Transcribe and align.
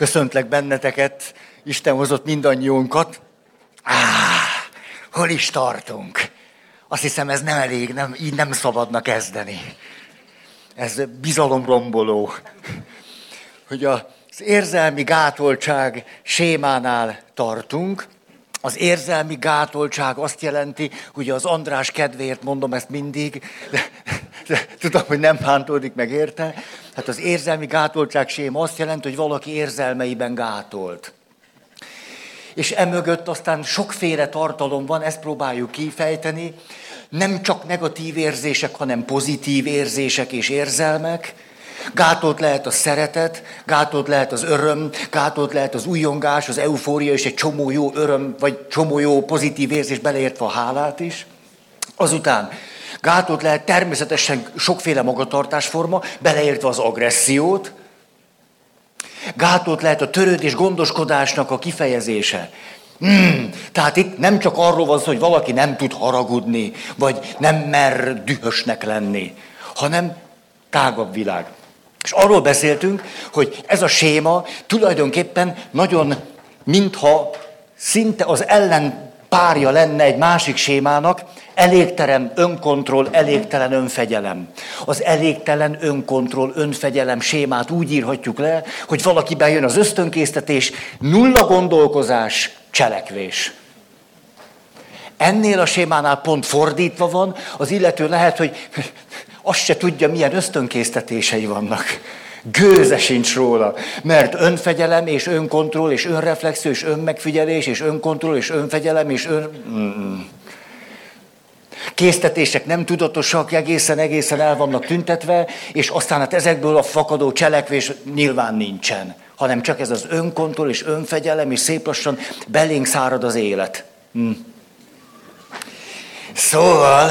Köszöntlek 0.00 0.48
benneteket, 0.48 1.34
Isten 1.64 1.94
hozott 1.94 2.24
mindannyiunkat. 2.24 3.20
Á, 3.82 3.94
hol 5.12 5.28
is 5.28 5.50
tartunk? 5.50 6.30
Azt 6.88 7.02
hiszem, 7.02 7.28
ez 7.28 7.42
nem 7.42 7.58
elég, 7.58 7.92
nem, 7.92 8.14
így 8.20 8.34
nem 8.34 8.52
szabadna 8.52 9.00
kezdeni. 9.00 9.60
Ez 10.74 11.02
bizalomromboló. 11.20 12.32
Hogy 13.68 13.84
az 13.84 14.02
érzelmi 14.38 15.02
gátoltság 15.02 16.20
sémánál 16.22 17.18
tartunk. 17.34 18.06
Az 18.60 18.78
érzelmi 18.78 19.34
gátoltság 19.34 20.18
azt 20.18 20.42
jelenti, 20.42 20.90
hogy 21.14 21.30
az 21.30 21.44
András 21.44 21.90
kedvéért 21.90 22.42
mondom 22.42 22.74
ezt 22.74 22.88
mindig, 22.88 23.42
de, 23.70 23.90
de 24.46 24.66
tudom, 24.78 25.02
hogy 25.06 25.18
nem 25.18 25.38
bántódik 25.42 25.94
meg 25.94 26.10
érte. 26.10 26.54
Hát 26.94 27.08
az 27.08 27.20
érzelmi 27.20 27.66
gátoltság 27.66 28.28
sém 28.28 28.56
azt 28.56 28.78
jelenti, 28.78 29.08
hogy 29.08 29.16
valaki 29.16 29.50
érzelmeiben 29.50 30.34
gátolt. 30.34 31.12
És 32.54 32.70
emögött 32.70 33.28
aztán 33.28 33.62
sokféle 33.62 34.28
tartalom 34.28 34.86
van, 34.86 35.02
ezt 35.02 35.20
próbáljuk 35.20 35.70
kifejteni. 35.70 36.54
Nem 37.08 37.42
csak 37.42 37.66
negatív 37.66 38.16
érzések, 38.16 38.74
hanem 38.74 39.04
pozitív 39.04 39.66
érzések 39.66 40.32
és 40.32 40.48
érzelmek. 40.48 41.34
Gátolt 41.94 42.40
lehet 42.40 42.66
a 42.66 42.70
szeretet, 42.70 43.42
gátolt 43.66 44.08
lehet 44.08 44.32
az 44.32 44.42
öröm, 44.42 44.90
gátolt 45.10 45.52
lehet 45.52 45.74
az 45.74 45.86
újongás, 45.86 46.48
az 46.48 46.58
eufória 46.58 47.12
és 47.12 47.24
egy 47.24 47.34
csomó 47.34 47.70
jó 47.70 47.90
öröm, 47.94 48.34
vagy 48.38 48.66
csomó 48.68 48.98
jó 48.98 49.22
pozitív 49.24 49.72
érzés 49.72 49.98
beleértve 49.98 50.44
a 50.44 50.50
hálát 50.50 51.00
is. 51.00 51.26
Azután 51.96 52.50
gátolt 53.00 53.42
lehet 53.42 53.64
természetesen 53.64 54.46
sokféle 54.56 55.02
magatartásforma, 55.02 56.02
beleértve 56.20 56.68
az 56.68 56.78
agressziót, 56.78 57.72
Gátolt 59.36 59.82
lehet 59.82 60.02
a 60.02 60.10
törődés 60.10 60.54
gondoskodásnak 60.54 61.50
a 61.50 61.58
kifejezése. 61.58 62.50
Hmm, 62.98 63.50
tehát 63.72 63.96
itt 63.96 64.18
nem 64.18 64.38
csak 64.38 64.56
arról 64.56 64.86
van 64.86 64.98
szó, 64.98 65.04
hogy 65.04 65.18
valaki 65.18 65.52
nem 65.52 65.76
tud 65.76 65.92
haragudni, 65.92 66.72
vagy 66.96 67.34
nem 67.38 67.56
mer 67.56 68.24
dühösnek 68.24 68.84
lenni, 68.84 69.34
hanem 69.74 70.16
tágabb 70.70 71.12
világ. 71.12 71.46
És 72.04 72.12
arról 72.12 72.40
beszéltünk, 72.40 73.02
hogy 73.32 73.62
ez 73.66 73.82
a 73.82 73.88
séma 73.88 74.44
tulajdonképpen 74.66 75.56
nagyon, 75.70 76.14
mintha 76.64 77.30
szinte 77.76 78.24
az 78.24 78.46
ellen 78.46 79.10
párja 79.28 79.70
lenne 79.70 80.02
egy 80.04 80.16
másik 80.16 80.56
sémának, 80.56 81.22
elégtelen 81.54 82.32
önkontroll, 82.34 83.08
elégtelen 83.10 83.72
önfegyelem. 83.72 84.48
Az 84.84 85.02
elégtelen 85.02 85.78
önkontroll, 85.80 86.52
önfegyelem 86.54 87.20
sémát 87.20 87.70
úgy 87.70 87.92
írhatjuk 87.92 88.38
le, 88.38 88.62
hogy 88.88 89.02
valaki 89.02 89.34
bejön 89.34 89.64
az 89.64 89.76
ösztönkésztetés, 89.76 90.72
nulla 90.98 91.46
gondolkozás, 91.46 92.50
cselekvés. 92.70 93.52
Ennél 95.16 95.60
a 95.60 95.66
sémánál 95.66 96.16
pont 96.16 96.46
fordítva 96.46 97.08
van, 97.08 97.36
az 97.56 97.70
illető 97.70 98.08
lehet, 98.08 98.36
hogy 98.36 98.68
azt 99.50 99.64
se 99.64 99.76
tudja, 99.76 100.08
milyen 100.08 100.34
ösztönkésztetései 100.34 101.46
vannak. 101.46 101.84
Gőze 102.42 102.98
sincs 102.98 103.34
róla, 103.34 103.74
mert 104.02 104.34
önfegyelem 104.34 105.06
és 105.06 105.26
önkontroll 105.26 105.90
és 105.90 106.06
önreflexió 106.06 106.70
és 106.70 106.84
önmegfigyelés 106.84 107.66
és 107.66 107.80
önkontroll 107.80 108.36
és 108.36 108.50
önfegyelem 108.50 109.10
és 109.10 109.26
ön... 109.26 109.50
Késztetések 111.94 112.66
nem 112.66 112.84
tudatosak, 112.84 113.52
egészen-egészen 113.52 114.40
el 114.40 114.56
vannak 114.56 114.86
tüntetve, 114.86 115.46
és 115.72 115.88
aztán 115.88 116.18
hát 116.18 116.34
ezekből 116.34 116.76
a 116.76 116.82
fakadó 116.82 117.32
cselekvés 117.32 117.92
nyilván 118.14 118.54
nincsen, 118.54 119.14
hanem 119.36 119.62
csak 119.62 119.80
ez 119.80 119.90
az 119.90 120.06
önkontroll 120.10 120.68
és 120.68 120.84
önfegyelem, 120.84 121.50
és 121.50 121.60
szép 121.60 121.86
lassan 121.86 122.18
belénk 122.46 122.86
szárad 122.86 123.24
az 123.24 123.34
élet. 123.34 123.84
Hm. 124.12 124.30
Szóval, 126.32 127.10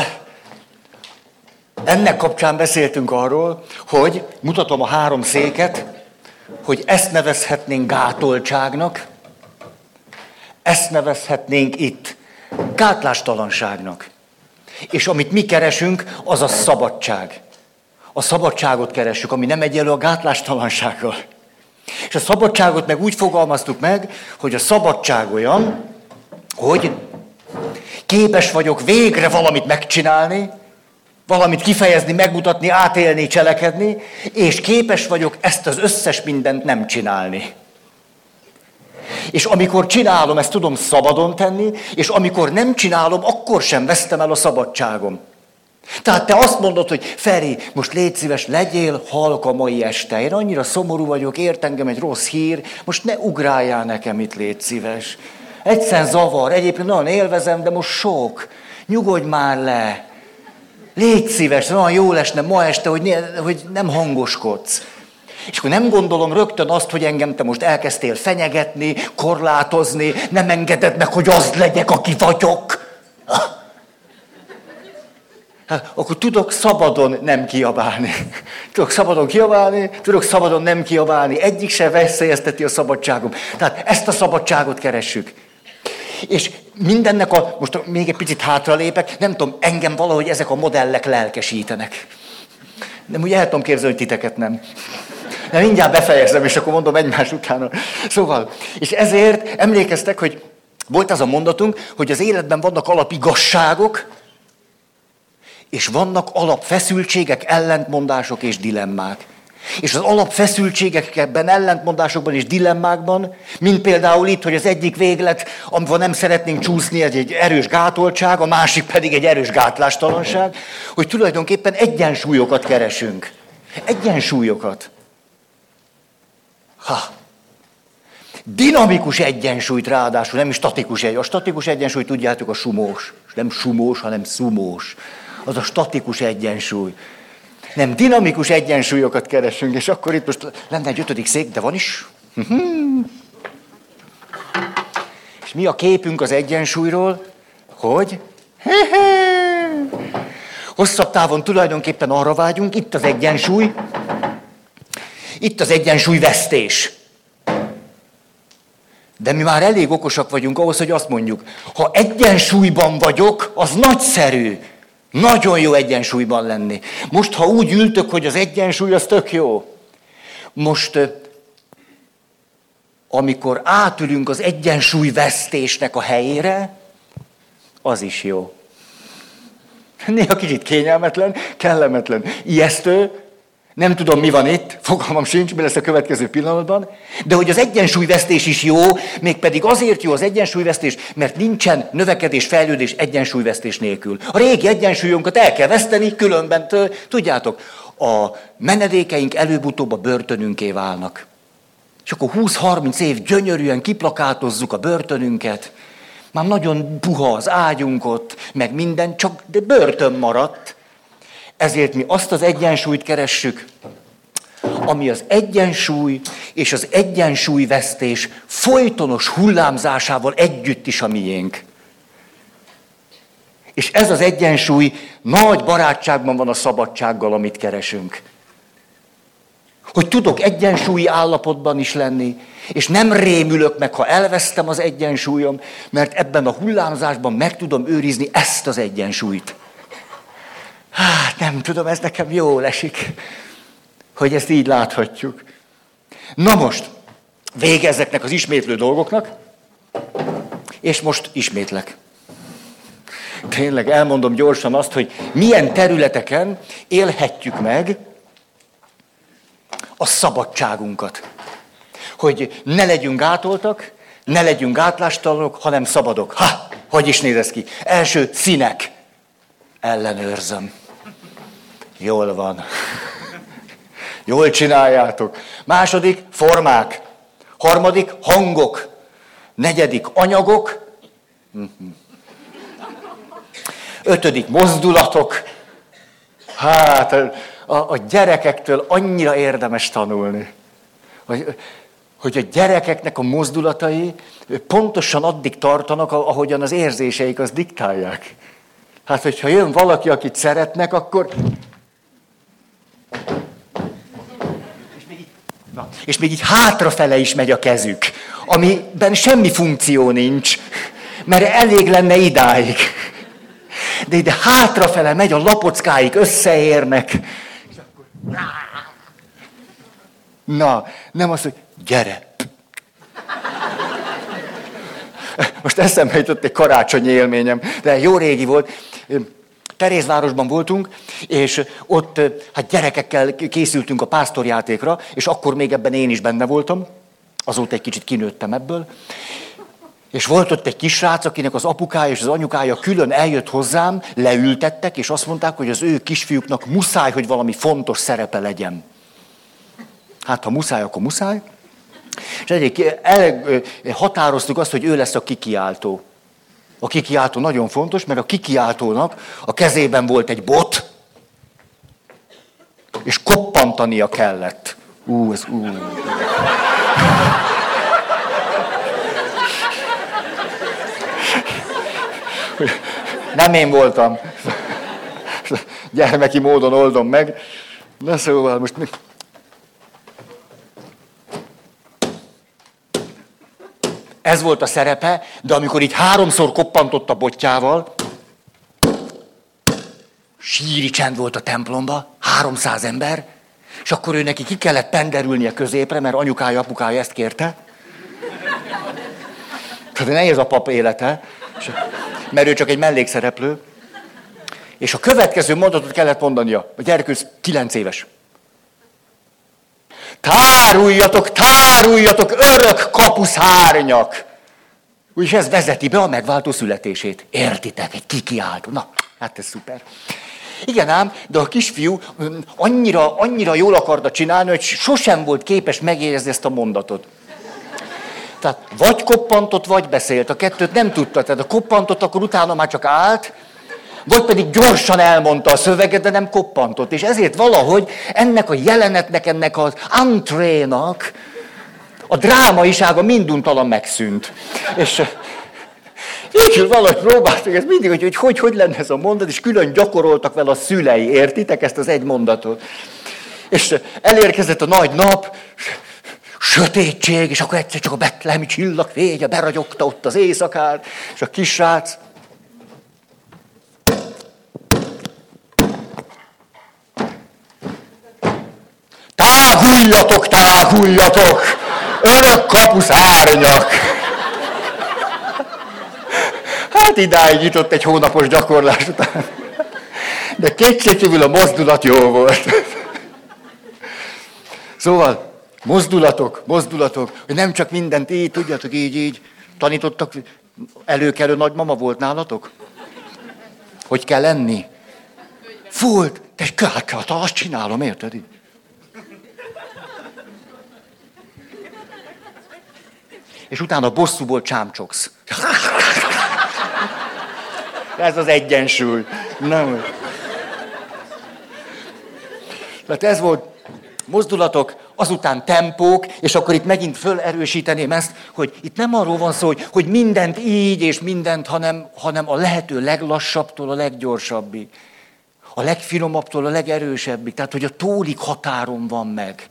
ennek 1.84 2.18
kapcsán 2.18 2.58
beszéltünk 2.58 3.12
arról, 3.12 3.64
hogy 3.88 4.24
mutatom 4.40 4.82
a 4.82 4.88
három 4.88 5.22
széket, 5.22 5.86
hogy 6.64 6.84
ezt 6.86 7.12
nevezhetnénk 7.12 7.90
gátoltságnak, 7.90 9.08
ezt 10.62 10.92
nevezhetnénk 10.92 11.80
itt 11.80 12.16
gátlástalanságnak. 12.76 14.10
És 14.92 15.08
amit 15.08 15.32
mi 15.32 15.46
keresünk, 15.46 16.04
az 16.24 16.42
a 16.42 16.48
szabadság. 16.48 17.42
A 18.14 18.22
szabadságot 18.22 18.92
keressük, 18.92 19.32
ami 19.32 19.46
nem 19.46 19.62
egyenlő 19.62 19.92
a 19.92 19.98
gátlástalansággal. 19.98 21.16
És 22.08 22.16
a 22.16 22.20
szabadságot 22.20 22.88
meg 22.88 23.02
úgy 23.02 23.16
fogalmaztuk 23.16 23.80
meg, 23.80 24.14
hogy 24.38 24.56
a 24.56 24.60
szabadság 24.60 25.34
olyan, 25.34 25.84
hogy 26.56 26.92
képes 28.06 28.52
vagyok 28.52 28.82
végre 28.82 29.30
valamit 29.30 29.66
megcsinálni, 29.66 30.50
valamit 31.30 31.62
kifejezni, 31.62 32.14
megmutatni, 32.14 32.70
átélni, 32.70 33.28
cselekedni, 33.28 33.98
és 34.34 34.62
képes 34.62 35.08
vagyok 35.08 35.38
ezt 35.42 35.68
az 35.68 35.78
összes 35.78 36.22
mindent 36.22 36.64
nem 36.64 36.88
csinálni. 36.88 37.54
És 39.32 39.46
amikor 39.46 39.86
csinálom, 39.86 40.38
ezt 40.38 40.52
tudom 40.52 40.76
szabadon 40.76 41.36
tenni, 41.36 41.72
és 41.96 42.08
amikor 42.08 42.52
nem 42.52 42.76
csinálom, 42.76 43.26
akkor 43.26 43.62
sem 43.62 43.86
vesztem 43.86 44.22
el 44.22 44.32
a 44.32 44.36
szabadságom. 44.36 45.20
Tehát 46.02 46.26
te 46.26 46.36
azt 46.36 46.60
mondod, 46.60 46.90
hogy 46.90 47.04
Feri, 47.04 47.58
most 47.74 47.94
légy 47.94 48.16
szíves, 48.16 48.48
legyél 48.48 49.04
halka 49.10 49.54
mai 49.54 49.84
este. 49.84 50.22
Én 50.22 50.34
annyira 50.34 50.64
szomorú 50.64 51.06
vagyok, 51.06 51.38
ért 51.38 51.64
engem 51.64 51.88
egy 51.88 52.00
rossz 52.00 52.28
hír, 52.28 52.62
most 52.84 53.04
ne 53.04 53.18
ugráljál 53.18 53.84
nekem 53.84 54.20
itt, 54.20 54.36
légy 54.36 54.62
szíves. 54.62 55.18
Egyszer 55.64 56.06
zavar, 56.06 56.52
egyébként 56.52 56.88
nagyon 56.88 57.08
élvezem, 57.08 57.64
de 57.64 57.70
most 57.70 57.90
sok. 57.90 58.48
Nyugodj 58.88 59.28
már 59.28 59.58
le. 59.58 60.09
Légy 61.00 61.28
szíves, 61.28 61.68
nagyon 61.68 61.92
jó 61.92 62.12
lesne 62.12 62.42
ma 62.42 62.66
este, 62.66 62.90
hogy, 62.90 63.16
hogy 63.44 63.62
nem 63.74 63.90
hangoskodsz. 63.90 64.82
És 65.50 65.58
akkor 65.58 65.70
nem 65.70 65.90
gondolom 65.90 66.34
rögtön 66.34 66.70
azt, 66.70 66.90
hogy 66.90 67.04
engem 67.04 67.36
te 67.36 67.44
most 67.44 67.62
elkezdtél 67.62 68.16
fenyegetni, 68.16 68.96
korlátozni, 69.16 70.14
nem 70.30 70.50
engeded 70.50 70.98
meg, 70.98 71.14
hogy 71.14 71.30
az 71.30 71.54
legyek, 71.54 71.92
aki 71.92 72.16
vagyok. 72.18 72.88
Hát, 75.68 75.92
akkor 75.94 76.18
tudok 76.18 76.52
szabadon 76.52 77.18
nem 77.22 77.46
kiabálni. 77.46 78.12
Tudok 78.72 78.92
szabadon 78.92 79.28
kiabálni, 79.28 79.90
tudok 80.02 80.24
szabadon 80.24 80.62
nem 80.62 80.84
kiabálni. 80.84 81.42
Egyik 81.42 81.70
se 81.70 81.90
veszélyezteti 81.90 82.64
a 82.64 82.70
szabadságom. 82.70 83.32
Tehát 83.58 83.82
ezt 83.86 84.08
a 84.08 84.12
szabadságot 84.12 84.80
keressük. 84.80 85.34
És 86.28 86.52
mindennek 86.84 87.32
a, 87.32 87.56
most 87.60 87.86
még 87.86 88.10
egy 88.10 88.16
picit 88.16 88.42
hátralépek, 88.42 89.20
nem 89.20 89.36
tudom, 89.36 89.56
engem 89.60 89.96
valahogy 89.96 90.28
ezek 90.28 90.50
a 90.50 90.56
modellek 90.56 91.06
lelkesítenek. 91.06 92.08
Nem 93.06 93.22
úgy 93.22 93.34
el 93.34 93.44
tudom 93.44 93.62
képzelni, 93.62 93.96
hogy 93.96 94.08
titeket 94.08 94.38
nem. 94.38 94.62
De 95.52 95.60
mindjárt 95.60 95.92
befejezem, 95.92 96.44
és 96.44 96.56
akkor 96.56 96.74
mondom 96.74 96.96
egymás 96.96 97.32
utána. 97.32 97.70
Szóval, 98.10 98.52
és 98.80 98.92
ezért 98.92 99.60
emlékeztek, 99.60 100.20
hogy 100.20 100.44
volt 100.88 101.12
az 101.12 101.22
a 101.22 101.26
mondatunk, 101.26 101.92
hogy 101.96 102.12
az 102.12 102.20
életben 102.20 102.60
vannak 102.60 102.88
alapigasságok, 102.88 104.08
és 105.70 105.88
vannak 105.88 106.30
alapfeszültségek, 106.34 107.44
ellentmondások 107.46 108.44
és 108.44 108.58
dilemmák. 108.58 109.26
És 109.82 109.94
az 109.94 110.02
alapfeszültségekben, 110.02 111.48
ellentmondásokban 111.48 112.34
és 112.34 112.46
dilemmákban, 112.46 113.36
mint 113.60 113.82
például 113.82 114.28
itt, 114.28 114.44
hogy 114.44 114.56
az 114.56 114.66
egyik 114.66 114.96
véglet, 114.96 115.48
amivel 115.70 115.98
nem 115.98 116.14
szeretnénk 116.14 116.60
csúszni, 116.60 117.04
egy, 117.04 117.16
egy 117.16 117.32
erős 117.32 117.68
gátoltság, 117.68 118.40
a 118.40 118.46
másik 118.46 118.84
pedig 118.84 119.14
egy 119.14 119.26
erős 119.26 119.50
gátlástalanság, 119.50 120.56
hogy 120.94 121.08
tulajdonképpen 121.08 121.74
egyensúlyokat 121.74 122.66
keresünk. 122.66 123.32
Egyensúlyokat. 123.84 124.90
Ha. 126.78 126.98
Dinamikus 128.44 129.20
egyensúlyt 129.20 129.88
ráadásul, 129.88 130.40
nem 130.40 130.50
is 130.50 130.56
statikus 130.56 131.04
egy. 131.04 131.16
A 131.16 131.24
statikus 131.24 131.68
egyensúly, 131.68 132.06
tudjátok, 132.06 132.50
a 132.50 132.54
sumós. 132.54 133.14
Nem 133.36 133.50
sumós, 133.50 134.00
hanem 134.00 134.24
szumós. 134.24 134.96
Az 135.44 135.58
a 135.58 135.62
statikus 135.62 136.22
egyensúly. 136.22 136.94
Nem, 137.74 137.96
dinamikus 137.96 138.50
egyensúlyokat 138.50 139.28
keresünk, 139.28 139.76
és 139.76 139.88
akkor 139.88 140.14
itt 140.14 140.26
most 140.26 140.52
lenne 140.68 140.88
egy 140.88 141.00
ötödik 141.00 141.26
szék, 141.26 141.52
de 141.52 141.60
van 141.60 141.74
is. 141.74 142.08
És 145.46 145.54
mi 145.54 145.66
a 145.66 145.76
képünk 145.76 146.22
az 146.22 146.32
egyensúlyról? 146.32 147.26
Hogy? 147.76 148.20
Hosszabb 150.76 151.12
távon 151.12 151.44
tulajdonképpen 151.44 152.10
arra 152.10 152.34
vágyunk, 152.34 152.76
itt 152.76 152.94
az 152.94 153.04
egyensúly, 153.04 153.74
itt 155.40 155.62
az 155.62 155.70
egyensúly 155.70 156.20
vesztés. 156.20 156.92
De 159.18 159.32
mi 159.32 159.44
már 159.44 159.64
elég 159.64 159.92
okosak 159.92 160.30
vagyunk 160.30 160.60
ahhoz, 160.60 160.78
hogy 160.78 160.92
azt 160.92 161.10
mondjuk, 161.10 161.44
ha 161.74 161.90
egyensúlyban 161.94 162.98
vagyok, 162.98 163.52
az 163.56 163.72
nagyszerű. 163.72 164.60
Nagyon 165.12 165.60
jó 165.60 165.74
egyensúlyban 165.74 166.46
lenni. 166.46 166.80
Most, 167.12 167.34
ha 167.34 167.46
úgy 167.46 167.72
ültök, 167.72 168.10
hogy 168.10 168.26
az 168.26 168.36
egyensúly, 168.36 168.94
az 168.94 169.06
tök 169.06 169.32
jó. 169.32 169.76
Most 170.54 171.00
amikor 173.10 173.62
átülünk 173.64 174.30
az 174.30 174.42
egyensúlyvesztésnek 174.42 175.96
a 175.96 176.02
helyére, 176.02 176.78
az 177.82 178.02
is 178.02 178.24
jó. 178.24 178.54
Néha 180.06 180.36
kicsit 180.36 180.64
kényelmetlen, 180.64 181.36
kellemetlen, 181.58 182.24
ijesztő, 182.44 183.24
nem 183.74 183.96
tudom, 183.96 184.20
mi 184.20 184.30
van 184.30 184.48
itt, 184.48 184.78
fogalmam 184.82 185.24
sincs, 185.24 185.56
mi 185.56 185.62
lesz 185.62 185.76
a 185.76 185.82
következő 185.82 186.30
pillanatban, 186.30 186.90
de 187.26 187.36
hogy 187.36 187.50
az 187.50 187.58
egyensúlyvesztés 187.58 188.46
is 188.46 188.64
jó, 188.64 188.82
mégpedig 189.22 189.64
azért 189.64 190.04
jó 190.04 190.12
az 190.12 190.22
egyensúlyvesztés, 190.22 190.98
mert 191.16 191.36
nincsen 191.36 191.90
növekedés, 191.92 192.46
fejlődés 192.46 192.92
egyensúlyvesztés 192.92 193.80
nélkül. 193.80 194.18
A 194.32 194.38
régi 194.38 194.68
egyensúlyunkat 194.68 195.38
el 195.38 195.54
kell 195.54 195.68
veszteni, 195.68 196.16
különben, 196.16 196.68
tudjátok, 197.08 197.60
a 198.00 198.28
menedékeink 198.58 199.36
előbb-utóbb 199.36 199.92
a 199.92 199.98
börtönünké 199.98 200.72
válnak. 200.72 201.26
És 202.06 202.12
akkor 202.12 202.30
20-30 202.36 203.00
év 203.00 203.24
gyönyörűen 203.24 203.82
kiplakátozzuk 203.82 204.74
a 204.74 204.78
börtönünket, 204.78 205.72
már 206.32 206.48
nagyon 206.48 207.00
puha 207.00 207.34
az 207.34 207.50
ágyunk 207.50 208.06
ott, 208.06 208.36
meg 208.54 208.74
minden, 208.74 209.18
csak 209.18 209.44
de 209.46 209.60
börtön 209.60 210.14
maradt. 210.14 210.76
Ezért 211.60 211.94
mi 211.94 212.04
azt 212.08 212.32
az 212.32 212.42
egyensúlyt 212.42 213.04
keressük, 213.04 213.66
ami 214.62 215.10
az 215.10 215.24
egyensúly 215.28 216.22
és 216.54 216.74
az 216.74 216.88
egyensúlyvesztés 216.92 218.30
folytonos 218.46 219.28
hullámzásával 219.28 220.34
együtt 220.34 220.88
is 220.88 221.02
a 221.02 221.08
miénk. 221.08 221.64
És 223.74 223.92
ez 223.92 224.12
az 224.12 224.22
egyensúly 224.22 224.94
nagy 225.22 225.64
barátságban 225.64 226.36
van 226.36 226.48
a 226.48 226.54
szabadsággal, 226.54 227.34
amit 227.34 227.58
keresünk. 227.58 228.22
Hogy 229.94 230.08
tudok 230.08 230.42
egyensúlyi 230.42 231.08
állapotban 231.08 231.80
is 231.80 231.94
lenni, 231.94 232.38
és 232.68 232.88
nem 232.88 233.14
rémülök 233.14 233.78
meg, 233.80 233.94
ha 233.94 234.08
elvesztem 234.08 234.70
az 234.70 234.80
egyensúlyom, 234.80 235.62
mert 235.90 236.14
ebben 236.14 236.48
a 236.48 236.52
hullámzásban 236.52 237.34
meg 237.34 237.58
tudom 237.58 237.88
őrizni 237.88 238.30
ezt 238.32 238.68
az 238.68 238.78
egyensúlyt. 238.78 239.56
Hát 241.00 241.40
nem 241.40 241.62
tudom, 241.62 241.88
ez 241.88 242.00
nekem 242.00 242.32
jól 242.32 242.66
esik, 242.66 243.14
hogy 244.14 244.34
ezt 244.34 244.50
így 244.50 244.68
láthatjuk. 244.68 245.44
Na 246.36 246.56
most, 246.56 246.90
vége 247.54 247.88
ezeknek 247.88 248.24
az 248.24 248.32
ismétlő 248.32 248.76
dolgoknak, 248.76 249.30
és 250.80 251.02
most 251.02 251.30
ismétlek. 251.34 251.98
Tényleg 253.50 253.90
elmondom 253.90 254.34
gyorsan 254.34 254.76
azt, 254.76 254.92
hogy 254.92 255.12
milyen 255.32 255.74
területeken 255.74 256.60
élhetjük 256.88 257.60
meg 257.60 257.98
a 259.98 260.06
szabadságunkat. 260.06 261.30
Hogy 262.18 262.62
ne 262.66 262.86
legyünk 262.86 263.20
gátoltak, 263.20 263.92
ne 264.24 264.42
legyünk 264.42 264.76
gátlástalanok, 264.76 265.56
hanem 265.56 265.84
szabadok. 265.84 266.32
Ha, 266.32 266.68
hogy 266.90 267.08
is 267.08 267.22
néz 267.22 267.36
ez 267.36 267.52
ki? 267.52 267.66
Első, 267.84 268.30
színek. 268.34 268.92
Ellenőrzöm. 269.80 270.72
Jól 272.02 272.34
van. 272.34 272.64
Jól 274.26 274.50
csináljátok. 274.50 275.38
Második, 275.66 276.24
formák. 276.32 277.02
Harmadik, 277.58 278.12
hangok. 278.22 278.88
Negyedik, 279.56 280.08
anyagok. 280.14 280.88
Ötödik, 284.04 284.48
mozdulatok. 284.48 285.44
Hát, 286.56 287.14
a, 287.66 287.76
a 287.76 287.98
gyerekektől 288.10 288.86
annyira 288.88 289.36
érdemes 289.36 289.90
tanulni. 289.90 290.54
Hogy, 291.26 291.56
hogy 292.20 292.38
a 292.38 292.42
gyerekeknek 292.42 293.18
a 293.18 293.22
mozdulatai 293.22 294.14
pontosan 294.68 295.24
addig 295.24 295.58
tartanak, 295.58 296.12
ahogyan 296.12 296.62
az 296.62 296.72
érzéseik 296.72 297.40
az 297.40 297.52
diktálják. 297.52 298.36
Hát, 299.04 299.22
hogyha 299.22 299.48
jön 299.48 299.72
valaki, 299.72 300.10
akit 300.10 300.36
szeretnek, 300.36 300.94
akkor 300.94 301.30
és 306.06 306.18
még 306.18 306.32
így 306.32 306.42
hátrafele 306.42 307.18
is 307.18 307.34
megy 307.34 307.52
a 307.52 307.60
kezük, 307.60 308.06
amiben 308.46 309.14
semmi 309.14 309.52
funkció 309.52 310.10
nincs, 310.10 310.58
mert 311.26 311.44
elég 311.44 311.90
lenne 311.90 312.18
idáig. 312.18 312.76
De 314.08 314.16
ide 314.16 314.36
hátrafele 314.42 315.14
megy, 315.14 315.34
a 315.34 315.38
lapockáik 315.38 316.16
összeérnek. 316.16 317.12
Na, 320.44 320.88
nem 321.12 321.32
az, 321.32 321.42
hogy 321.42 321.54
gyere. 321.86 322.28
Most 325.62 325.78
eszembe 325.78 326.18
jutott 326.18 326.44
egy 326.44 326.52
karácsonyi 326.52 327.10
élményem, 327.10 327.62
de 327.82 328.00
jó 328.00 328.18
régi 328.18 328.46
volt. 328.46 328.72
Terézvárosban 329.80 330.48
voltunk, 330.48 330.90
és 331.28 331.64
ott 331.86 332.22
hát 332.54 332.70
gyerekekkel 332.70 333.36
készültünk 333.36 334.02
a 334.02 334.06
pásztorjátékra, 334.06 335.00
és 335.14 335.28
akkor 335.28 335.56
még 335.56 335.74
ebben 335.74 335.94
én 335.94 336.10
is 336.10 336.20
benne 336.20 336.46
voltam. 336.46 336.86
Azóta 337.38 337.76
egy 337.76 337.82
kicsit 337.82 338.04
kinőttem 338.04 338.54
ebből. 338.54 338.86
És 340.12 340.26
volt 340.26 340.52
ott 340.52 340.68
egy 340.68 340.76
kisrác, 340.76 341.26
akinek 341.26 341.54
az 341.54 341.66
apukája 341.66 342.12
és 342.12 342.22
az 342.22 342.28
anyukája 342.28 342.76
külön 342.76 343.12
eljött 343.12 343.50
hozzám, 343.50 344.02
leültettek, 344.16 344.98
és 344.98 345.10
azt 345.10 345.28
mondták, 345.28 345.58
hogy 345.58 345.70
az 345.70 345.82
ő 345.82 345.98
kisfiúknak 345.98 346.66
muszáj, 346.66 347.12
hogy 347.12 347.28
valami 347.28 347.54
fontos 347.54 347.98
szerepe 347.98 348.40
legyen. 348.40 348.84
Hát, 350.22 350.44
ha 350.44 350.50
muszáj, 350.50 350.82
akkor 350.82 351.02
muszáj. 351.02 351.42
És 352.44 352.50
egyébként 352.52 353.00
határoztuk 353.92 354.58
azt, 354.58 354.72
hogy 354.72 354.84
ő 354.84 354.96
lesz 354.96 355.16
a 355.16 355.24
kikiáltó. 355.24 356.02
A 356.80 356.88
kikiáltó 356.88 357.40
nagyon 357.40 357.68
fontos, 357.68 358.06
mert 358.06 358.20
a 358.20 358.24
kikiáltónak 358.24 359.38
a 359.46 359.54
kezében 359.54 360.06
volt 360.06 360.30
egy 360.30 360.44
bot, 360.44 360.90
és 363.04 363.24
koppantania 363.24 364.10
kellett. 364.10 364.76
Ú, 365.06 365.32
ez 365.32 365.44
ú. 365.50 365.66
Nem 373.36 373.54
én 373.54 373.70
voltam. 373.70 374.18
Gyermeki 375.92 376.40
módon 376.40 376.74
oldom 376.74 377.08
meg. 377.08 377.36
Na 377.98 378.18
szóval 378.18 378.60
most 378.60 378.78
mi? 378.78 378.86
Ez 384.30 384.42
volt 384.42 384.62
a 384.62 384.66
szerepe, 384.66 385.24
de 385.42 385.54
amikor 385.54 385.82
itt 385.82 385.92
háromszor 385.92 386.52
koppantott 386.52 387.10
a 387.10 387.14
botjával, 387.14 387.94
síri 390.38 390.90
csend 390.90 391.18
volt 391.18 391.36
a 391.36 391.40
templomba, 391.40 392.16
háromszáz 392.20 392.84
ember, 392.84 393.26
és 393.84 393.92
akkor 393.92 394.16
ő 394.16 394.24
neki 394.24 394.44
ki 394.44 394.58
kellett 394.58 394.90
penderülnie 394.90 395.54
középre, 395.54 396.00
mert 396.00 396.16
anyukája, 396.16 396.60
apukája 396.60 397.00
ezt 397.00 397.12
kérte. 397.12 397.56
Tehát 399.94 400.14
nehéz 400.14 400.38
a 400.38 400.46
pap 400.46 400.68
élete, 400.68 401.22
mert 402.30 402.48
ő 402.48 402.54
csak 402.54 402.70
egy 402.70 402.78
mellékszereplő. 402.78 403.62
És 404.78 404.94
a 404.94 405.00
következő 405.00 405.56
mondatot 405.56 405.92
kellett 405.92 406.20
mondania. 406.20 406.74
A 406.78 406.82
gyerek 406.82 407.12
kilenc 407.42 407.74
éves. 407.74 408.06
Táruljatok, 410.22 411.32
táruljatok, 411.32 412.32
örök 412.32 412.90
kapuszárnyak! 412.92 414.26
Úgyis 415.14 415.34
ez 415.34 415.50
vezeti 415.50 415.88
be 415.88 415.98
a 415.98 416.08
megváltó 416.08 416.52
születését. 416.52 417.26
Értitek? 417.30 417.94
Egy 417.94 418.06
kikiáltó. 418.06 418.72
Na, 418.72 418.88
hát 419.20 419.38
ez 419.38 419.46
szuper. 419.46 419.82
Igen 420.66 420.90
ám, 420.90 421.14
de 421.28 421.40
a 421.40 421.46
kisfiú 421.46 422.00
annyira, 422.56 423.18
annyira 423.18 423.56
jól 423.56 423.74
akarta 423.76 424.12
csinálni, 424.12 424.50
hogy 424.50 424.62
sosem 424.62 425.24
volt 425.24 425.44
képes 425.44 425.80
megérezni 425.80 426.30
ezt 426.30 426.46
a 426.46 426.50
mondatot. 426.50 427.08
Tehát 428.40 428.58
vagy 428.78 429.04
koppantott, 429.04 429.66
vagy 429.66 429.90
beszélt. 429.90 430.30
A 430.30 430.36
kettőt 430.36 430.74
nem 430.74 430.92
tudta. 430.92 431.24
Tehát 431.24 431.42
a 431.42 431.48
koppantott, 431.48 432.04
akkor 432.04 432.22
utána 432.22 432.54
már 432.54 432.68
csak 432.68 432.86
állt, 432.86 433.34
vagy 434.04 434.26
pedig 434.26 434.50
gyorsan 434.50 435.00
elmondta 435.00 435.52
a 435.52 435.56
szöveget, 435.56 436.02
de 436.02 436.10
nem 436.10 436.30
koppantott. 436.30 436.92
És 436.92 437.04
ezért 437.04 437.36
valahogy 437.36 437.90
ennek 438.14 438.50
a 438.50 438.54
jelenetnek, 438.54 439.26
ennek 439.26 439.58
az 439.58 439.74
antrénak 439.90 441.12
a 442.08 442.18
drámaisága 442.18 443.02
minduntalan 443.02 443.68
megszűnt. 443.68 444.34
És 444.76 445.02
Végül 446.32 446.68
valahogy 446.68 446.98
próbáltuk 446.98 447.54
ezt 447.54 447.68
mindig, 447.68 447.90
hogy, 447.90 448.02
hogy 448.02 448.16
hogy 448.16 448.40
hogy 448.40 448.54
lenne 448.54 448.78
ez 448.78 448.90
a 448.90 448.98
mondat, 448.98 449.30
és 449.30 449.40
külön 449.40 449.74
gyakoroltak 449.74 450.34
vele 450.34 450.50
a 450.50 450.56
szülei, 450.56 451.10
értitek 451.10 451.62
ezt 451.62 451.78
az 451.78 451.88
egy 451.88 452.04
mondatot. 452.04 452.62
És 453.50 453.76
elérkezett 454.02 454.62
a 454.62 454.66
nagy 454.66 454.92
nap, 454.92 455.36
sötétség, 456.40 457.30
és 457.30 457.42
akkor 457.42 457.58
egyszer 457.58 457.80
csak 457.80 457.94
a 457.94 457.96
betlehemi 457.96 458.46
csillag 458.46 458.90
fénye 458.94 459.28
beragyogta 459.28 459.86
ott 459.86 460.06
az 460.06 460.16
éjszakát, 460.16 460.86
és 461.14 461.22
a 461.22 461.26
kisrác 461.26 461.98
Táguljatok, 469.50 470.28
táguljatok! 470.28 471.42
Örök 472.02 472.46
kapusz 472.46 472.90
árnyak! 472.90 473.72
Hát 476.70 476.98
idáig 476.98 477.42
jutott 477.42 477.72
egy 477.72 477.84
hónapos 477.84 478.28
gyakorlás 478.28 478.88
után. 478.88 479.26
De 480.36 480.54
kétségkívül 480.54 481.22
a 481.22 481.28
mozdulat 481.28 481.84
jó 481.84 482.10
volt. 482.10 482.40
Szóval, 484.78 485.32
mozdulatok, 485.64 486.42
mozdulatok, 486.46 487.12
hogy 487.26 487.36
nem 487.36 487.54
csak 487.54 487.72
mindent 487.72 488.12
így, 488.12 488.32
tudjátok, 488.32 488.74
így, 488.74 488.96
így. 488.96 489.22
Tanítottak, 489.58 490.14
előkelő 490.86 491.36
nagymama 491.36 491.76
volt 491.76 492.00
nálatok? 492.00 492.50
Hogy 493.88 494.04
kell 494.04 494.22
lenni? 494.22 494.66
Fúlt, 495.70 496.22
de 496.36 496.46
hát, 496.58 496.90
hát 496.90 497.10
azt 497.10 497.34
csinálom, 497.34 497.82
érted? 497.82 498.14
És 503.50 503.62
utána 503.62 503.90
bosszúból 503.90 504.42
csámcsogsz. 504.42 505.12
Ez 507.98 508.18
az 508.18 508.28
egyensúly. 508.28 509.06
Nem. 509.40 509.84
Tehát 512.86 513.04
ez 513.04 513.20
volt 513.20 513.44
mozdulatok, 514.06 514.76
azután 514.96 515.46
tempók, 515.46 516.06
és 516.08 516.36
akkor 516.36 516.54
itt 516.54 516.66
megint 516.66 516.98
fölerősíteném 516.98 517.92
ezt, 517.92 518.12
hogy 518.34 518.54
itt 518.62 518.78
nem 518.78 518.94
arról 518.94 519.18
van 519.18 519.32
szó, 519.32 519.48
hogy, 519.48 519.68
hogy 519.72 519.86
mindent 519.86 520.38
így 520.38 520.82
és 520.82 521.00
mindent, 521.00 521.48
hanem, 521.48 521.90
hanem 521.96 522.30
a 522.30 522.36
lehető 522.36 522.82
leglassabbtól 522.82 523.70
a 523.70 523.74
leggyorsabbig. 523.74 524.68
A 525.54 525.62
legfinomabbtól 525.62 526.46
a 526.46 526.50
legerősebbig. 526.50 527.34
Tehát, 527.34 527.52
hogy 527.52 527.64
a 527.64 527.70
tólik 527.70 528.18
határon 528.18 528.88
van 528.88 529.08
meg. 529.08 529.50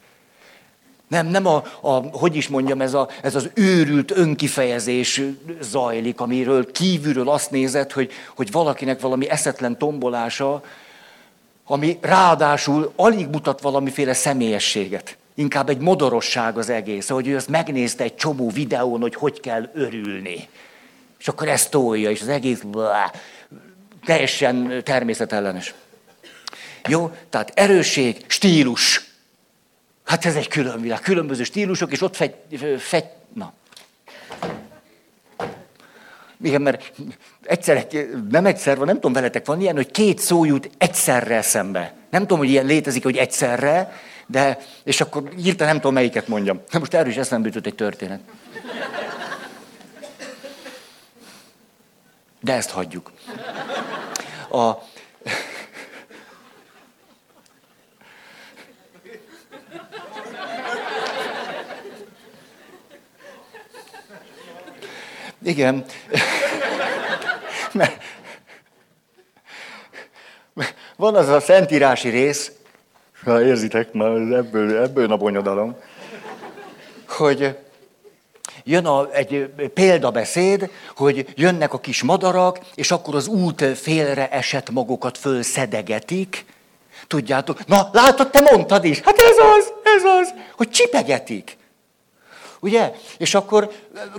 Nem, 1.09 1.27
nem 1.27 1.47
a, 1.47 1.63
a, 1.81 1.91
hogy 1.91 2.37
is 2.37 2.49
mondjam, 2.49 2.81
ez, 2.81 2.95
a, 2.95 3.09
ez 3.23 3.35
az 3.35 3.51
őrült 3.55 4.11
önkifejezés 4.11 5.23
zajlik, 5.61 6.21
amiről 6.21 6.73
kívülről 6.73 7.29
azt 7.29 7.51
nézed, 7.51 7.93
hogy, 7.93 8.13
hogy 8.37 8.51
valakinek 8.51 9.01
valami 9.01 9.29
eszetlen 9.31 9.79
tombolása, 9.79 10.63
ami 11.65 11.99
ráadásul 12.01 12.93
alig 12.97 13.29
mutat 13.29 13.61
valamiféle 13.61 14.13
személyességet. 14.13 15.17
Inkább 15.35 15.69
egy 15.69 15.79
modorosság 15.79 16.59
az 16.59 16.69
egész, 16.69 17.09
hogy 17.09 17.29
ő 17.29 17.37
azt 17.37 17.49
megnézte 17.49 18.05
egy 18.05 18.15
csomó 18.15 18.51
videón, 18.51 19.01
hogy 19.01 19.15
hogy 19.15 19.41
kell 19.41 19.71
örülni. 19.75 20.49
És 21.19 21.29
akkor 21.29 21.49
ezt 21.49 21.71
tolja, 21.71 22.11
és 22.11 22.21
az 22.21 22.29
egész 22.29 22.61
blá, 22.61 23.13
teljesen 24.05 24.83
természetellenes. 24.85 25.75
Jó, 26.89 27.17
tehát 27.31 27.53
erősség, 27.55 28.25
stílus. 28.27 29.08
Hát 30.09 30.25
ez 30.25 30.37
egy 30.37 30.49
külön 30.49 30.81
világ, 30.81 31.01
különböző 31.01 31.45
stílusok, 31.45 31.93
és 31.93 32.03
ott 32.03 32.17
fegy, 32.17 32.35
fegy 32.79 33.05
na. 33.35 33.53
Igen, 36.43 36.63
mert 36.63 36.93
egyszer, 37.43 37.87
nem 38.31 38.47
egyszer 38.47 38.77
van, 38.77 38.87
nem 38.87 38.95
tudom 38.95 39.13
veletek, 39.13 39.47
van 39.47 39.61
ilyen, 39.61 39.75
hogy 39.75 39.91
két 39.91 40.19
szó 40.19 40.45
jut 40.45 40.71
egyszerre 40.79 41.43
szembe. 41.43 41.95
Nem 42.11 42.21
tudom, 42.21 42.39
hogy 42.39 42.49
ilyen 42.49 42.67
létezik, 42.67 43.03
hogy 43.03 43.17
egyszerre, 43.17 43.93
de, 44.27 44.59
és 44.85 45.01
akkor 45.01 45.33
írta, 45.39 45.65
nem 45.65 45.75
tudom, 45.75 45.93
melyiket 45.93 46.29
mondjam. 46.29 46.61
Na 46.71 46.79
most 46.79 46.95
erről 46.95 47.11
is 47.11 47.17
eszembe 47.17 47.49
jutott 47.49 47.67
egy 47.67 47.75
történet. 47.75 48.21
De 52.41 52.53
ezt 52.53 52.71
hagyjuk. 52.71 53.13
A, 54.51 54.73
Igen. 65.43 65.85
Van 70.97 71.15
az 71.15 71.29
a 71.29 71.41
szentírási 71.41 72.09
rész, 72.09 72.53
ha 73.25 73.43
érzitek, 73.43 73.93
már 73.93 74.11
ebből, 74.11 74.83
ebből 74.83 75.13
a 75.13 75.17
bonyodalom, 75.17 75.77
hogy 77.09 77.57
jön 78.65 78.87
a, 78.87 79.13
egy 79.13 79.51
példabeszéd, 79.75 80.71
hogy 80.97 81.27
jönnek 81.35 81.73
a 81.73 81.81
kis 81.81 82.03
madarak, 82.03 82.59
és 82.75 82.91
akkor 82.91 83.15
az 83.15 83.27
út 83.27 83.65
félre 83.65 84.29
esett 84.31 84.71
magukat 84.71 85.19
fölszedegetik. 85.19 86.45
Tudjátok, 87.07 87.67
na 87.67 87.89
látod, 87.93 88.31
te 88.31 88.41
mondtad 88.41 88.85
is, 88.85 89.01
hát 89.01 89.19
ez 89.19 89.37
az, 89.37 89.73
ez 89.83 90.05
az, 90.05 90.35
hogy 90.57 90.71
csipegetik. 90.71 91.57
Ugye? 92.61 92.93
És 93.19 93.35
akkor 93.35 93.71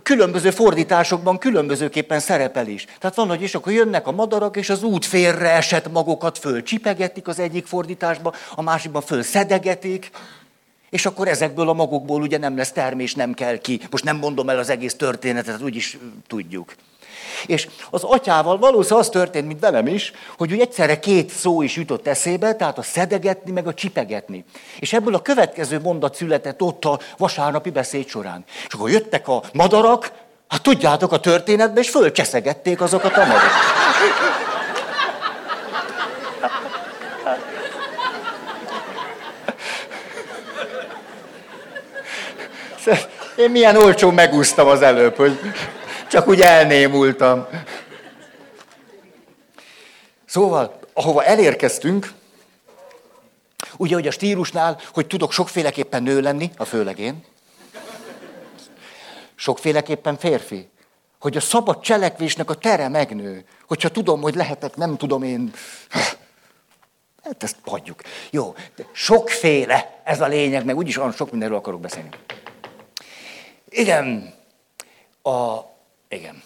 különböző 0.04 0.52
fordításokban 0.52 1.38
különbözőképpen 1.38 2.20
szerepel 2.20 2.68
is. 2.68 2.86
Tehát 3.00 3.16
van, 3.16 3.28
hogy 3.28 3.42
és 3.42 3.56
akkor 3.56 3.74
jönnek 3.74 4.08
a 4.08 4.12
madarak, 4.12 4.56
és 4.58 4.70
az 4.70 4.84
út 4.84 5.06
félre 5.06 5.50
esett 5.50 5.92
magukat 5.92 6.38
föl 6.38 6.64
csipegetik 6.64 7.28
az 7.28 7.40
egyik 7.40 7.66
fordításban, 7.66 8.34
a 8.56 8.62
másikban 8.62 9.02
föl 9.02 9.22
szedegetik, 9.22 10.10
és 10.90 11.06
akkor 11.06 11.28
ezekből 11.28 11.70
a 11.70 11.74
magukból 11.74 12.22
ugye 12.22 12.38
nem 12.38 12.58
lesz 12.58 12.72
termés, 12.72 13.16
nem 13.16 13.34
kell 13.34 13.58
ki. 13.58 13.82
Most 13.90 14.04
nem 14.04 14.18
mondom 14.18 14.50
el 14.50 14.60
az 14.60 14.70
egész 14.70 14.96
történetet, 14.96 15.62
úgyis 15.62 15.98
tudjuk. 16.28 16.76
És 17.46 17.68
az 17.90 18.04
atyával 18.04 18.58
valószínűleg 18.58 19.04
az 19.04 19.10
történt, 19.10 19.48
mint 19.48 19.60
velem 19.60 19.88
is, 19.88 20.12
hogy 20.38 20.54
úgy 20.54 20.60
egyszerre 20.60 21.00
két 21.00 21.30
szó 21.30 21.62
is 21.62 21.76
jutott 21.76 22.08
eszébe, 22.08 22.54
tehát 22.54 22.78
a 22.78 22.82
szedegetni, 22.82 23.52
meg 23.52 23.68
a 23.68 23.74
csipegetni. 23.74 24.46
És 24.80 24.94
ebből 24.94 25.16
a 25.16 25.22
következő 25.22 25.80
mondat 25.80 26.16
született 26.16 26.62
ott 26.62 26.86
a 26.86 27.00
vasárnapi 27.18 27.70
beszéd 27.70 28.08
során. 28.08 28.44
És 28.68 28.74
akkor 28.74 28.90
jöttek 28.90 29.28
a 29.28 29.44
madarak, 29.54 30.12
hát 30.48 30.62
tudjátok 30.62 31.12
a 31.12 31.20
történetbe, 31.20 31.80
és 31.80 31.90
fölcseszegették 31.90 32.82
azokat 32.82 33.18
a 33.18 33.26
madarak. 33.26 33.52
Én 43.36 43.52
milyen 43.52 43.76
olcsó 43.76 44.12
megúsztam 44.12 44.68
az 44.68 44.82
előbb, 44.82 45.16
hogy 45.16 45.40
csak 46.10 46.28
úgy 46.28 46.42
elnémultam. 46.42 47.48
Szóval, 50.26 50.80
ahova 50.94 51.24
elérkeztünk, 51.24 52.14
ugye, 53.78 53.94
hogy 53.94 54.08
a 54.08 54.12
stílusnál, 54.12 54.80
hogy 54.94 55.08
tudok 55.08 55.32
sokféleképpen 55.32 56.04
nő 56.04 56.22
lenni, 56.22 56.52
a 56.58 56.66
főleg 56.66 57.00
én, 57.00 57.26
sokféleképpen 59.36 60.18
férfi. 60.18 60.70
Hogy 61.20 61.38
a 61.38 61.40
szabad 61.40 61.80
cselekvésnek 61.80 62.50
a 62.50 62.54
tere 62.54 62.88
megnő. 62.88 63.46
Hogyha 63.68 63.90
tudom, 63.90 64.22
hogy 64.22 64.36
lehetek, 64.36 64.76
nem 64.76 64.98
tudom 64.98 65.24
én... 65.24 65.54
Hát 67.24 67.44
ezt 67.44 67.56
hagyjuk. 67.66 68.02
Jó, 68.30 68.56
de 68.76 68.86
sokféle 68.92 70.02
ez 70.04 70.22
a 70.22 70.28
lényeg, 70.28 70.66
meg 70.66 70.78
úgyis 70.78 70.98
olyan 70.98 71.12
sok 71.12 71.32
mindenről 71.32 71.58
akarok 71.58 71.80
beszélni. 71.80 72.10
Igen, 73.70 74.34
a 75.24 75.60
igen. 76.10 76.44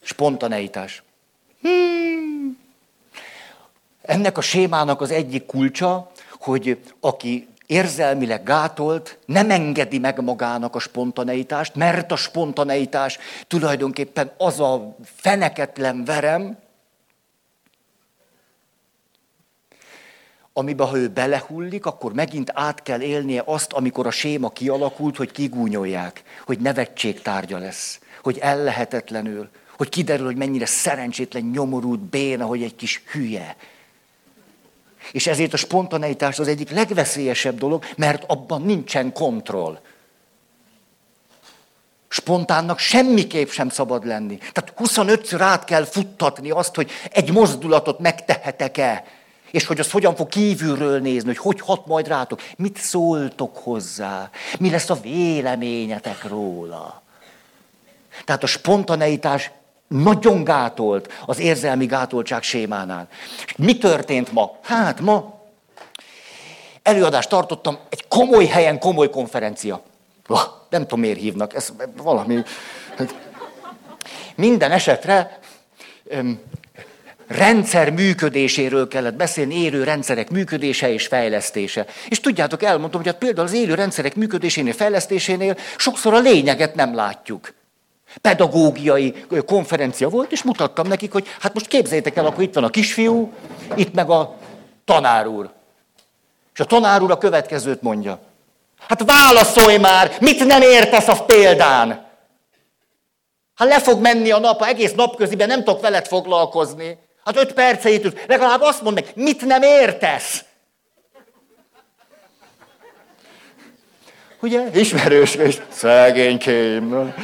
Spontaneitás. 0.00 1.02
Hmm. 1.60 2.58
Ennek 4.02 4.38
a 4.38 4.40
sémának 4.40 5.00
az 5.00 5.10
egyik 5.10 5.46
kulcsa, 5.46 6.10
hogy 6.38 6.80
aki 7.00 7.48
érzelmileg 7.66 8.42
gátolt, 8.42 9.18
nem 9.26 9.50
engedi 9.50 9.98
meg 9.98 10.20
magának 10.22 10.74
a 10.74 10.78
spontaneitást, 10.78 11.74
mert 11.74 12.12
a 12.12 12.16
spontaneitás 12.16 13.18
tulajdonképpen 13.46 14.32
az 14.38 14.60
a 14.60 14.96
feneketlen 15.04 16.04
verem, 16.04 16.58
amiben 20.52 20.86
ha 20.86 20.96
ő 20.96 21.08
belehullik, 21.08 21.86
akkor 21.86 22.12
megint 22.12 22.50
át 22.54 22.82
kell 22.82 23.00
élnie 23.00 23.42
azt, 23.44 23.72
amikor 23.72 24.06
a 24.06 24.10
séma 24.10 24.50
kialakult, 24.50 25.16
hogy 25.16 25.30
kigúnyolják, 25.30 26.22
hogy 26.46 26.58
nevetség 26.58 27.22
tárgya 27.22 27.58
lesz, 27.58 28.00
hogy 28.22 28.38
ellehetetlenül, 28.38 29.48
hogy 29.76 29.88
kiderül, 29.88 30.26
hogy 30.26 30.36
mennyire 30.36 30.66
szerencsétlen, 30.66 31.42
nyomorult, 31.42 32.00
béna, 32.00 32.44
hogy 32.44 32.62
egy 32.62 32.76
kis 32.76 33.02
hülye. 33.10 33.56
És 35.12 35.26
ezért 35.26 35.52
a 35.52 35.56
spontaneitás 35.56 36.38
az 36.38 36.48
egyik 36.48 36.70
legveszélyesebb 36.70 37.58
dolog, 37.58 37.84
mert 37.96 38.24
abban 38.26 38.62
nincsen 38.62 39.12
kontroll. 39.12 39.80
Spontánnak 42.08 42.78
semmiképp 42.78 43.48
sem 43.48 43.68
szabad 43.68 44.06
lenni. 44.06 44.38
Tehát 44.52 44.72
25-ször 44.78 45.38
át 45.40 45.64
kell 45.64 45.84
futtatni 45.84 46.50
azt, 46.50 46.74
hogy 46.74 46.90
egy 47.10 47.32
mozdulatot 47.32 47.98
megtehetek-e, 47.98 49.04
és 49.50 49.64
hogy 49.64 49.80
az 49.80 49.90
hogyan 49.90 50.14
fog 50.16 50.28
kívülről 50.28 51.00
nézni, 51.00 51.28
hogy 51.28 51.38
hogy 51.38 51.60
hat 51.60 51.86
majd 51.86 52.08
rátok, 52.08 52.40
mit 52.56 52.78
szóltok 52.78 53.56
hozzá, 53.56 54.30
mi 54.58 54.70
lesz 54.70 54.90
a 54.90 55.00
véleményetek 55.00 56.28
róla. 56.28 57.02
Tehát 58.24 58.42
a 58.42 58.46
spontaneitás 58.46 59.50
nagyon 59.88 60.44
gátolt 60.44 61.12
az 61.26 61.38
érzelmi 61.38 61.86
gátoltság 61.86 62.42
sémánál. 62.42 63.08
Mi 63.56 63.78
történt 63.78 64.32
ma? 64.32 64.58
Hát 64.62 65.00
ma 65.00 65.40
előadást 66.82 67.28
tartottam 67.28 67.78
egy 67.88 68.08
komoly 68.08 68.46
helyen, 68.46 68.78
komoly 68.78 69.10
konferencia. 69.10 69.82
Nem 70.68 70.82
tudom, 70.82 71.00
miért 71.00 71.18
hívnak, 71.18 71.54
ez 71.54 71.72
valami... 71.96 72.42
Minden 74.34 74.70
esetre 74.70 75.38
rendszer 77.30 77.90
működéséről 77.90 78.88
kellett 78.88 79.14
beszélni, 79.14 79.54
élő 79.54 79.84
rendszerek 79.84 80.30
működése 80.30 80.92
és 80.92 81.06
fejlesztése. 81.06 81.86
És 82.08 82.20
tudjátok, 82.20 82.62
elmondom, 82.62 83.00
hogy 83.00 83.10
hát 83.10 83.18
például 83.18 83.46
az 83.46 83.52
élő 83.52 83.74
rendszerek 83.74 84.14
működésénél, 84.14 84.72
fejlesztésénél 84.72 85.56
sokszor 85.76 86.14
a 86.14 86.18
lényeget 86.18 86.74
nem 86.74 86.94
látjuk. 86.94 87.52
Pedagógiai 88.20 89.24
konferencia 89.46 90.08
volt, 90.08 90.32
és 90.32 90.42
mutattam 90.42 90.86
nekik, 90.86 91.12
hogy 91.12 91.26
hát 91.40 91.54
most 91.54 91.66
képzeljétek 91.66 92.16
el, 92.16 92.26
akkor 92.26 92.42
itt 92.42 92.54
van 92.54 92.64
a 92.64 92.70
kisfiú, 92.70 93.32
itt 93.74 93.94
meg 93.94 94.10
a 94.10 94.36
tanár 94.84 95.26
úr. 95.26 95.50
És 96.54 96.60
a 96.60 96.64
tanár 96.64 97.02
úr 97.02 97.10
a 97.10 97.18
következőt 97.18 97.82
mondja. 97.82 98.20
Hát 98.88 99.02
válaszolj 99.04 99.76
már, 99.76 100.16
mit 100.20 100.46
nem 100.46 100.62
értesz 100.62 101.08
a 101.08 101.24
példán? 101.24 102.06
Hát 103.54 103.68
le 103.68 103.80
fog 103.80 104.00
menni 104.00 104.30
a 104.30 104.38
nap, 104.38 104.62
egész 104.62 104.92
napköziben 104.92 105.48
nem 105.48 105.64
tudok 105.64 105.80
veled 105.80 106.06
foglalkozni. 106.06 106.98
Hát 107.30 107.44
öt 107.44 107.52
perceit, 107.52 108.24
legalább 108.26 108.60
azt 108.60 108.82
mondd 108.82 108.94
meg, 108.94 109.10
mit 109.14 109.46
nem 109.46 109.62
értesz? 109.62 110.44
Ugye? 114.40 114.66
Ismerős, 114.74 115.34
és 115.34 115.58
szegénykém. 115.68 117.14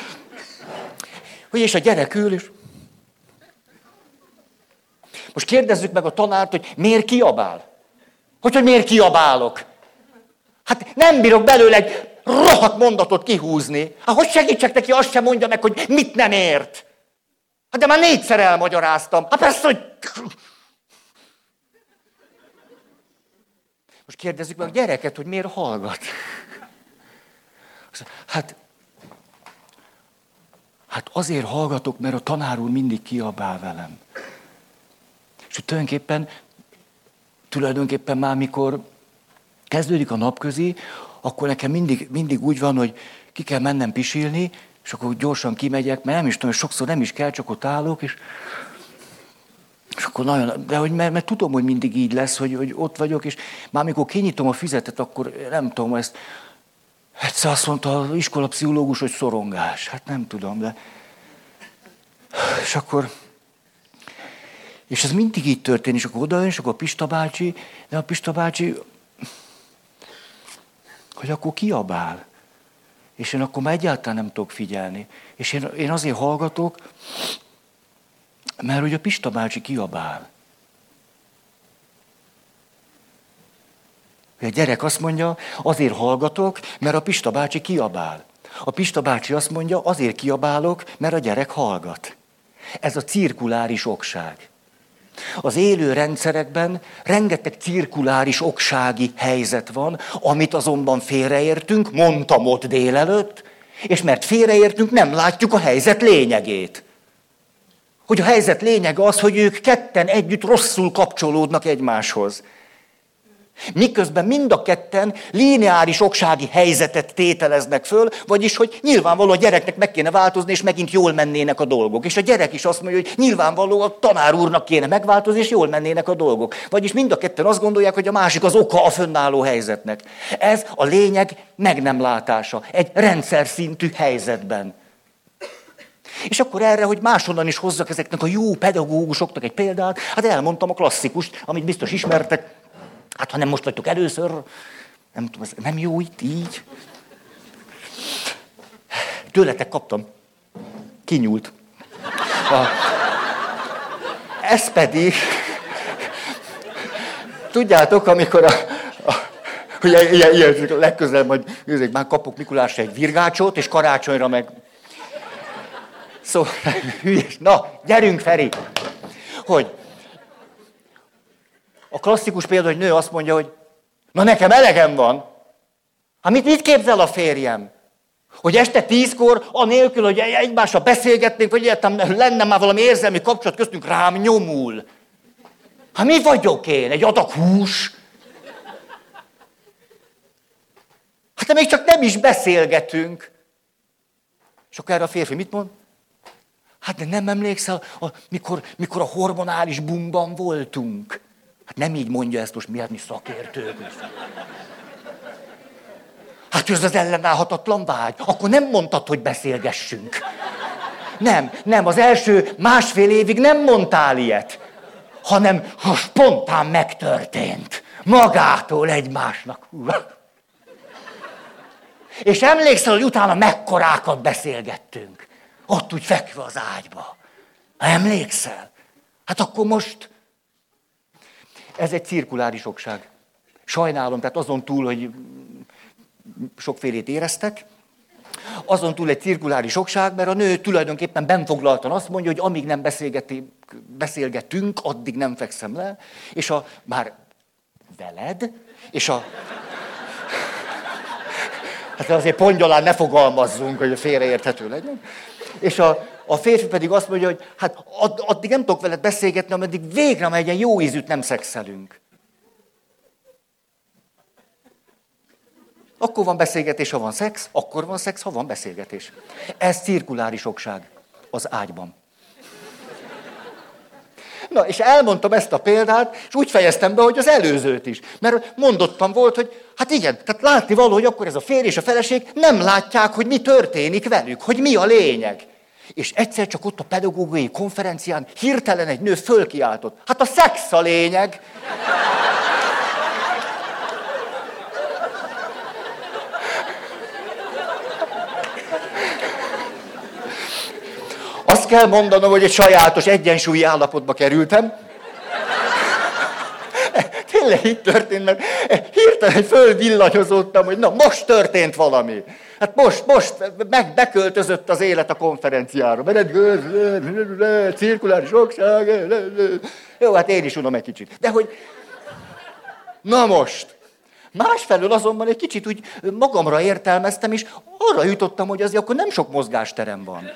Hogy 1.51 1.61
és 1.61 1.75
a 1.75 1.79
gyerek 1.79 2.15
ül, 2.15 2.33
és... 2.33 2.51
Most 5.33 5.47
kérdezzük 5.47 5.93
meg 5.93 6.05
a 6.05 6.11
tanárt, 6.11 6.51
hogy 6.51 6.73
miért 6.77 7.05
kiabál? 7.05 7.65
Hogy, 8.41 8.55
hogy 8.55 8.65
miért 8.65 8.87
kiabálok? 8.87 9.65
Hát 10.65 10.95
nem 10.95 11.21
bírok 11.21 11.45
belőle 11.45 11.77
egy 11.77 12.09
rohadt 12.25 12.79
mondatot 12.79 13.23
kihúzni. 13.23 13.95
Hát 14.05 14.17
hogy 14.17 14.29
segítsek 14.29 14.75
neki, 14.75 14.93
azt 14.93 15.13
sem 15.13 15.23
mondja 15.23 15.47
meg, 15.47 15.63
hogy 15.63 15.85
mit 15.89 16.15
nem 16.15 16.33
ért. 16.33 16.86
Hát 17.77 17.85
de 17.85 17.95
már 17.95 18.01
négyszer 18.01 18.41
elmagyaráztam. 18.41 19.27
Hát 19.31 19.39
persze, 19.39 19.61
hogy... 19.61 19.85
Most 24.05 24.19
kérdezzük 24.19 24.57
meg 24.57 24.69
a 24.69 24.71
gyereket, 24.71 25.17
hogy 25.17 25.27
miért 25.27 25.53
hallgat. 25.53 25.99
Hát, 28.27 28.55
hát 30.87 31.11
azért 31.13 31.47
hallgatok, 31.47 31.99
mert 31.99 32.15
a 32.15 32.19
tanár 32.19 32.59
úr 32.59 32.71
mindig 32.71 33.03
kiabál 33.03 33.59
velem. 33.59 33.99
És 35.49 35.63
tulajdonképpen, 35.65 36.29
tulajdonképpen 37.49 38.19
már 38.19 38.37
mikor 38.37 38.81
kezdődik 39.69 40.11
a 40.11 40.17
napközi, 40.17 40.77
akkor 41.21 41.49
nekem 41.49 41.71
mindig, 41.71 42.09
mindig 42.11 42.43
úgy 42.43 42.59
van, 42.59 42.77
hogy 42.77 42.99
ki 43.33 43.43
kell 43.43 43.61
mennem 43.61 43.93
pisilni, 43.93 44.51
és 44.87 44.93
akkor 44.93 45.17
gyorsan 45.17 45.55
kimegyek, 45.55 46.05
mert 46.05 46.19
nem 46.19 46.27
is 46.27 46.37
tudom, 46.37 46.55
sokszor 46.55 46.87
nem 46.87 47.01
is 47.01 47.13
kell, 47.13 47.31
csak 47.31 47.51
ott 47.51 47.65
állok, 47.65 48.03
és, 48.03 48.17
és 49.97 50.05
akkor 50.05 50.25
nagyon, 50.25 50.67
de 50.67 50.77
hogy 50.77 50.91
mert, 50.91 51.13
mert 51.13 51.27
tudom, 51.27 51.53
hogy 51.53 51.65
mindig 51.65 51.97
így 51.97 52.13
lesz, 52.13 52.37
hogy, 52.37 52.55
hogy 52.55 52.73
ott 52.77 52.97
vagyok, 52.97 53.25
és 53.25 53.37
már 53.71 53.83
amikor 53.83 54.05
kinyitom 54.05 54.49
a 54.49 54.53
füzetet, 54.53 54.99
akkor 54.99 55.47
nem 55.51 55.71
tudom 55.71 55.95
ezt, 55.95 56.17
egyszer 57.21 57.51
azt 57.51 57.67
mondta 57.67 58.01
az 58.01 58.17
iskolapszichológus, 58.17 58.99
hogy 58.99 59.11
szorongás. 59.11 59.89
Hát 59.89 60.07
nem 60.07 60.27
tudom, 60.27 60.59
de... 60.59 60.77
És 62.63 62.77
akkor... 62.77 63.11
És 64.87 65.05
ez 65.05 65.13
mindig 65.13 65.47
így 65.47 65.63
történik, 65.63 66.01
és 66.01 66.07
akkor 66.07 66.23
oda 66.23 66.47
és 66.47 66.59
akkor 66.59 66.73
a 66.73 66.77
Pista 66.77 67.07
bácsi, 67.07 67.55
de 67.89 67.97
a 67.97 68.03
Pista 68.03 68.33
bácsi 68.33 68.75
hogy 71.15 71.31
akkor 71.31 71.53
kiabál. 71.53 72.25
És 73.17 73.33
én 73.33 73.41
akkor 73.41 73.63
már 73.63 73.75
egyáltalán 73.75 74.17
nem 74.17 74.33
tudok 74.33 74.51
figyelni. 74.51 75.07
És 75.35 75.53
én, 75.53 75.63
én 75.77 75.91
azért 75.91 76.17
hallgatok, 76.17 76.77
mert 78.63 78.81
hogy 78.81 78.95
a 78.95 78.99
Pista 78.99 79.31
bácsi 79.31 79.61
kiabál. 79.61 80.29
A 84.41 84.47
gyerek 84.47 84.83
azt 84.83 85.01
mondja, 85.01 85.37
azért 85.63 85.97
hallgatok, 85.97 86.61
mert 86.81 86.95
a 86.95 87.03
Pista 87.03 87.31
bácsi 87.31 87.61
kiabál. 87.61 88.25
A 88.65 88.71
Pista 88.71 89.01
bácsi 89.01 89.33
azt 89.33 89.51
mondja, 89.51 89.81
azért 89.81 90.17
kiabálok, 90.17 90.85
mert 90.99 91.15
a 91.15 91.19
gyerek 91.19 91.51
hallgat. 91.51 92.17
Ez 92.81 92.97
a 92.97 93.05
cirkuláris 93.05 93.87
okság. 93.87 94.49
Az 95.41 95.57
élő 95.57 95.93
rendszerekben 95.93 96.81
rengeteg 97.05 97.55
cirkuláris 97.61 98.43
oksági 98.43 99.11
helyzet 99.17 99.71
van, 99.73 99.99
amit 100.21 100.55
azonban 100.55 101.01
félreértünk, 101.01 101.93
mondtam 101.93 102.47
ott 102.47 102.67
délelőtt, 102.67 103.43
és 103.83 104.03
mert 104.03 104.25
félreértünk, 104.25 104.91
nem 104.91 105.15
látjuk 105.15 105.53
a 105.53 105.59
helyzet 105.59 106.03
lényegét. 106.03 106.85
Hogy 108.07 108.21
a 108.21 108.25
helyzet 108.25 108.63
lényege 108.63 109.03
az, 109.03 109.21
hogy 109.21 109.37
ők 109.37 109.61
ketten 109.61 110.07
együtt 110.07 110.45
rosszul 110.45 110.93
kapcsolódnak 110.93 111.65
egymáshoz. 111.65 112.43
Miközben 113.75 114.25
mind 114.25 114.53
a 114.53 114.63
ketten 114.63 115.15
lineáris 115.31 116.01
oksági 116.01 116.49
helyzetet 116.51 117.15
tételeznek 117.15 117.85
föl, 117.85 118.09
vagyis, 118.27 118.57
hogy 118.57 118.79
nyilvánvaló 118.83 119.31
a 119.31 119.37
gyereknek 119.37 119.77
meg 119.77 119.91
kéne 119.91 120.11
változni, 120.11 120.53
és 120.53 120.63
megint 120.63 120.91
jól 120.91 121.13
mennének 121.13 121.61
a 121.61 121.65
dolgok. 121.65 122.05
És 122.05 122.17
a 122.17 122.21
gyerek 122.21 122.53
is 122.53 122.65
azt 122.65 122.83
mondja, 122.83 123.01
hogy 123.01 123.13
nyilvánvaló 123.17 123.81
a 123.81 123.99
tanár 123.99 124.35
úrnak 124.35 124.65
kéne 124.65 124.87
megváltozni, 124.87 125.41
és 125.41 125.51
jól 125.51 125.69
mennének 125.69 126.09
a 126.09 126.15
dolgok. 126.15 126.55
Vagyis 126.71 126.93
mind 126.93 127.13
a 127.13 127.19
ketten 127.19 127.47
azt 127.47 127.61
gondolják, 127.61 127.95
hogy 127.95 128.09
a 128.09 128.13
másik 128.13 128.45
az 128.45 128.55
oka 128.55 128.85
a 128.85 128.91
fönnálló 128.91 129.41
helyzetnek. 129.41 130.01
Ez 130.39 130.65
a 130.75 130.85
lényeg 130.85 131.37
meg 131.57 131.83
nem 131.83 132.01
látása 132.01 132.63
egy 132.73 132.91
rendszer 132.95 133.47
szintű 133.47 133.91
helyzetben. 133.95 134.75
És 136.29 136.41
akkor 136.41 136.63
erre, 136.63 136.85
hogy 136.85 136.99
máshonnan 137.03 137.47
is 137.47 137.57
hozzak 137.57 137.91
ezeknek 137.91 138.23
a 138.23 138.27
jó 138.27 138.55
pedagógusoknak 138.55 139.45
egy 139.45 139.53
példát, 139.53 139.99
hát 139.99 140.25
elmondtam 140.25 140.71
a 140.71 140.75
klasszikust, 140.75 141.43
amit 141.45 141.65
biztos 141.65 141.93
ismertek, 141.93 142.55
Hát 143.19 143.31
ha 143.31 143.37
nem 143.37 143.49
most 143.49 143.65
vagytok 143.65 143.87
először, 143.87 144.31
nem 145.15 145.27
tudom, 145.27 145.43
ez 145.43 145.65
nem 145.65 145.79
jó 145.79 146.01
itt 146.01 146.23
így. 146.23 146.63
Tőletek 149.31 149.69
kaptam. 149.69 150.07
Kinyúlt. 151.05 151.53
A, 152.51 152.67
ez 154.43 154.73
pedig, 154.73 155.15
tudjátok, 157.51 158.07
amikor 158.07 158.45
a, 158.45 158.53
ugye 159.83 160.11
ilyen, 160.13 160.35
ilyen, 160.35 160.79
legközelebb 160.79 161.27
majd 161.27 161.57
nézzék, 161.65 161.93
már 161.93 162.07
kapok 162.07 162.37
Mikulásra 162.37 162.83
egy 162.83 162.95
virgácsot, 162.95 163.57
és 163.57 163.69
karácsonyra 163.69 164.29
meg... 164.29 164.49
Szóval. 166.21 166.53
Na, 167.39 167.67
gyerünk, 167.85 168.21
Feri! 168.21 168.49
Hogy 169.45 169.75
a 171.91 171.99
klasszikus 171.99 172.47
példa, 172.47 172.69
hogy 172.69 172.79
nő 172.79 172.95
azt 172.95 173.13
mondja, 173.13 173.35
hogy 173.35 173.53
na 174.13 174.23
nekem 174.23 174.51
elegem 174.51 174.95
van. 174.95 175.25
Hát 176.23 176.33
mit, 176.33 176.45
mit 176.45 176.63
képzel 176.63 177.01
a 177.01 177.07
férjem? 177.07 177.71
Hogy 178.37 178.57
este 178.57 178.83
tízkor, 178.83 179.49
anélkül, 179.53 180.03
hogy 180.05 180.19
egymással 180.19 180.81
beszélgetnénk, 180.81 181.51
vagy 181.51 181.65
értem, 181.65 181.97
lenne 181.97 182.45
már 182.45 182.59
valami 182.59 182.81
érzelmi 182.81 183.21
kapcsolat 183.21 183.57
köztünk, 183.57 183.87
rám 183.87 184.15
nyomul. 184.15 184.85
Hát 185.95 186.07
mi 186.07 186.23
vagyok 186.23 186.67
én? 186.67 186.91
Egy 186.91 187.05
adag 187.05 187.31
hús? 187.31 187.95
Hát 191.35 191.47
de 191.47 191.53
még 191.53 191.67
csak 191.67 191.85
nem 191.85 192.03
is 192.03 192.17
beszélgetünk. 192.17 193.31
És 194.71 194.79
akkor 194.79 194.95
erre 194.95 195.05
a 195.05 195.09
férfi 195.09 195.35
mit 195.35 195.53
mond? 195.53 195.69
Hát 196.79 196.97
de 196.97 197.05
nem 197.05 197.29
emlékszel, 197.29 197.83
a, 198.01 198.07
mikor, 198.29 198.63
mikor 198.77 199.01
a 199.01 199.05
hormonális 199.05 199.81
bumban 199.81 200.35
voltunk. 200.35 201.21
Hát 201.67 201.77
nem 201.77 201.95
így 201.95 202.09
mondja 202.09 202.41
ezt 202.41 202.55
most 202.55 202.69
miért 202.69 202.91
mi 202.91 202.99
szakértők. 202.99 203.77
Hát 206.51 206.71
ez 206.71 206.85
az 206.85 206.95
ellenállhatatlan 206.95 207.85
vágy. 207.85 208.15
Akkor 208.19 208.49
nem 208.49 208.69
mondtad, 208.71 209.07
hogy 209.07 209.21
beszélgessünk. 209.21 210.19
Nem, 211.19 211.51
nem, 211.65 211.87
az 211.87 211.99
első 211.99 212.55
másfél 212.59 213.11
évig 213.11 213.41
nem 213.41 213.63
mondtál 213.63 214.19
ilyet, 214.19 214.61
hanem 215.23 215.73
ha 215.79 215.95
spontán 215.95 216.67
megtörtént. 216.67 217.83
Magától 218.05 218.91
egymásnak. 218.91 219.69
És 222.23 222.43
emlékszel, 222.43 222.93
hogy 222.93 223.05
utána 223.05 223.35
mekkorákat 223.35 224.21
beszélgettünk. 224.21 225.27
Ott 225.67 225.93
úgy 225.93 226.05
fekve 226.05 226.43
az 226.43 226.61
ágyba. 226.77 227.17
Emlékszel? 227.79 228.71
Hát 229.25 229.41
akkor 229.41 229.67
most 229.67 230.11
ez 231.77 231.93
egy 231.93 232.05
cirkuláris 232.05 232.67
okság. 232.67 233.09
Sajnálom, 233.65 234.21
tehát 234.21 234.37
azon 234.37 234.65
túl, 234.65 234.85
hogy 234.85 235.11
sokfélét 236.57 237.09
éreztek, 237.09 237.65
azon 238.65 238.95
túl 238.95 239.09
egy 239.09 239.21
cirkuláris 239.21 239.77
okság, 239.77 240.15
mert 240.15 240.29
a 240.29 240.35
nő 240.35 240.57
tulajdonképpen 240.57 241.27
benfoglaltan 241.27 241.91
azt 241.91 242.09
mondja, 242.09 242.31
hogy 242.31 242.41
amíg 242.41 242.65
nem 242.65 242.83
beszélgetünk, 243.87 244.81
addig 244.83 245.17
nem 245.17 245.37
fekszem 245.37 245.75
le, 245.75 245.99
és 246.33 246.51
a 246.51 246.67
már 246.85 247.13
veled, 247.97 248.51
és 248.91 249.09
a 249.09 249.25
Hát 251.97 252.11
azért 252.11 252.37
pongyolán 252.37 252.83
ne 252.83 252.95
fogalmazzunk, 252.95 253.79
hogy 253.79 253.99
félreérthető 253.99 254.69
legyen. 254.69 255.01
És 255.59 255.79
a, 255.79 256.07
a 256.27 256.37
férfi 256.37 256.67
pedig 256.67 256.91
azt 256.91 257.09
mondja, 257.09 257.29
hogy 257.29 257.41
hát 257.57 257.85
addig 258.17 258.51
nem 258.51 258.65
tudok 258.65 258.81
veled 258.81 259.01
beszélgetni, 259.01 259.55
ameddig 259.55 259.93
végre 259.93 260.29
már 260.29 260.39
egy 260.39 260.47
ilyen 260.47 260.59
jó 260.59 260.81
ízűt 260.81 261.07
nem 261.07 261.23
szexelünk. 261.23 262.01
Akkor 265.99 266.25
van 266.25 266.37
beszélgetés, 266.37 266.91
ha 266.91 266.99
van 266.99 267.13
szex, 267.13 267.49
akkor 267.53 267.87
van 267.87 267.99
szex, 267.99 268.23
ha 268.23 268.31
van 268.31 268.47
beszélgetés. 268.47 269.13
Ez 269.59 269.83
cirkuláris 269.83 270.45
okság 270.45 270.89
az 271.31 271.53
ágyban. 271.53 271.95
Na, 274.49 274.67
és 274.67 274.79
elmondtam 274.79 275.33
ezt 275.33 275.53
a 275.53 275.59
példát, 275.59 276.17
és 276.29 276.35
úgy 276.35 276.51
fejeztem 276.51 276.95
be, 276.95 277.03
hogy 277.03 277.19
az 277.19 277.29
előzőt 277.29 277.87
is. 277.87 278.01
Mert 278.21 278.57
mondottam 278.57 279.13
volt, 279.13 279.35
hogy 279.35 279.63
hát 279.77 279.91
igen, 279.91 280.19
tehát 280.25 280.43
látni 280.43 280.75
való, 280.75 280.93
hogy 280.93 281.05
akkor 281.05 281.27
ez 281.27 281.35
a 281.35 281.41
férj 281.41 281.67
és 281.67 281.77
a 281.77 281.83
feleség 281.83 282.31
nem 282.35 282.61
látják, 282.61 283.13
hogy 283.13 283.27
mi 283.27 283.41
történik 283.41 284.09
velük, 284.09 284.43
hogy 284.43 284.59
mi 284.59 284.75
a 284.75 284.85
lényeg. 284.85 285.47
És 285.95 286.13
egyszer 286.15 286.47
csak 286.47 286.65
ott 286.65 286.81
a 286.81 286.85
pedagógiai 286.85 287.51
konferencián 287.51 288.27
hirtelen 288.39 288.89
egy 288.89 289.01
nő 289.01 289.15
fölkiáltott. 289.15 289.99
Hát 290.07 290.21
a 290.21 290.25
szex 290.25 290.73
a 290.73 290.81
lényeg. 290.81 291.41
Azt 301.45 301.67
kell 301.69 301.87
mondanom, 301.87 302.31
hogy 302.31 302.45
egy 302.45 302.53
sajátos 302.53 303.07
egyensúlyi 303.07 303.65
állapotba 303.65 304.13
kerültem. 304.13 304.73
Tényleg 307.47 307.67
így 307.67 307.81
történt, 307.81 308.25
mert 308.25 308.43
hirtelen 308.95 309.43
fölvillanyozottam, 309.43 310.65
hogy 310.65 310.79
na 310.79 310.91
most 310.91 311.27
történt 311.27 311.75
valami. 311.75 312.25
Hát 312.59 312.75
most, 312.75 313.07
most 313.07 313.35
meg, 313.71 313.95
beköltözött 313.95 314.71
az 314.71 314.81
élet 314.81 315.11
a 315.11 315.15
konferenciára. 315.15 316.03
Cirkuláris 317.77 318.33
okság. 318.33 319.07
Jó, 319.99 320.13
hát 320.13 320.29
én 320.29 320.45
is 320.45 320.57
unom 320.57 320.75
egy 320.75 320.83
kicsit. 320.83 321.11
De 321.21 321.31
hogy, 321.31 321.49
na 323.01 323.27
most, 323.27 323.75
Másfelől 324.33 324.93
azonban 324.93 325.29
egy 325.29 325.37
kicsit 325.37 325.67
úgy 325.67 325.81
magamra 326.13 326.61
értelmeztem, 326.61 327.33
és 327.33 327.47
arra 327.79 328.05
jutottam, 328.05 328.49
hogy 328.49 328.63
azért 328.63 328.83
akkor 328.83 328.95
nem 328.95 329.11
sok 329.11 329.33
mozgásterem 329.33 330.05
van. 330.05 330.31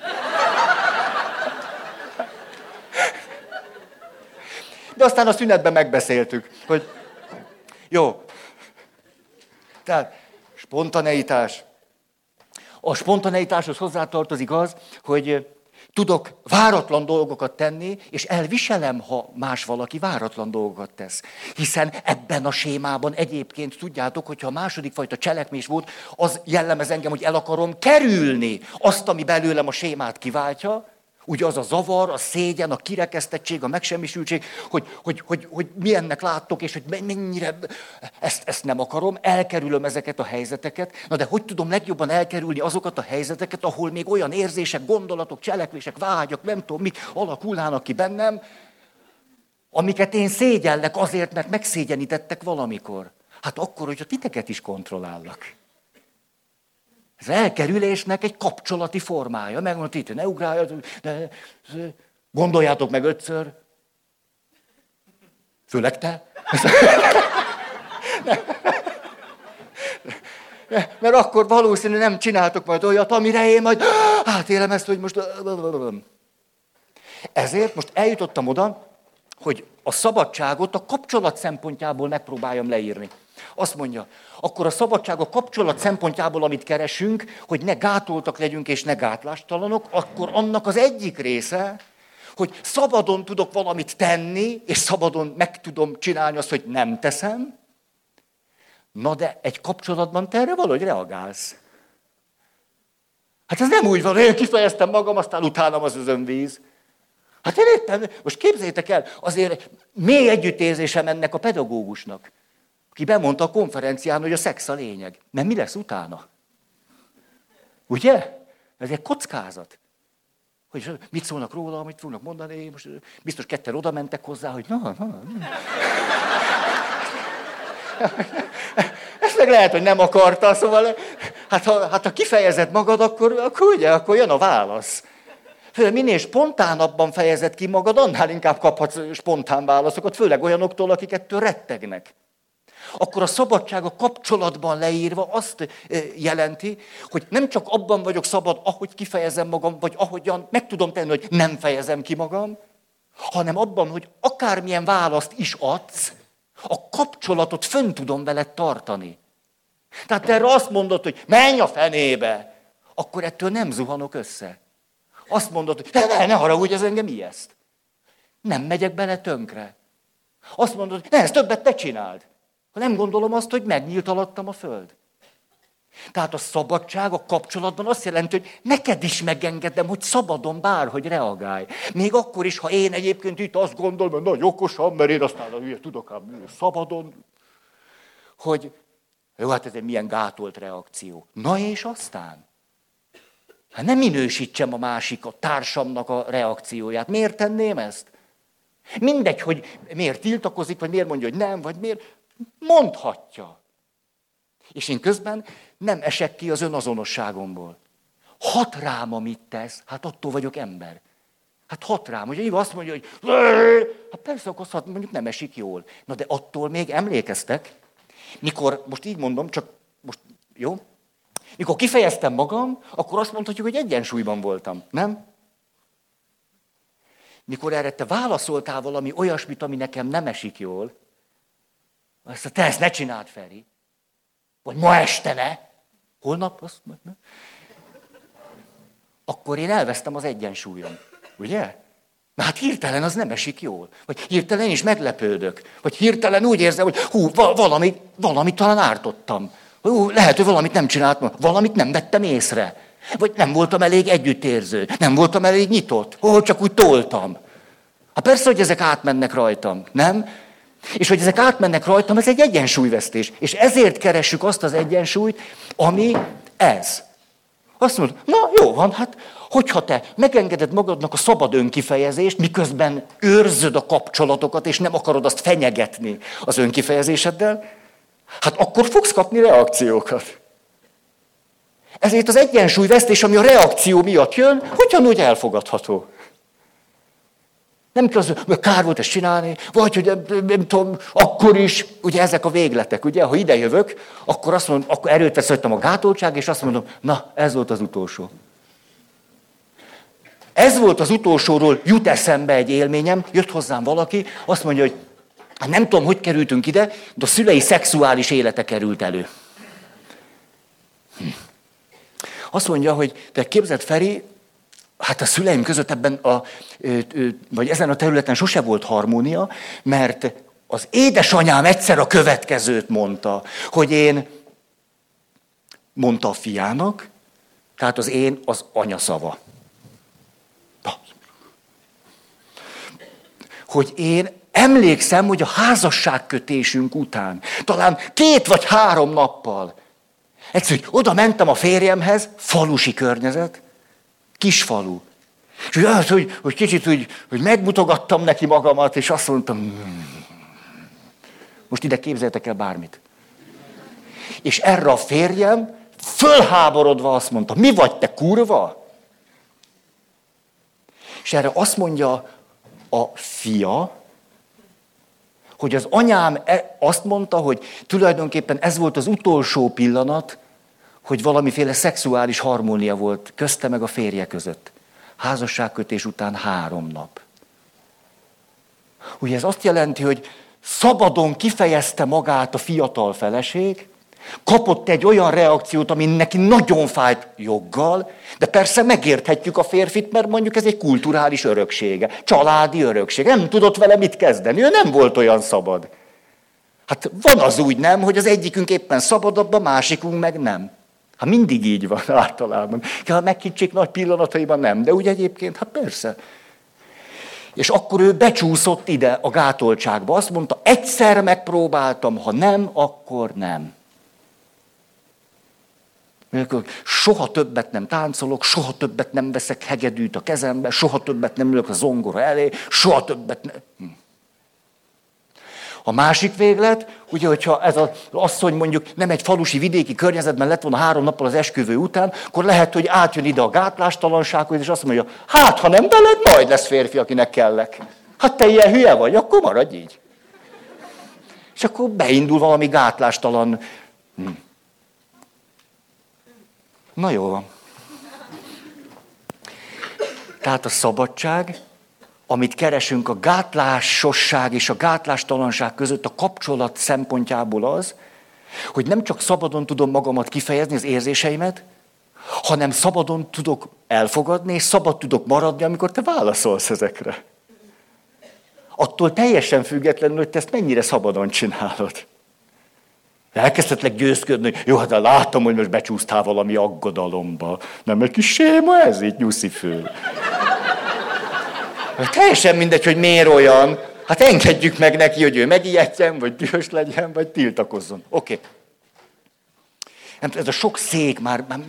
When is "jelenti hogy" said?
146.17-147.27, 178.05-178.61, 379.65-380.29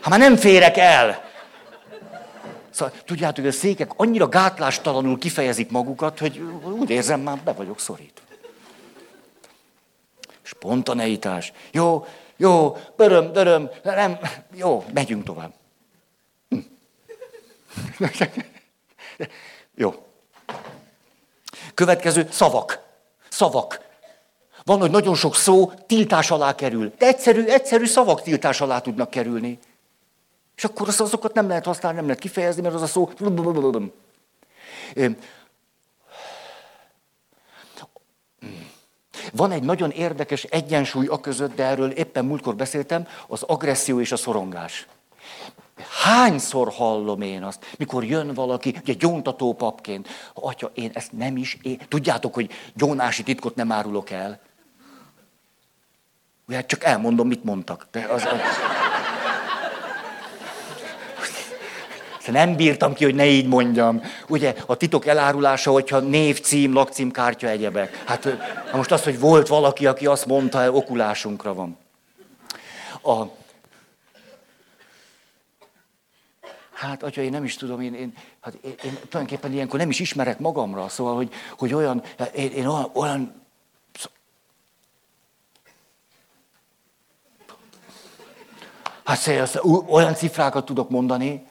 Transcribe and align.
ha 0.00 0.08
már 0.08 0.18
nem 0.18 0.36
férek 0.36 0.76
el. 0.76 1.26
Szóval 2.70 2.94
tudjátok, 3.04 3.44
hogy 3.44 3.54
a 3.54 3.58
székek 3.58 3.90
annyira 3.96 4.28
gátlástalanul 4.28 5.18
kifejezik 5.18 5.70
magukat, 5.70 6.18
hogy 6.18 6.42
úgy 6.78 6.90
érzem, 6.90 7.20
már 7.20 7.38
be 7.38 7.52
vagyok 7.52 7.80
szorítva. 7.80 8.24
Spontaneitás. 10.42 11.52
Jó, 11.70 12.06
jó, 12.36 12.76
öröm, 12.96 13.30
öröm, 13.34 13.70
nem, 13.82 14.18
jó, 14.54 14.84
megyünk 14.94 15.24
tovább. 15.24 15.52
Jó. 19.74 20.06
Következő 21.74 22.28
szavak. 22.30 22.82
Szavak. 23.28 23.86
Van, 24.64 24.80
hogy 24.80 24.90
nagyon 24.90 25.14
sok 25.14 25.34
szó 25.34 25.72
tiltás 25.86 26.30
alá 26.30 26.54
kerül. 26.54 26.92
De 26.98 27.06
egyszerű, 27.06 27.44
egyszerű 27.44 27.86
szavak 27.86 28.22
tiltás 28.22 28.60
alá 28.60 28.80
tudnak 28.80 29.10
kerülni. 29.10 29.58
És 30.56 30.64
akkor 30.64 30.88
az 30.88 31.00
azokat 31.00 31.34
nem 31.34 31.48
lehet 31.48 31.64
használni, 31.64 31.96
nem 31.96 32.06
lehet 32.06 32.20
kifejezni, 32.20 32.62
mert 32.62 32.74
az 32.74 32.82
a 32.82 32.86
szó... 32.86 33.10
Van 39.32 39.52
egy 39.52 39.62
nagyon 39.62 39.90
érdekes 39.90 40.44
egyensúly 40.44 41.06
a 41.06 41.20
között, 41.20 41.54
de 41.54 41.64
erről 41.64 41.90
éppen 41.90 42.24
múltkor 42.24 42.56
beszéltem, 42.56 43.08
az 43.26 43.42
agresszió 43.42 44.00
és 44.00 44.12
a 44.12 44.16
szorongás. 44.16 44.86
Hányszor 46.02 46.72
hallom 46.72 47.20
én 47.20 47.42
azt, 47.42 47.74
mikor 47.78 48.04
jön 48.04 48.34
valaki, 48.34 48.74
ugye 48.80 48.92
gyóntató 48.92 49.54
papként, 49.54 50.08
atya, 50.34 50.70
én 50.74 50.90
ezt 50.94 51.12
nem 51.12 51.36
is, 51.36 51.58
én... 51.62 51.78
tudjátok, 51.88 52.34
hogy 52.34 52.50
gyónási 52.74 53.22
titkot 53.22 53.54
nem 53.54 53.72
árulok 53.72 54.10
el. 54.10 54.40
Ugye, 56.48 56.66
csak 56.66 56.84
elmondom, 56.84 57.26
mit 57.26 57.44
mondtak. 57.44 57.86
De 57.90 58.06
az, 58.10 58.24
az... 58.24 58.40
Nem 62.30 62.56
bírtam 62.56 62.94
ki, 62.94 63.04
hogy 63.04 63.14
ne 63.14 63.26
így 63.26 63.46
mondjam. 63.46 64.02
Ugye 64.28 64.54
a 64.66 64.76
titok 64.76 65.06
elárulása, 65.06 65.70
hogyha 65.70 65.98
név, 65.98 66.40
cím, 66.40 66.74
lakcím, 66.74 67.10
kártya, 67.10 67.48
egyebek. 67.48 68.02
Hát 68.06 68.28
most 68.72 68.90
az, 68.90 69.04
hogy 69.04 69.18
volt 69.18 69.48
valaki, 69.48 69.86
aki 69.86 70.06
azt 70.06 70.26
mondta, 70.26 70.72
okulásunkra 70.72 71.54
van. 71.54 71.78
A, 73.02 73.22
Hát, 76.78 77.02
atya, 77.02 77.22
én 77.22 77.30
nem 77.30 77.44
is 77.44 77.56
tudom, 77.56 77.80
én, 77.80 77.94
én, 77.94 78.12
hát 78.40 78.54
én, 78.54 78.74
én 78.84 78.92
tulajdonképpen 79.08 79.52
ilyenkor 79.52 79.78
nem 79.78 79.90
is 79.90 80.00
ismerek 80.00 80.38
magamra, 80.38 80.88
szóval, 80.88 81.14
hogy, 81.14 81.32
hogy 81.58 81.74
olyan, 81.74 82.02
én, 82.34 82.50
én 82.50 82.66
olyan, 82.66 82.90
olyan 82.92 83.46
Hát 89.04 89.18
széles, 89.18 89.54
olyan 89.86 90.14
cifrákat 90.14 90.64
tudok 90.64 90.90
mondani, 90.90 91.46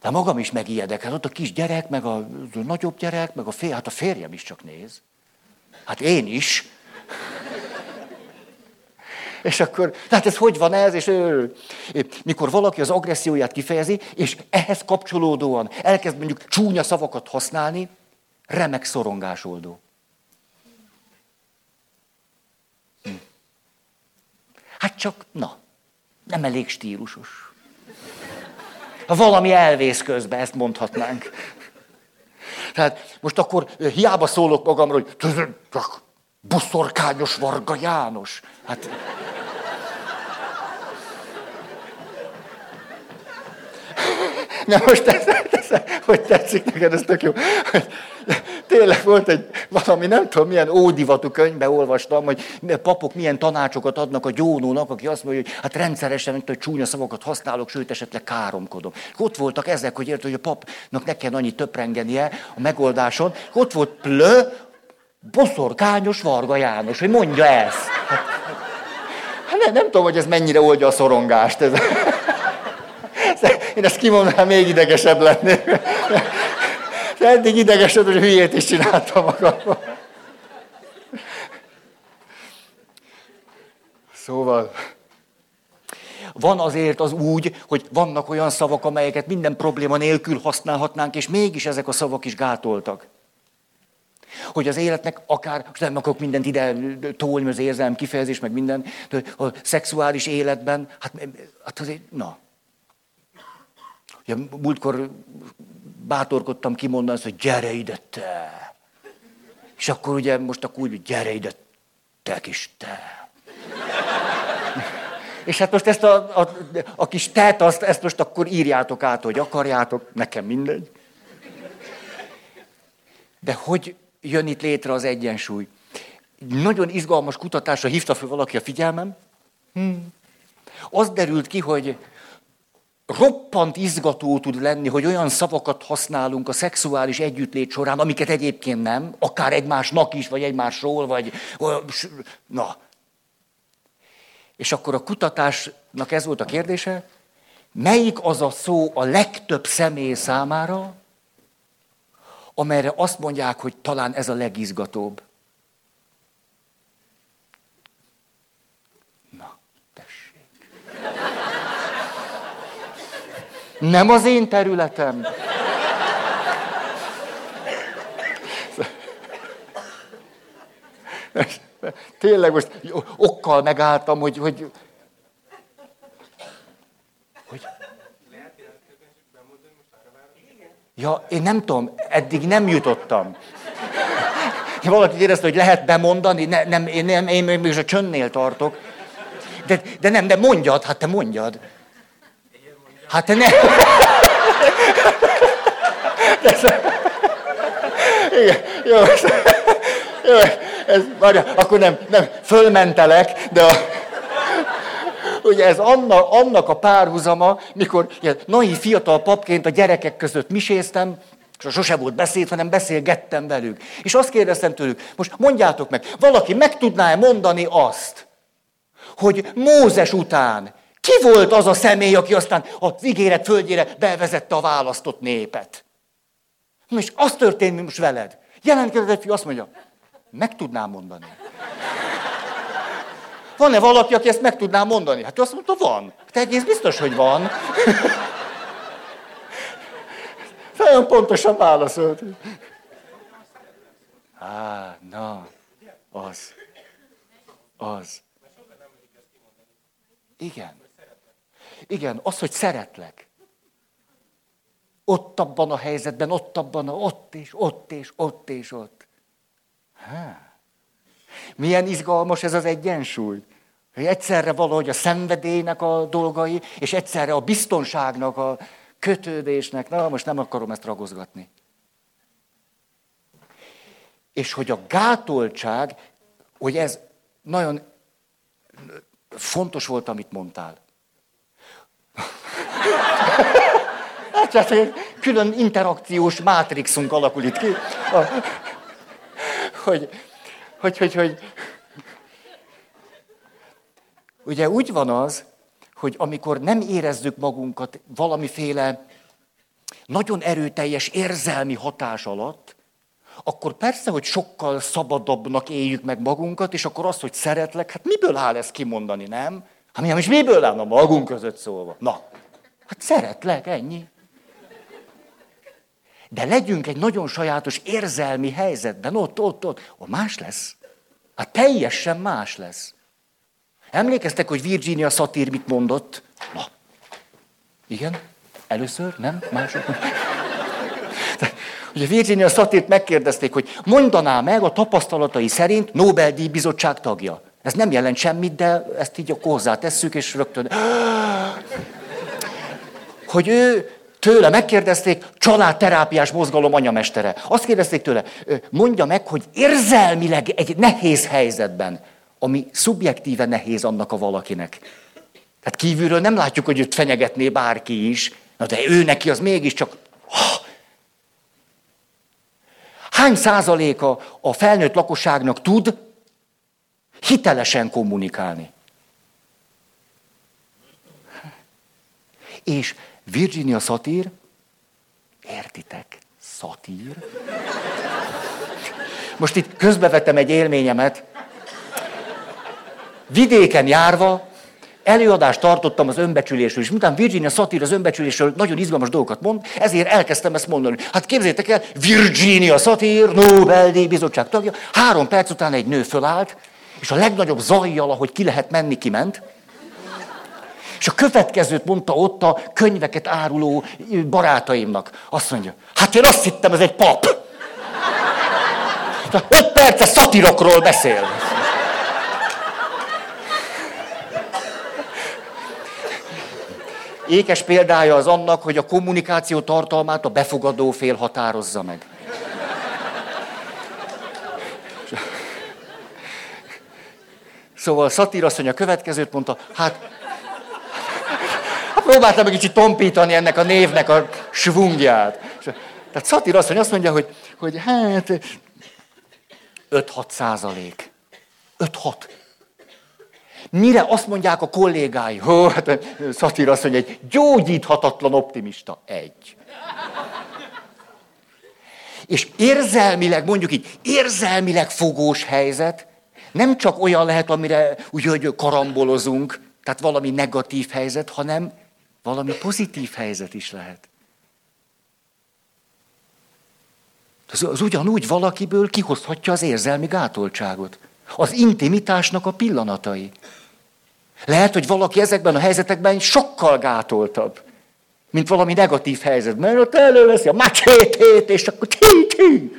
de 0.00 0.10
magam 0.10 0.38
is 0.38 0.50
megijedek. 0.50 1.02
Hát 1.02 1.12
ott 1.12 1.24
a 1.24 1.28
kis 1.28 1.52
gyerek, 1.52 1.88
meg 1.88 2.04
a 2.04 2.28
nagyobb 2.52 2.98
gyerek, 2.98 3.34
meg 3.34 3.46
a 3.46 3.50
fér, 3.50 3.72
hát 3.72 3.86
a 3.86 3.90
férjem 3.90 4.32
is 4.32 4.42
csak 4.42 4.64
néz. 4.64 5.02
Hát 5.84 6.00
én 6.00 6.26
is. 6.26 6.68
És 9.44 9.60
akkor, 9.60 9.94
tehát 10.08 10.26
ez 10.26 10.36
hogy 10.36 10.58
van 10.58 10.72
ez? 10.72 10.94
És 10.94 11.10
mikor 12.24 12.50
valaki 12.50 12.80
az 12.80 12.90
agresszióját 12.90 13.52
kifejezi, 13.52 14.00
és 14.14 14.36
ehhez 14.50 14.84
kapcsolódóan 14.84 15.70
elkezd 15.82 16.16
mondjuk 16.16 16.44
csúnya 16.44 16.82
szavakat 16.82 17.28
használni, 17.28 17.88
remek 18.46 18.84
szorongásoldó. 18.84 19.80
Hát 24.78 24.96
csak, 24.96 25.26
na, 25.32 25.58
nem 26.26 26.44
elég 26.44 26.68
stílusos. 26.68 27.52
Ha 29.06 29.14
valami 29.14 29.52
elvész 29.52 30.02
közben, 30.02 30.40
ezt 30.40 30.54
mondhatnánk. 30.54 31.30
Tehát 32.74 33.18
most 33.20 33.38
akkor 33.38 33.68
hiába 33.94 34.26
szólok 34.26 34.64
magamról, 34.64 35.02
hogy 35.02 35.16
buszorkányos 36.48 37.36
Varga 37.36 37.76
János. 37.80 38.40
Hát 38.66 38.88
Na 44.66 44.82
most 44.86 45.06
ez, 45.06 45.26
ez, 45.50 45.80
hogy 46.04 46.20
tetszik 46.20 46.64
neked, 46.64 46.92
ez 46.92 47.02
tök 47.06 47.22
jó. 47.22 47.32
Tényleg 48.66 49.04
volt 49.04 49.28
egy 49.28 49.46
valami, 49.68 50.06
nem 50.06 50.28
tudom, 50.28 50.48
milyen 50.48 50.68
ódivatú 50.68 51.30
könyvbe 51.30 51.70
olvastam, 51.70 52.24
hogy 52.24 52.44
papok 52.82 53.14
milyen 53.14 53.38
tanácsokat 53.38 53.98
adnak 53.98 54.26
a 54.26 54.30
gyónónak, 54.30 54.90
aki 54.90 55.06
azt 55.06 55.24
mondja, 55.24 55.42
hogy 55.42 55.52
hát 55.62 55.74
rendszeresen, 55.74 56.32
mint 56.32 56.48
hogy 56.48 56.58
csúnya 56.58 56.84
szavakat 56.84 57.22
használok, 57.22 57.68
sőt 57.68 57.90
esetleg 57.90 58.24
káromkodom. 58.24 58.92
Ott 59.16 59.36
voltak 59.36 59.68
ezek, 59.68 59.96
hogy 59.96 60.08
érted, 60.08 60.22
hogy 60.22 60.34
a 60.34 60.38
papnak 60.38 61.04
ne 61.04 61.16
kell 61.16 61.34
annyi 61.34 61.50
töprengenie 61.50 62.30
a 62.56 62.60
megoldáson. 62.60 63.32
Ott 63.52 63.72
volt 63.72 63.90
plö, 63.90 64.40
boszorkányos 65.30 66.20
Varga 66.20 66.56
János, 66.56 66.98
hogy 66.98 67.10
mondja 67.10 67.44
ezt. 67.44 67.88
Hát, 69.48 69.58
nem, 69.64 69.72
nem 69.72 69.84
tudom, 69.84 70.02
hogy 70.02 70.16
ez 70.16 70.26
mennyire 70.26 70.60
oldja 70.60 70.86
a 70.86 70.90
szorongást. 70.90 71.60
Ez. 71.60 71.72
Én 73.74 73.84
ezt 73.84 73.96
kimondanám, 73.96 74.46
még 74.46 74.68
idegesebb 74.68 75.20
lennék. 75.20 75.64
De 77.18 77.28
eddig 77.28 77.56
idegesebb, 77.56 78.04
hogy 78.04 78.16
hülyét 78.16 78.52
is 78.52 78.64
csináltam 78.64 79.24
magamban. 79.24 79.78
Szóval, 84.14 84.72
van 86.32 86.60
azért 86.60 87.00
az 87.00 87.12
úgy, 87.12 87.56
hogy 87.68 87.86
vannak 87.92 88.28
olyan 88.28 88.50
szavak, 88.50 88.84
amelyeket 88.84 89.26
minden 89.26 89.56
probléma 89.56 89.96
nélkül 89.96 90.40
használhatnánk, 90.42 91.16
és 91.16 91.28
mégis 91.28 91.66
ezek 91.66 91.88
a 91.88 91.92
szavak 91.92 92.24
is 92.24 92.34
gátoltak. 92.34 93.06
Hogy 94.52 94.68
az 94.68 94.76
életnek 94.76 95.20
akár, 95.26 95.64
most 95.66 95.80
nem 95.80 95.96
akarok 95.96 96.18
mindent 96.18 96.46
ide 96.46 96.74
tolni, 97.16 97.48
az 97.48 97.58
érzelem 97.58 97.94
kifejezés, 97.94 98.40
meg 98.40 98.52
minden, 98.52 98.84
de 99.08 99.22
a 99.38 99.44
szexuális 99.62 100.26
életben, 100.26 100.88
hát, 101.00 101.12
hát 101.64 101.80
azért, 101.80 102.10
na, 102.10 102.38
Ugye 104.26 104.34
múltkor 104.60 105.10
bátorkodtam 106.06 106.74
kimondani 106.74 107.16
azt, 107.16 107.22
hogy 107.22 107.36
gyere 107.36 107.72
ide 107.72 107.98
te. 108.10 108.50
És 109.76 109.88
akkor 109.88 110.14
ugye 110.14 110.38
most 110.38 110.64
akkor 110.64 110.82
úgy, 110.82 110.90
hogy 110.90 111.02
gyere 111.02 111.32
ide 111.32 111.50
te 112.22 112.40
kis 112.40 112.70
te. 112.76 113.28
És 115.44 115.58
hát 115.58 115.70
most 115.70 115.86
ezt 115.86 116.02
a, 116.02 116.40
a, 116.40 116.56
a 116.96 117.08
kis 117.08 117.28
tett, 117.28 117.60
azt, 117.60 117.82
ezt 117.82 118.02
most 118.02 118.20
akkor 118.20 118.46
írjátok 118.46 119.02
át, 119.02 119.22
hogy 119.22 119.38
akarjátok, 119.38 120.14
nekem 120.14 120.44
mindegy. 120.44 120.90
De 123.40 123.52
hogy 123.52 123.96
jön 124.24 124.46
itt 124.46 124.62
létre 124.62 124.92
az 124.92 125.04
egyensúly? 125.04 125.68
Nagyon 126.48 126.88
izgalmas 126.88 127.36
kutatásra 127.36 127.88
hívta 127.88 128.14
fel 128.14 128.28
valaki 128.28 128.56
a 128.56 128.60
figyelmem. 128.60 129.16
Hmm. 129.72 130.12
Az 130.90 131.10
derült 131.10 131.46
ki, 131.46 131.58
hogy 131.58 131.96
roppant 133.06 133.76
izgató 133.76 134.38
tud 134.38 134.62
lenni, 134.62 134.88
hogy 134.88 135.06
olyan 135.06 135.28
szavakat 135.28 135.82
használunk 135.82 136.48
a 136.48 136.52
szexuális 136.52 137.20
együttlét 137.20 137.70
során, 137.70 137.98
amiket 137.98 138.28
egyébként 138.28 138.82
nem, 138.82 139.14
akár 139.18 139.52
egymásnak 139.52 140.14
is, 140.14 140.28
vagy 140.28 140.42
egymásról, 140.42 141.06
vagy... 141.06 141.32
Na. 142.46 142.76
És 144.56 144.72
akkor 144.72 144.94
a 144.94 145.02
kutatásnak 145.02 146.12
ez 146.12 146.24
volt 146.24 146.40
a 146.40 146.44
kérdése, 146.44 147.08
melyik 147.72 148.18
az 148.22 148.42
a 148.42 148.50
szó 148.50 148.90
a 148.94 149.04
legtöbb 149.04 149.66
személy 149.66 150.14
számára, 150.14 150.94
amelyre 152.54 152.92
azt 152.96 153.18
mondják, 153.18 153.60
hogy 153.60 153.76
talán 153.76 154.14
ez 154.14 154.28
a 154.28 154.34
legizgatóbb. 154.34 155.22
Nem 163.78 164.10
az 164.10 164.24
én 164.24 164.48
területem. 164.48 165.26
Tényleg 172.18 172.52
most 172.52 172.70
okkal 173.16 173.62
megálltam, 173.62 174.20
hogy, 174.20 174.38
hogy... 174.38 174.70
Ja, 180.96 181.24
én 181.28 181.42
nem 181.42 181.60
tudom, 181.60 181.94
eddig 182.08 182.46
nem 182.46 182.68
jutottam. 182.68 183.36
Valaki 184.82 185.20
érezte, 185.20 185.46
hogy 185.46 185.56
lehet 185.56 185.84
bemondani, 185.84 186.44
ne, 186.44 186.64
nem, 186.64 186.86
én, 186.86 187.04
nem, 187.04 187.26
én 187.26 187.44
még 187.44 187.78
a 187.78 187.84
csöndnél 187.84 188.30
tartok. 188.30 188.76
De, 189.66 189.80
de 190.00 190.08
nem, 190.08 190.26
de 190.26 190.36
mondjad, 190.36 190.84
hát 190.84 190.96
te 190.96 191.06
mondjad. 191.06 191.58
Hát 193.08 193.24
te 193.24 193.34
ne... 193.34 193.46
Igen, 198.42 198.56
jó, 198.84 198.96
jó, 200.24 200.36
ez, 200.86 201.02
várja, 201.18 201.44
akkor 201.56 201.78
nem, 201.78 201.98
nem, 202.08 202.28
fölmentelek, 202.42 203.30
de 203.52 203.62
a, 203.62 203.70
ugye 205.44 205.66
ez 205.66 205.78
annak, 205.78 206.26
annak 206.30 206.68
a 206.68 206.76
párhuzama, 206.76 207.58
mikor 207.74 208.06
ilyen, 208.20 208.38
naiv 208.46 208.76
fiatal 208.78 209.22
papként 209.22 209.66
a 209.66 209.70
gyerekek 209.70 210.16
között 210.16 210.50
miséztem, 210.50 211.16
és 211.64 211.72
sose 211.72 211.96
volt 211.96 212.14
beszéd, 212.14 212.48
hanem 212.48 212.70
beszélgettem 212.70 213.48
velük. 213.48 213.82
És 214.02 214.14
azt 214.14 214.28
kérdeztem 214.28 214.74
tőlük, 214.74 215.00
most 215.16 215.38
mondjátok 215.38 215.90
meg, 215.90 216.04
valaki 216.18 216.54
meg 216.54 216.78
tudná-e 216.78 217.16
mondani 217.16 217.66
azt, 217.70 218.26
hogy 219.16 219.46
Mózes 219.54 220.12
után 220.12 220.74
ki 221.00 221.12
volt 221.22 221.52
az 221.52 221.66
a 221.66 221.74
személy, 221.74 222.14
aki 222.14 222.34
aztán 222.34 222.64
az 222.78 222.92
ígéret 223.02 223.44
földjére 223.44 223.86
bevezette 223.98 224.54
a 224.54 224.60
választott 224.60 225.20
népet? 225.20 225.84
És 226.88 227.12
az 227.14 227.32
történt 227.32 227.82
most 227.82 227.98
veled. 227.98 228.38
Jelentkezett 228.62 229.22
fiú, 229.22 229.32
azt 229.32 229.44
mondja, 229.44 229.68
meg 230.30 230.56
tudnám 230.56 230.90
mondani. 230.90 231.26
Van-e 233.56 233.78
valaki, 233.78 234.14
aki 234.14 234.28
ezt 234.28 234.40
meg 234.40 234.56
tudná 234.56 234.84
mondani? 234.84 235.22
Hát 235.24 235.38
ő 235.38 235.42
azt 235.42 235.52
mondta, 235.52 235.74
van. 235.78 236.12
Te 236.30 236.40
egész 236.40 236.64
biztos, 236.64 236.98
hogy 236.98 237.14
van. 237.14 237.48
Nagyon 240.78 241.06
pontosan 241.06 241.56
válaszolt. 241.56 242.22
Á, 244.38 244.98
na, 245.10 245.48
az. 246.10 246.54
Az. 247.76 248.22
Igen. 250.36 250.82
Igen, 251.86 252.20
az, 252.22 252.38
hogy 252.38 252.50
szeretlek. 252.50 253.28
Ott 255.04 255.40
abban 255.40 255.70
a 255.70 255.76
helyzetben, 255.76 256.30
ott 256.30 256.56
abban, 256.56 256.88
a, 256.88 256.92
ott 256.92 257.34
és 257.34 257.50
ott 257.52 257.92
és 257.92 258.12
ott 258.16 258.50
és 258.50 258.72
ott. 258.72 259.06
Há. 259.94 260.53
Milyen 261.56 261.86
izgalmas 261.86 262.42
ez 262.42 262.54
az 262.54 262.64
egyensúly. 262.64 263.42
Hogy 263.94 264.06
egyszerre 264.06 264.52
valahogy 264.52 264.88
a 264.88 264.92
szenvedélynek 264.92 265.82
a 265.82 266.04
dolgai, 266.04 266.60
és 266.78 266.92
egyszerre 266.92 267.32
a 267.32 267.40
biztonságnak, 267.40 268.36
a 268.36 268.58
kötődésnek. 268.98 269.88
Na, 269.88 270.08
most 270.08 270.26
nem 270.26 270.38
akarom 270.38 270.70
ezt 270.70 270.84
ragozgatni. 270.84 271.50
És 274.32 274.52
hogy 274.52 274.70
a 274.70 274.80
gátoltság, 274.88 275.96
hogy 276.58 276.76
ez 276.76 276.98
nagyon 277.42 277.80
fontos 279.28 279.86
volt, 279.86 280.08
amit 280.08 280.32
mondtál. 280.32 280.76
Hát 284.32 284.50
csak 284.50 284.70
egy 284.70 284.92
külön 285.20 285.52
interakciós 285.52 286.40
mátrixunk 286.40 287.12
alakul 287.12 287.42
itt 287.42 287.58
ki. 287.58 287.66
Hogy, 289.84 290.08
hogy, 290.84 290.98
hogy, 290.98 291.14
hogy, 291.14 291.38
ugye 294.44 294.68
úgy 294.70 294.92
van 294.92 295.08
az, 295.08 295.44
hogy 295.94 296.14
amikor 296.18 296.60
nem 296.60 296.80
érezzük 296.80 297.36
magunkat 297.36 298.00
valamiféle 298.16 299.06
nagyon 300.06 300.42
erőteljes 300.42 301.08
érzelmi 301.08 301.74
hatás 301.74 302.26
alatt, 302.26 302.76
akkor 303.44 303.72
persze, 303.72 304.10
hogy 304.10 304.24
sokkal 304.24 304.80
szabadabbnak 304.80 305.68
éljük 305.68 306.02
meg 306.02 306.20
magunkat, 306.20 306.72
és 306.72 306.84
akkor 306.84 307.06
az, 307.06 307.20
hogy 307.20 307.34
szeretlek, 307.34 307.90
hát 307.90 308.04
miből 308.04 308.36
áll 308.36 308.56
ez 308.56 308.70
kimondani, 308.70 309.26
nem? 309.26 309.64
Hát 309.92 310.04
mi, 310.04 310.18
és 310.18 310.26
miből 310.26 310.64
áll 310.64 310.78
a 310.78 310.84
magunk 310.84 311.24
között 311.24 311.56
szólva? 311.56 311.96
Na, 311.98 312.20
hát 312.86 313.00
szeretlek, 313.00 313.66
ennyi. 313.66 314.08
De 316.34 316.44
legyünk 316.44 316.86
egy 316.86 316.96
nagyon 316.96 317.28
sajátos 317.28 317.80
érzelmi 317.84 318.50
helyzetben, 318.50 319.16
ott, 319.16 319.40
ott, 319.40 319.64
ott, 319.64 319.92
ott 319.96 320.08
más 320.08 320.38
lesz. 320.38 320.76
Hát 321.36 321.48
teljesen 321.48 322.16
más 322.16 322.56
lesz. 322.56 322.94
Emlékeztek, 323.90 324.48
hogy 324.48 324.62
Virginia 324.62 325.10
Satir 325.10 325.50
mit 325.50 325.66
mondott? 325.66 326.22
Na, 326.54 326.66
igen? 327.86 328.18
Először? 328.66 329.14
Nem? 329.18 329.42
Mások? 329.50 329.82
Ugye 331.94 332.06
Virginia 332.06 332.48
Satirt 332.48 332.88
megkérdezték, 332.88 333.52
hogy 333.52 333.68
mondaná 333.84 334.40
meg 334.40 334.62
a 334.62 334.72
tapasztalatai 334.72 335.48
szerint 335.48 335.92
Nobel-díj 335.92 336.48
bizottság 336.48 337.00
tagja. 337.00 337.42
Ez 337.62 337.72
nem 337.72 337.90
jelent 337.90 338.16
semmit, 338.16 338.54
de 338.54 338.86
ezt 338.98 339.18
így 339.18 339.30
a 339.30 339.78
tesszük, 339.78 340.14
és 340.14 340.34
rögtön... 340.34 340.68
Hogy 343.26 343.48
ő 343.48 343.90
tőle 344.24 344.48
megkérdezték, 344.48 345.24
családterápiás 345.38 346.32
mozgalom 346.32 346.74
anyamestere. 346.74 347.34
Azt 347.48 347.64
kérdezték 347.64 348.02
tőle, 348.02 348.24
mondja 348.70 349.04
meg, 349.04 349.26
hogy 349.26 349.44
érzelmileg 349.52 350.48
egy 350.48 350.76
nehéz 350.76 351.26
helyzetben, 351.26 352.00
ami 352.38 352.66
szubjektíve 352.72 353.44
nehéz 353.44 353.84
annak 353.84 354.12
a 354.12 354.18
valakinek. 354.18 354.78
Tehát 355.32 355.76
kívülről 355.76 356.20
nem 356.20 356.36
látjuk, 356.36 356.66
hogy 356.66 356.78
őt 356.78 356.94
fenyegetné 356.94 357.48
bárki 357.48 358.08
is, 358.08 358.32
na 358.56 358.66
de 358.66 358.86
ő 358.86 359.04
neki 359.04 359.30
az 359.30 359.40
mégiscsak... 359.40 359.96
Hány 363.10 363.34
százaléka 363.34 364.20
a 364.40 364.52
felnőtt 364.52 364.94
lakosságnak 364.94 365.62
tud 365.62 365.96
hitelesen 367.20 367.90
kommunikálni? 367.90 368.70
És 372.62 372.94
Virginia 373.32 373.78
Satir, 373.78 374.30
értitek, 375.48 376.18
Satir? 376.58 377.16
Most 379.36 379.56
itt 379.56 379.76
közbevetem 379.76 380.36
egy 380.36 380.50
élményemet. 380.50 381.22
Vidéken 383.26 383.86
járva 383.86 384.48
előadást 385.02 385.60
tartottam 385.60 386.08
az 386.08 386.18
önbecsülésről, 386.18 386.84
és 386.84 386.90
miután 386.90 387.14
Virginia 387.14 387.48
Satir 387.48 387.82
az 387.82 387.90
önbecsülésről 387.90 388.52
nagyon 388.56 388.78
izgalmas 388.78 389.08
dolgokat 389.08 389.40
mond, 389.40 389.60
ezért 389.78 390.08
elkezdtem 390.08 390.54
ezt 390.54 390.66
mondani. 390.66 390.96
Hát 391.12 391.26
képzeljétek 391.26 391.68
el, 391.68 391.82
Virginia 392.00 392.78
Satir, 392.78 393.28
Nobel-díj 393.28 394.06
bizottság 394.06 394.48
tagja, 394.48 394.72
három 394.92 395.28
perc 395.28 395.50
után 395.50 395.72
egy 395.72 395.86
nő 395.86 396.02
fölállt, 396.02 396.56
és 397.00 397.10
a 397.10 397.14
legnagyobb 397.14 397.58
zajjal, 397.58 398.10
ahogy 398.10 398.32
ki 398.32 398.44
lehet 398.44 398.70
menni, 398.70 398.98
kiment, 398.98 399.42
és 401.04 401.10
a 401.10 401.14
következőt 401.14 401.84
mondta 401.84 402.12
ott 402.12 402.42
a 402.42 402.58
könyveket 402.72 403.28
áruló 403.28 403.84
barátaimnak. 404.30 405.10
Azt 405.30 405.50
mondja, 405.50 405.74
hát 405.94 406.14
én 406.14 406.24
azt 406.24 406.42
hittem, 406.42 406.72
ez 406.72 406.80
egy 406.80 406.94
pap. 406.94 407.26
Öt 409.48 409.72
perces 409.72 410.08
szatirokról 410.08 410.80
beszél. 410.80 411.28
Ékes 417.28 417.62
példája 417.62 418.14
az 418.14 418.26
annak, 418.26 418.62
hogy 418.62 418.76
a 418.76 418.86
kommunikáció 418.86 419.60
tartalmát 419.60 420.24
a 420.24 420.28
befogadó 420.28 420.90
fél 420.90 421.14
határozza 421.16 421.82
meg. 421.82 422.06
Szóval 427.76 428.08
Szatír 428.08 428.42
mondja, 428.42 428.70
a 428.70 428.74
következőt 428.74 429.32
mondta, 429.32 429.56
hát 429.74 430.13
próbáltam 432.02 432.46
egy 432.46 432.52
kicsit 432.52 432.72
tompítani 432.72 433.34
ennek 433.34 433.56
a 433.56 433.62
névnek 433.62 434.08
a 434.08 434.28
svungját. 434.50 435.38
Tehát 436.12 436.28
Szatir 436.28 436.56
azt 436.56 436.68
mondja, 436.68 436.80
azt 436.80 436.90
mondja, 436.90 437.12
hogy, 437.12 437.26
hogy 437.58 437.82
hát 437.84 438.40
5-6 439.90 440.24
százalék. 440.28 441.12
5-6. 441.78 442.14
Mire 443.70 444.04
azt 444.08 444.26
mondják 444.26 444.62
a 444.62 444.68
kollégái, 444.68 445.36
hogy 445.36 445.72
hát 445.72 445.98
Szatir 446.32 446.68
azt 446.68 446.82
mondja, 446.82 447.00
egy 447.00 447.18
gyógyíthatatlan 447.30 448.34
optimista. 448.34 449.02
Egy. 449.06 449.56
És 452.26 452.48
érzelmileg, 452.56 453.44
mondjuk 453.44 453.72
így, 453.72 453.86
érzelmileg 454.02 454.90
fogós 454.90 455.44
helyzet, 455.44 456.06
nem 456.52 456.76
csak 456.76 457.02
olyan 457.02 457.24
lehet, 457.24 457.50
amire 457.50 457.96
úgy, 458.10 458.24
hogy 458.24 458.54
karambolozunk, 458.56 459.60
tehát 459.82 460.00
valami 460.00 460.30
negatív 460.30 460.90
helyzet, 460.90 461.30
hanem 461.30 461.72
valami 462.24 462.52
pozitív 462.52 463.10
helyzet 463.12 463.54
is 463.54 463.70
lehet. 463.70 464.08
Az, 467.52 467.62
az 467.62 467.80
ugyanúgy 467.80 468.26
valakiből 468.26 468.90
kihozhatja 468.90 469.52
az 469.52 469.62
érzelmi 469.62 470.06
gátoltságot. 470.06 470.98
Az 471.36 471.52
intimitásnak 471.52 472.46
a 472.46 472.52
pillanatai. 472.52 473.30
Lehet, 474.46 474.72
hogy 474.72 474.86
valaki 474.86 475.20
ezekben 475.20 475.54
a 475.54 475.58
helyzetekben 475.58 476.18
sokkal 476.18 476.78
gátoltabb, 476.78 477.60
mint 478.30 478.48
valami 478.48 478.72
negatív 478.72 479.20
helyzet. 479.20 479.58
Mert 479.58 479.78
ott 479.78 479.94
előveszi 479.94 480.48
a 480.48 480.52
macsétét, 480.52 481.50
és 481.50 481.68
akkor 481.68 481.88
tí. 481.88 482.72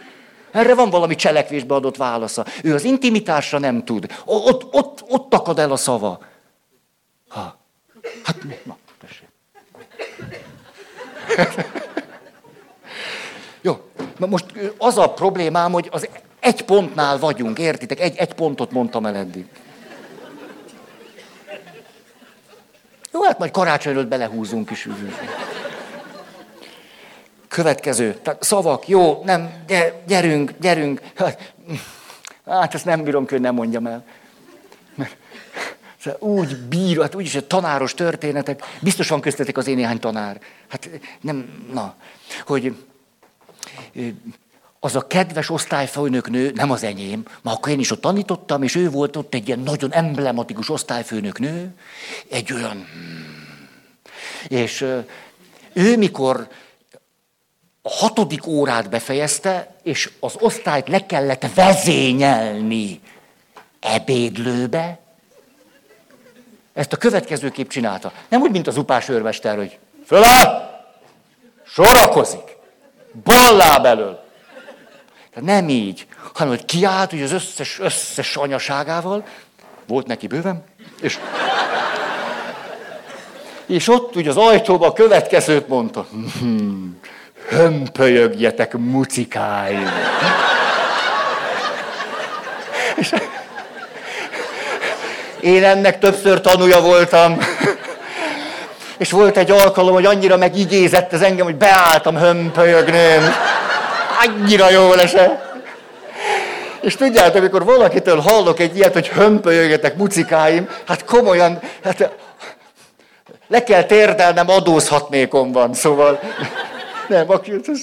Erre 0.52 0.76
van 0.76 0.90
valami 0.90 1.16
cselekvésbe 1.16 1.76
adott 1.76 1.98
válasza. 1.98 2.46
Ő 2.64 2.74
az 2.74 2.84
intimitásra 2.84 3.60
nem 3.60 3.84
tud. 3.84 4.08
Ott, 4.26 4.74
ott, 4.74 5.04
ott 5.08 5.30
takad 5.30 5.60
el 5.60 5.72
a 5.72 5.76
szava. 5.76 6.20
Ha. 7.28 7.58
Hát, 8.24 8.38
na. 8.64 8.78
Jó, 13.62 13.78
na 14.18 14.26
most 14.26 14.46
az 14.78 14.98
a 14.98 15.10
problémám, 15.10 15.72
hogy 15.72 15.90
az 15.92 16.08
egy 16.40 16.62
pontnál 16.62 17.20
vagyunk, 17.20 17.60
értitek? 17.60 18.00
Egy, 18.00 18.18
egy 18.18 18.34
pontot 18.34 18.72
mondtam 18.72 19.06
el 19.06 19.16
eddig. 19.16 19.46
Jó, 23.12 23.24
hát 23.24 23.40
majd 23.40 23.52
karácsonyról 23.52 24.04
belehúzunk 24.04 24.72
is. 24.72 24.88
Következő. 27.48 28.14
Tehát 28.14 28.44
szavak, 28.44 28.88
jó, 28.88 29.22
nem, 29.24 29.66
gyerünk, 30.06 30.52
gyerünk. 30.60 31.02
Hát, 31.16 31.54
hát 32.46 32.74
ezt 32.74 32.86
nem 32.86 33.04
bírom, 33.04 33.26
hogy 33.30 33.42
nem 33.42 33.54
mondjam 33.54 33.88
el. 33.88 34.04
Úgy 36.20 36.58
bír, 36.58 37.02
hát 37.02 37.16
úgyis 37.16 37.36
a 37.36 37.48
tanáros 37.48 37.94
történetek, 37.94 38.64
biztos 38.82 39.10
van 39.10 39.22
köztetek 39.22 39.58
az 39.58 39.68
én 39.68 39.76
néhány 39.76 40.00
tanár. 40.00 40.42
Hát 40.68 40.90
nem, 41.22 41.66
na, 41.74 41.96
hogy 42.46 42.76
az 44.80 44.96
a 44.96 45.08
kedves 45.08 45.50
osztályfőnök 45.50 46.30
nő, 46.30 46.52
nem 46.56 46.72
az 46.72 46.84
enyém, 46.84 47.26
ma 47.42 47.52
akkor 47.52 47.72
én 47.72 47.80
is 47.80 47.92
ott 47.92 48.02
tanítottam, 48.02 48.64
és 48.64 48.76
ő 48.76 48.90
volt 48.90 49.16
ott 49.16 49.34
egy 49.34 49.48
ilyen 49.48 49.60
nagyon 49.60 49.94
emblematikus 49.94 50.70
osztályfőnök 50.70 51.40
nő, 51.40 51.74
egy 52.30 52.54
olyan... 52.54 52.88
Hmm. 52.94 53.36
És 54.48 54.86
ő 55.74 55.98
mikor 55.98 56.48
a 57.82 57.90
hatodik 57.90 58.48
órát 58.48 58.90
befejezte, 58.90 59.76
és 59.84 60.12
az 60.20 60.36
osztályt 60.40 60.88
le 60.88 61.06
kellett 61.06 61.54
vezényelni 61.54 63.00
ebédlőbe, 63.80 65.00
ezt 66.76 66.94
a 66.94 66.98
következőképp 66.98 67.70
csinálta. 67.70 68.12
Nem 68.30 68.42
úgy, 68.42 68.52
mint 68.52 68.68
az 68.68 68.78
upás 68.78 69.10
őrmester, 69.10 69.56
hogy 69.56 69.78
föláll, 70.06 70.84
sorakozik, 71.68 72.58
bal 73.24 73.56
láb 73.56 73.86
elől. 73.86 74.24
Tehát 75.34 75.50
nem 75.50 75.70
így, 75.70 76.08
hanem 76.34 76.54
hogy 76.54 76.66
kiállt, 76.66 77.10
hogy 77.10 77.22
az 77.22 77.32
összes, 77.32 77.80
összes 77.80 78.36
anyaságával, 78.36 79.26
volt 79.88 80.08
neki 80.08 80.28
bőven, 80.28 80.64
és, 81.02 81.20
és 83.66 83.88
ott 83.88 84.16
ugye 84.16 84.30
az 84.30 84.38
ajtóba 84.38 84.88
a 84.88 84.94
következőt 84.94 85.68
mondta. 85.68 86.08
Hmm, 86.40 87.00
hömpölyögjetek, 87.48 88.78
mucikáim. 88.78 89.90
És 92.96 93.14
én 95.40 95.64
ennek 95.64 96.00
többször 96.00 96.42
tanúja 96.42 96.82
voltam. 96.82 97.38
És 98.98 99.12
volt 99.12 99.38
egy 99.38 99.52
alkalom, 99.52 99.94
hogy 99.94 100.06
annyira 100.06 100.38
megigézett 100.38 101.14
ez 101.14 101.22
engem, 101.22 101.46
hogy 101.46 101.56
beálltam 101.56 102.18
hömpölyögném. 102.18 103.34
Annyira 104.26 104.70
jól 104.70 105.00
esett. 105.00 105.54
És 106.82 106.96
tudjátok, 106.96 107.36
amikor 107.36 107.66
valakitől 107.66 108.20
hallok 108.20 108.60
egy 108.60 108.76
ilyet, 108.76 108.94
hogy 108.94 109.08
hömpölyögetek, 109.08 109.96
mucikáim, 109.96 110.70
hát 110.88 111.06
komolyan, 111.06 111.60
hát 111.84 112.10
le 113.48 113.64
kell 113.64 113.84
térdelnem, 113.84 114.50
adózhatnékom 114.50 115.52
van, 115.52 115.74
szóval 115.74 116.20
nem, 117.08 117.28
ez, 117.68 117.82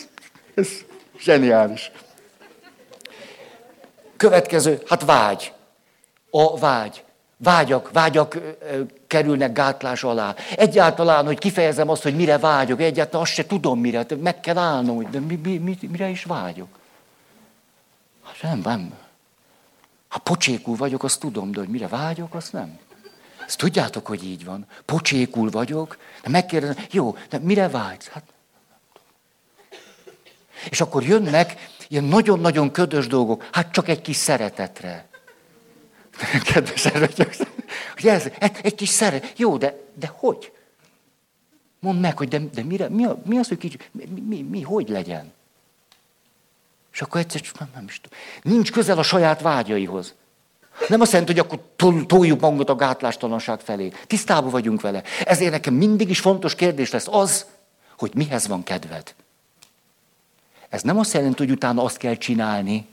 ez 0.54 0.68
zseniális. 1.18 1.90
Következő, 4.16 4.82
hát 4.88 5.04
vágy. 5.04 5.52
A 6.30 6.58
vágy. 6.58 7.04
Vágyak, 7.42 7.90
vágyak 7.92 8.38
kerülnek 9.06 9.52
gátlás 9.52 10.04
alá. 10.04 10.34
Egyáltalán, 10.56 11.24
hogy 11.24 11.38
kifejezem 11.38 11.88
azt, 11.88 12.02
hogy 12.02 12.16
mire 12.16 12.38
vágyok, 12.38 12.80
egyáltalán 12.80 13.22
azt 13.22 13.32
se 13.32 13.46
tudom 13.46 13.80
mire, 13.80 14.06
meg 14.20 14.40
kell 14.40 14.58
állnom, 14.58 14.96
hogy 14.96 15.08
de 15.08 15.20
mi, 15.20 15.34
mi, 15.34 15.58
mi, 15.58 15.78
mire 15.90 16.08
is 16.08 16.24
vágyok. 16.24 16.68
Hát 18.24 18.36
nem, 18.42 18.60
nem. 18.64 18.94
Ha 20.08 20.18
pocsékul 20.18 20.76
vagyok, 20.76 21.04
azt 21.04 21.20
tudom, 21.20 21.52
de 21.52 21.58
hogy 21.58 21.68
mire 21.68 21.88
vágyok, 21.88 22.34
azt 22.34 22.52
nem. 22.52 22.78
Ezt 23.46 23.58
tudjátok, 23.58 24.06
hogy 24.06 24.24
így 24.24 24.44
van. 24.44 24.66
Pocsékul 24.84 25.50
vagyok, 25.50 25.98
de 26.22 26.30
megkérdezem, 26.30 26.84
jó, 26.90 27.16
de 27.28 27.38
mire 27.38 27.68
vágysz? 27.68 28.08
Hát, 28.08 28.24
és 30.70 30.80
akkor 30.80 31.02
jönnek 31.02 31.68
ilyen 31.88 32.04
nagyon-nagyon 32.04 32.70
ködös 32.70 33.06
dolgok, 33.06 33.48
hát 33.52 33.72
csak 33.72 33.88
egy 33.88 34.00
kis 34.00 34.16
szeretetre. 34.16 35.10
Kedves 36.52 36.86
erőtyök, 36.86 37.34
hogy 37.94 38.06
ez, 38.06 38.30
egy, 38.62 38.74
kis 38.74 38.88
szeret. 38.88 39.32
Jó, 39.38 39.56
de, 39.56 39.76
de 39.94 40.12
hogy? 40.14 40.52
Mondd 41.80 41.98
meg, 41.98 42.18
hogy 42.18 42.28
de, 42.28 42.38
de 42.38 42.62
mire, 42.62 42.88
mi, 42.88 43.04
a, 43.04 43.22
mi 43.24 43.38
az, 43.38 43.48
hogy 43.48 43.58
kicsi, 43.58 43.78
mi, 43.90 44.04
mi, 44.04 44.42
mi, 44.42 44.62
hogy 44.62 44.88
legyen? 44.88 45.32
És 46.92 47.02
akkor 47.02 47.20
egyszer 47.20 47.40
csak 47.40 47.58
nem, 47.58 47.70
nem 47.74 47.84
is 47.84 48.00
tudom. 48.00 48.18
Nincs 48.42 48.72
közel 48.72 48.98
a 48.98 49.02
saját 49.02 49.40
vágyaihoz. 49.40 50.14
Nem 50.88 51.00
azt 51.00 51.12
jelenti, 51.12 51.32
hogy 51.32 51.46
akkor 51.46 51.60
toljuk 52.06 52.40
magunkat 52.40 52.68
a 52.68 52.74
gátlástalanság 52.74 53.60
felé. 53.60 53.92
Tisztában 54.06 54.50
vagyunk 54.50 54.80
vele. 54.80 55.02
Ezért 55.24 55.50
nekem 55.50 55.74
mindig 55.74 56.10
is 56.10 56.20
fontos 56.20 56.54
kérdés 56.54 56.90
lesz 56.90 57.08
az, 57.10 57.46
hogy 57.98 58.14
mihez 58.14 58.46
van 58.46 58.62
kedved. 58.62 59.14
Ez 60.68 60.82
nem 60.82 60.98
azt 60.98 61.12
jelenti, 61.12 61.42
hogy 61.42 61.52
utána 61.52 61.82
azt 61.82 61.96
kell 61.96 62.14
csinálni, 62.14 62.86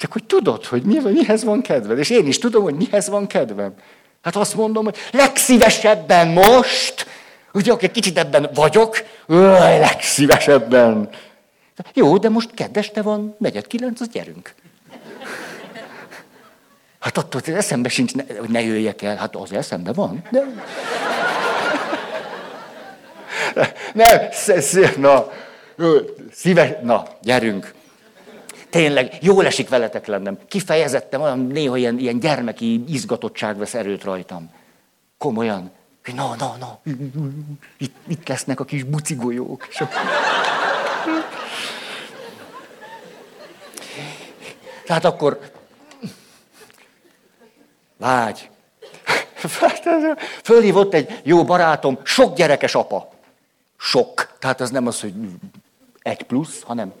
csak 0.00 0.12
hogy 0.12 0.24
tudod, 0.24 0.64
hogy 0.64 0.82
mi, 0.82 0.98
mihez 0.98 1.44
van 1.44 1.62
kedved. 1.62 1.98
És 1.98 2.10
én 2.10 2.26
is 2.26 2.38
tudom, 2.38 2.62
hogy 2.62 2.74
mihez 2.74 3.08
van 3.08 3.26
kedvem. 3.26 3.74
Hát 4.22 4.36
azt 4.36 4.54
mondom, 4.54 4.84
hogy 4.84 4.96
legszívesebben 5.12 6.28
most, 6.28 7.06
ugye, 7.52 7.74
egy 7.80 7.90
kicsit 7.90 8.18
ebben 8.18 8.50
vagyok, 8.54 9.04
öj, 9.26 9.78
legszívesebben. 9.78 11.08
Jó, 11.94 12.16
de 12.16 12.28
most 12.28 12.54
kedveste 12.54 13.02
van, 13.02 13.34
negyed 13.38 13.66
kilenc, 13.66 14.00
az 14.00 14.08
gyerünk. 14.08 14.54
Hát 16.98 17.18
attól 17.18 17.40
eszembe 17.44 17.88
sincs, 17.88 18.12
hogy 18.38 18.48
ne 18.48 18.60
jöjjek 18.60 19.02
el. 19.02 19.16
Hát 19.16 19.36
az 19.36 19.52
eszembe 19.52 19.92
van. 19.92 20.22
De... 20.30 20.44
Nem, 23.94 24.18
na, 24.96 25.32
szíves, 26.32 26.70
na, 26.82 27.06
gyerünk 27.22 27.78
tényleg 28.70 29.18
jól 29.20 29.46
esik 29.46 29.68
veletek 29.68 30.06
lennem. 30.06 30.38
Kifejezettem, 30.48 31.20
olyan 31.20 31.38
néha 31.38 31.76
ilyen, 31.76 31.98
ilyen 31.98 32.18
gyermeki 32.18 32.84
izgatottság 32.88 33.56
vesz 33.56 33.74
erőt 33.74 34.04
rajtam. 34.04 34.50
Komolyan. 35.18 35.70
Na, 36.14 36.34
na, 36.38 36.56
na, 36.58 36.80
itt, 37.78 37.94
itt 38.08 38.28
lesznek 38.28 38.60
a 38.60 38.64
kis 38.64 38.82
bucigolyók. 38.82 39.68
Tehát 44.86 45.04
akkor 45.04 45.40
vágy. 47.96 48.50
Fölhívott 50.42 50.94
egy 50.94 51.20
jó 51.22 51.44
barátom, 51.44 51.98
sok 52.02 52.36
gyerekes 52.36 52.74
apa. 52.74 53.12
Sok. 53.76 54.36
Tehát 54.38 54.60
ez 54.60 54.70
nem 54.70 54.86
az, 54.86 55.00
hogy 55.00 55.14
egy 56.02 56.22
plusz, 56.22 56.62
hanem 56.62 56.92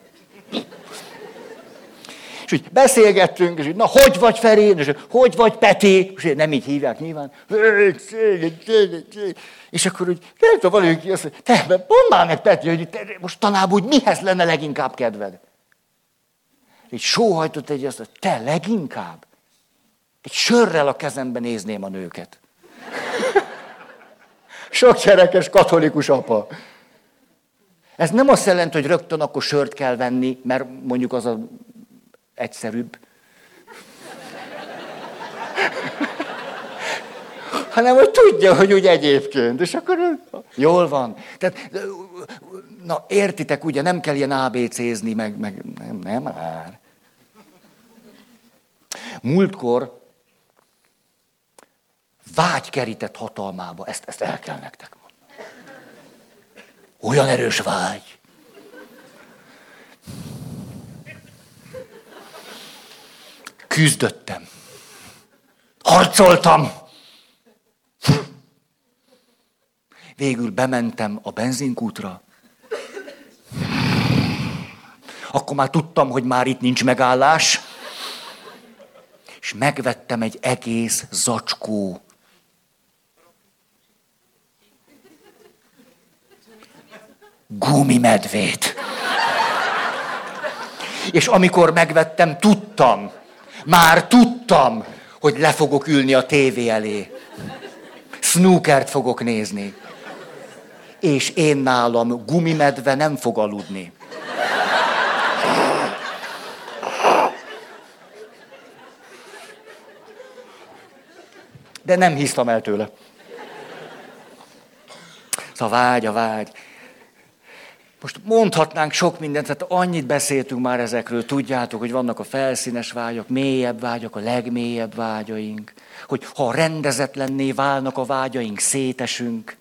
és 2.50 2.58
úgy 2.58 2.72
beszélgettünk, 2.72 3.58
és 3.58 3.66
így, 3.66 3.76
na, 3.76 3.86
hogy 3.86 4.18
vagy 4.18 4.38
Feri? 4.38 4.62
És 4.62 4.90
hogy 5.10 5.36
vagy 5.36 5.56
Peti? 5.56 6.12
És 6.16 6.32
nem 6.36 6.52
így 6.52 6.64
hívják 6.64 6.98
nyilván. 6.98 7.32
És 9.70 9.86
akkor 9.86 10.08
úgy, 10.08 10.18
nem 10.38 10.58
tudom, 10.58 10.82
valaki 10.82 11.10
azt 11.10 11.22
mondja, 11.22 11.42
te, 11.42 11.64
mondd 11.68 12.08
már 12.10 12.26
meg 12.26 12.40
Peti, 12.40 12.68
hogy 12.68 12.88
te, 12.88 13.00
most 13.20 13.38
tanában 13.38 13.82
úgy 13.82 13.88
mihez 13.88 14.20
lenne 14.20 14.44
leginkább 14.44 14.94
kedved? 14.94 15.38
Így 16.90 17.00
sóhajtott 17.00 17.70
egy 17.70 17.84
azt, 17.84 17.96
hogy 17.96 18.10
te 18.18 18.38
leginkább? 18.38 19.26
Egy 20.22 20.32
sörrel 20.32 20.88
a 20.88 20.96
kezemben 20.96 21.42
nézném 21.42 21.84
a 21.84 21.88
nőket. 21.88 22.38
Sok 24.70 25.02
gyerekes 25.04 25.48
katolikus 25.48 26.08
apa. 26.08 26.46
Ez 27.96 28.10
nem 28.10 28.28
azt 28.28 28.46
jelenti, 28.46 28.76
hogy 28.76 28.86
rögtön 28.86 29.20
akkor 29.20 29.42
sört 29.42 29.74
kell 29.74 29.96
venni, 29.96 30.40
mert 30.42 30.64
mondjuk 30.82 31.12
az 31.12 31.26
a 31.26 31.38
egyszerűbb. 32.40 32.98
hanem 37.70 37.94
hogy 37.94 38.10
tudja, 38.10 38.54
hogy 38.54 38.72
úgy 38.72 38.86
egyébként. 38.86 39.60
És 39.60 39.74
akkor 39.74 39.98
jól 40.54 40.88
van. 40.88 41.16
Tehát, 41.38 41.70
na 42.84 43.04
értitek, 43.08 43.64
ugye 43.64 43.82
nem 43.82 44.00
kell 44.00 44.14
ilyen 44.14 44.30
ABC-zni, 44.30 45.14
meg, 45.14 45.38
meg 45.38 45.62
nem, 45.78 45.96
nem 45.96 46.22
már. 46.22 46.78
Múltkor 49.22 50.00
vágy 52.34 52.70
kerített 52.70 53.16
hatalmába. 53.16 53.86
Ezt, 53.86 54.04
ezt 54.06 54.20
el 54.20 54.38
kell 54.38 54.58
nektek 54.58 54.96
mondani. 55.00 55.42
Olyan 57.00 57.26
erős 57.26 57.60
vágy. 57.60 58.19
Küzdöttem. 63.80 64.48
Harcoltam. 65.82 66.72
Végül 70.16 70.50
bementem 70.50 71.18
a 71.22 71.30
benzinkútra. 71.30 72.22
Akkor 75.30 75.56
már 75.56 75.70
tudtam, 75.70 76.10
hogy 76.10 76.24
már 76.24 76.46
itt 76.46 76.60
nincs 76.60 76.84
megállás. 76.84 77.60
És 79.40 79.54
megvettem 79.54 80.22
egy 80.22 80.38
egész 80.40 81.04
zacskó 81.10 82.02
gumimedvét. 87.46 88.74
És 91.12 91.26
amikor 91.26 91.72
megvettem, 91.72 92.38
tudtam, 92.38 93.18
már 93.64 94.06
tudtam, 94.06 94.84
hogy 95.20 95.38
le 95.38 95.52
fogok 95.52 95.86
ülni 95.86 96.14
a 96.14 96.26
tévé 96.26 96.68
elé. 96.68 97.12
Snookert 98.20 98.90
fogok 98.90 99.22
nézni. 99.22 99.74
És 101.00 101.30
én 101.30 101.56
nálam 101.56 102.24
gumimedve 102.26 102.94
nem 102.94 103.16
fog 103.16 103.38
aludni. 103.38 103.92
De 111.82 111.96
nem 111.96 112.14
hisztam 112.14 112.48
el 112.48 112.60
tőle. 112.60 112.88
Szóval 115.52 115.78
vágy, 115.80 116.06
a 116.06 116.12
vágy. 116.12 116.50
Most 118.00 118.20
mondhatnánk 118.24 118.92
sok 118.92 119.20
mindent, 119.20 119.46
tehát 119.46 119.64
annyit 119.68 120.06
beszéltünk 120.06 120.60
már 120.60 120.80
ezekről, 120.80 121.24
tudjátok, 121.24 121.80
hogy 121.80 121.92
vannak 121.92 122.18
a 122.18 122.24
felszínes 122.24 122.92
vágyak, 122.92 123.28
mélyebb 123.28 123.80
vágyak, 123.80 124.16
a 124.16 124.20
legmélyebb 124.20 124.94
vágyaink, 124.94 125.72
hogy 126.08 126.26
ha 126.34 126.52
rendezetlenné 126.52 127.52
válnak 127.52 127.98
a 127.98 128.04
vágyaink, 128.04 128.58
szétesünk, 128.58 129.56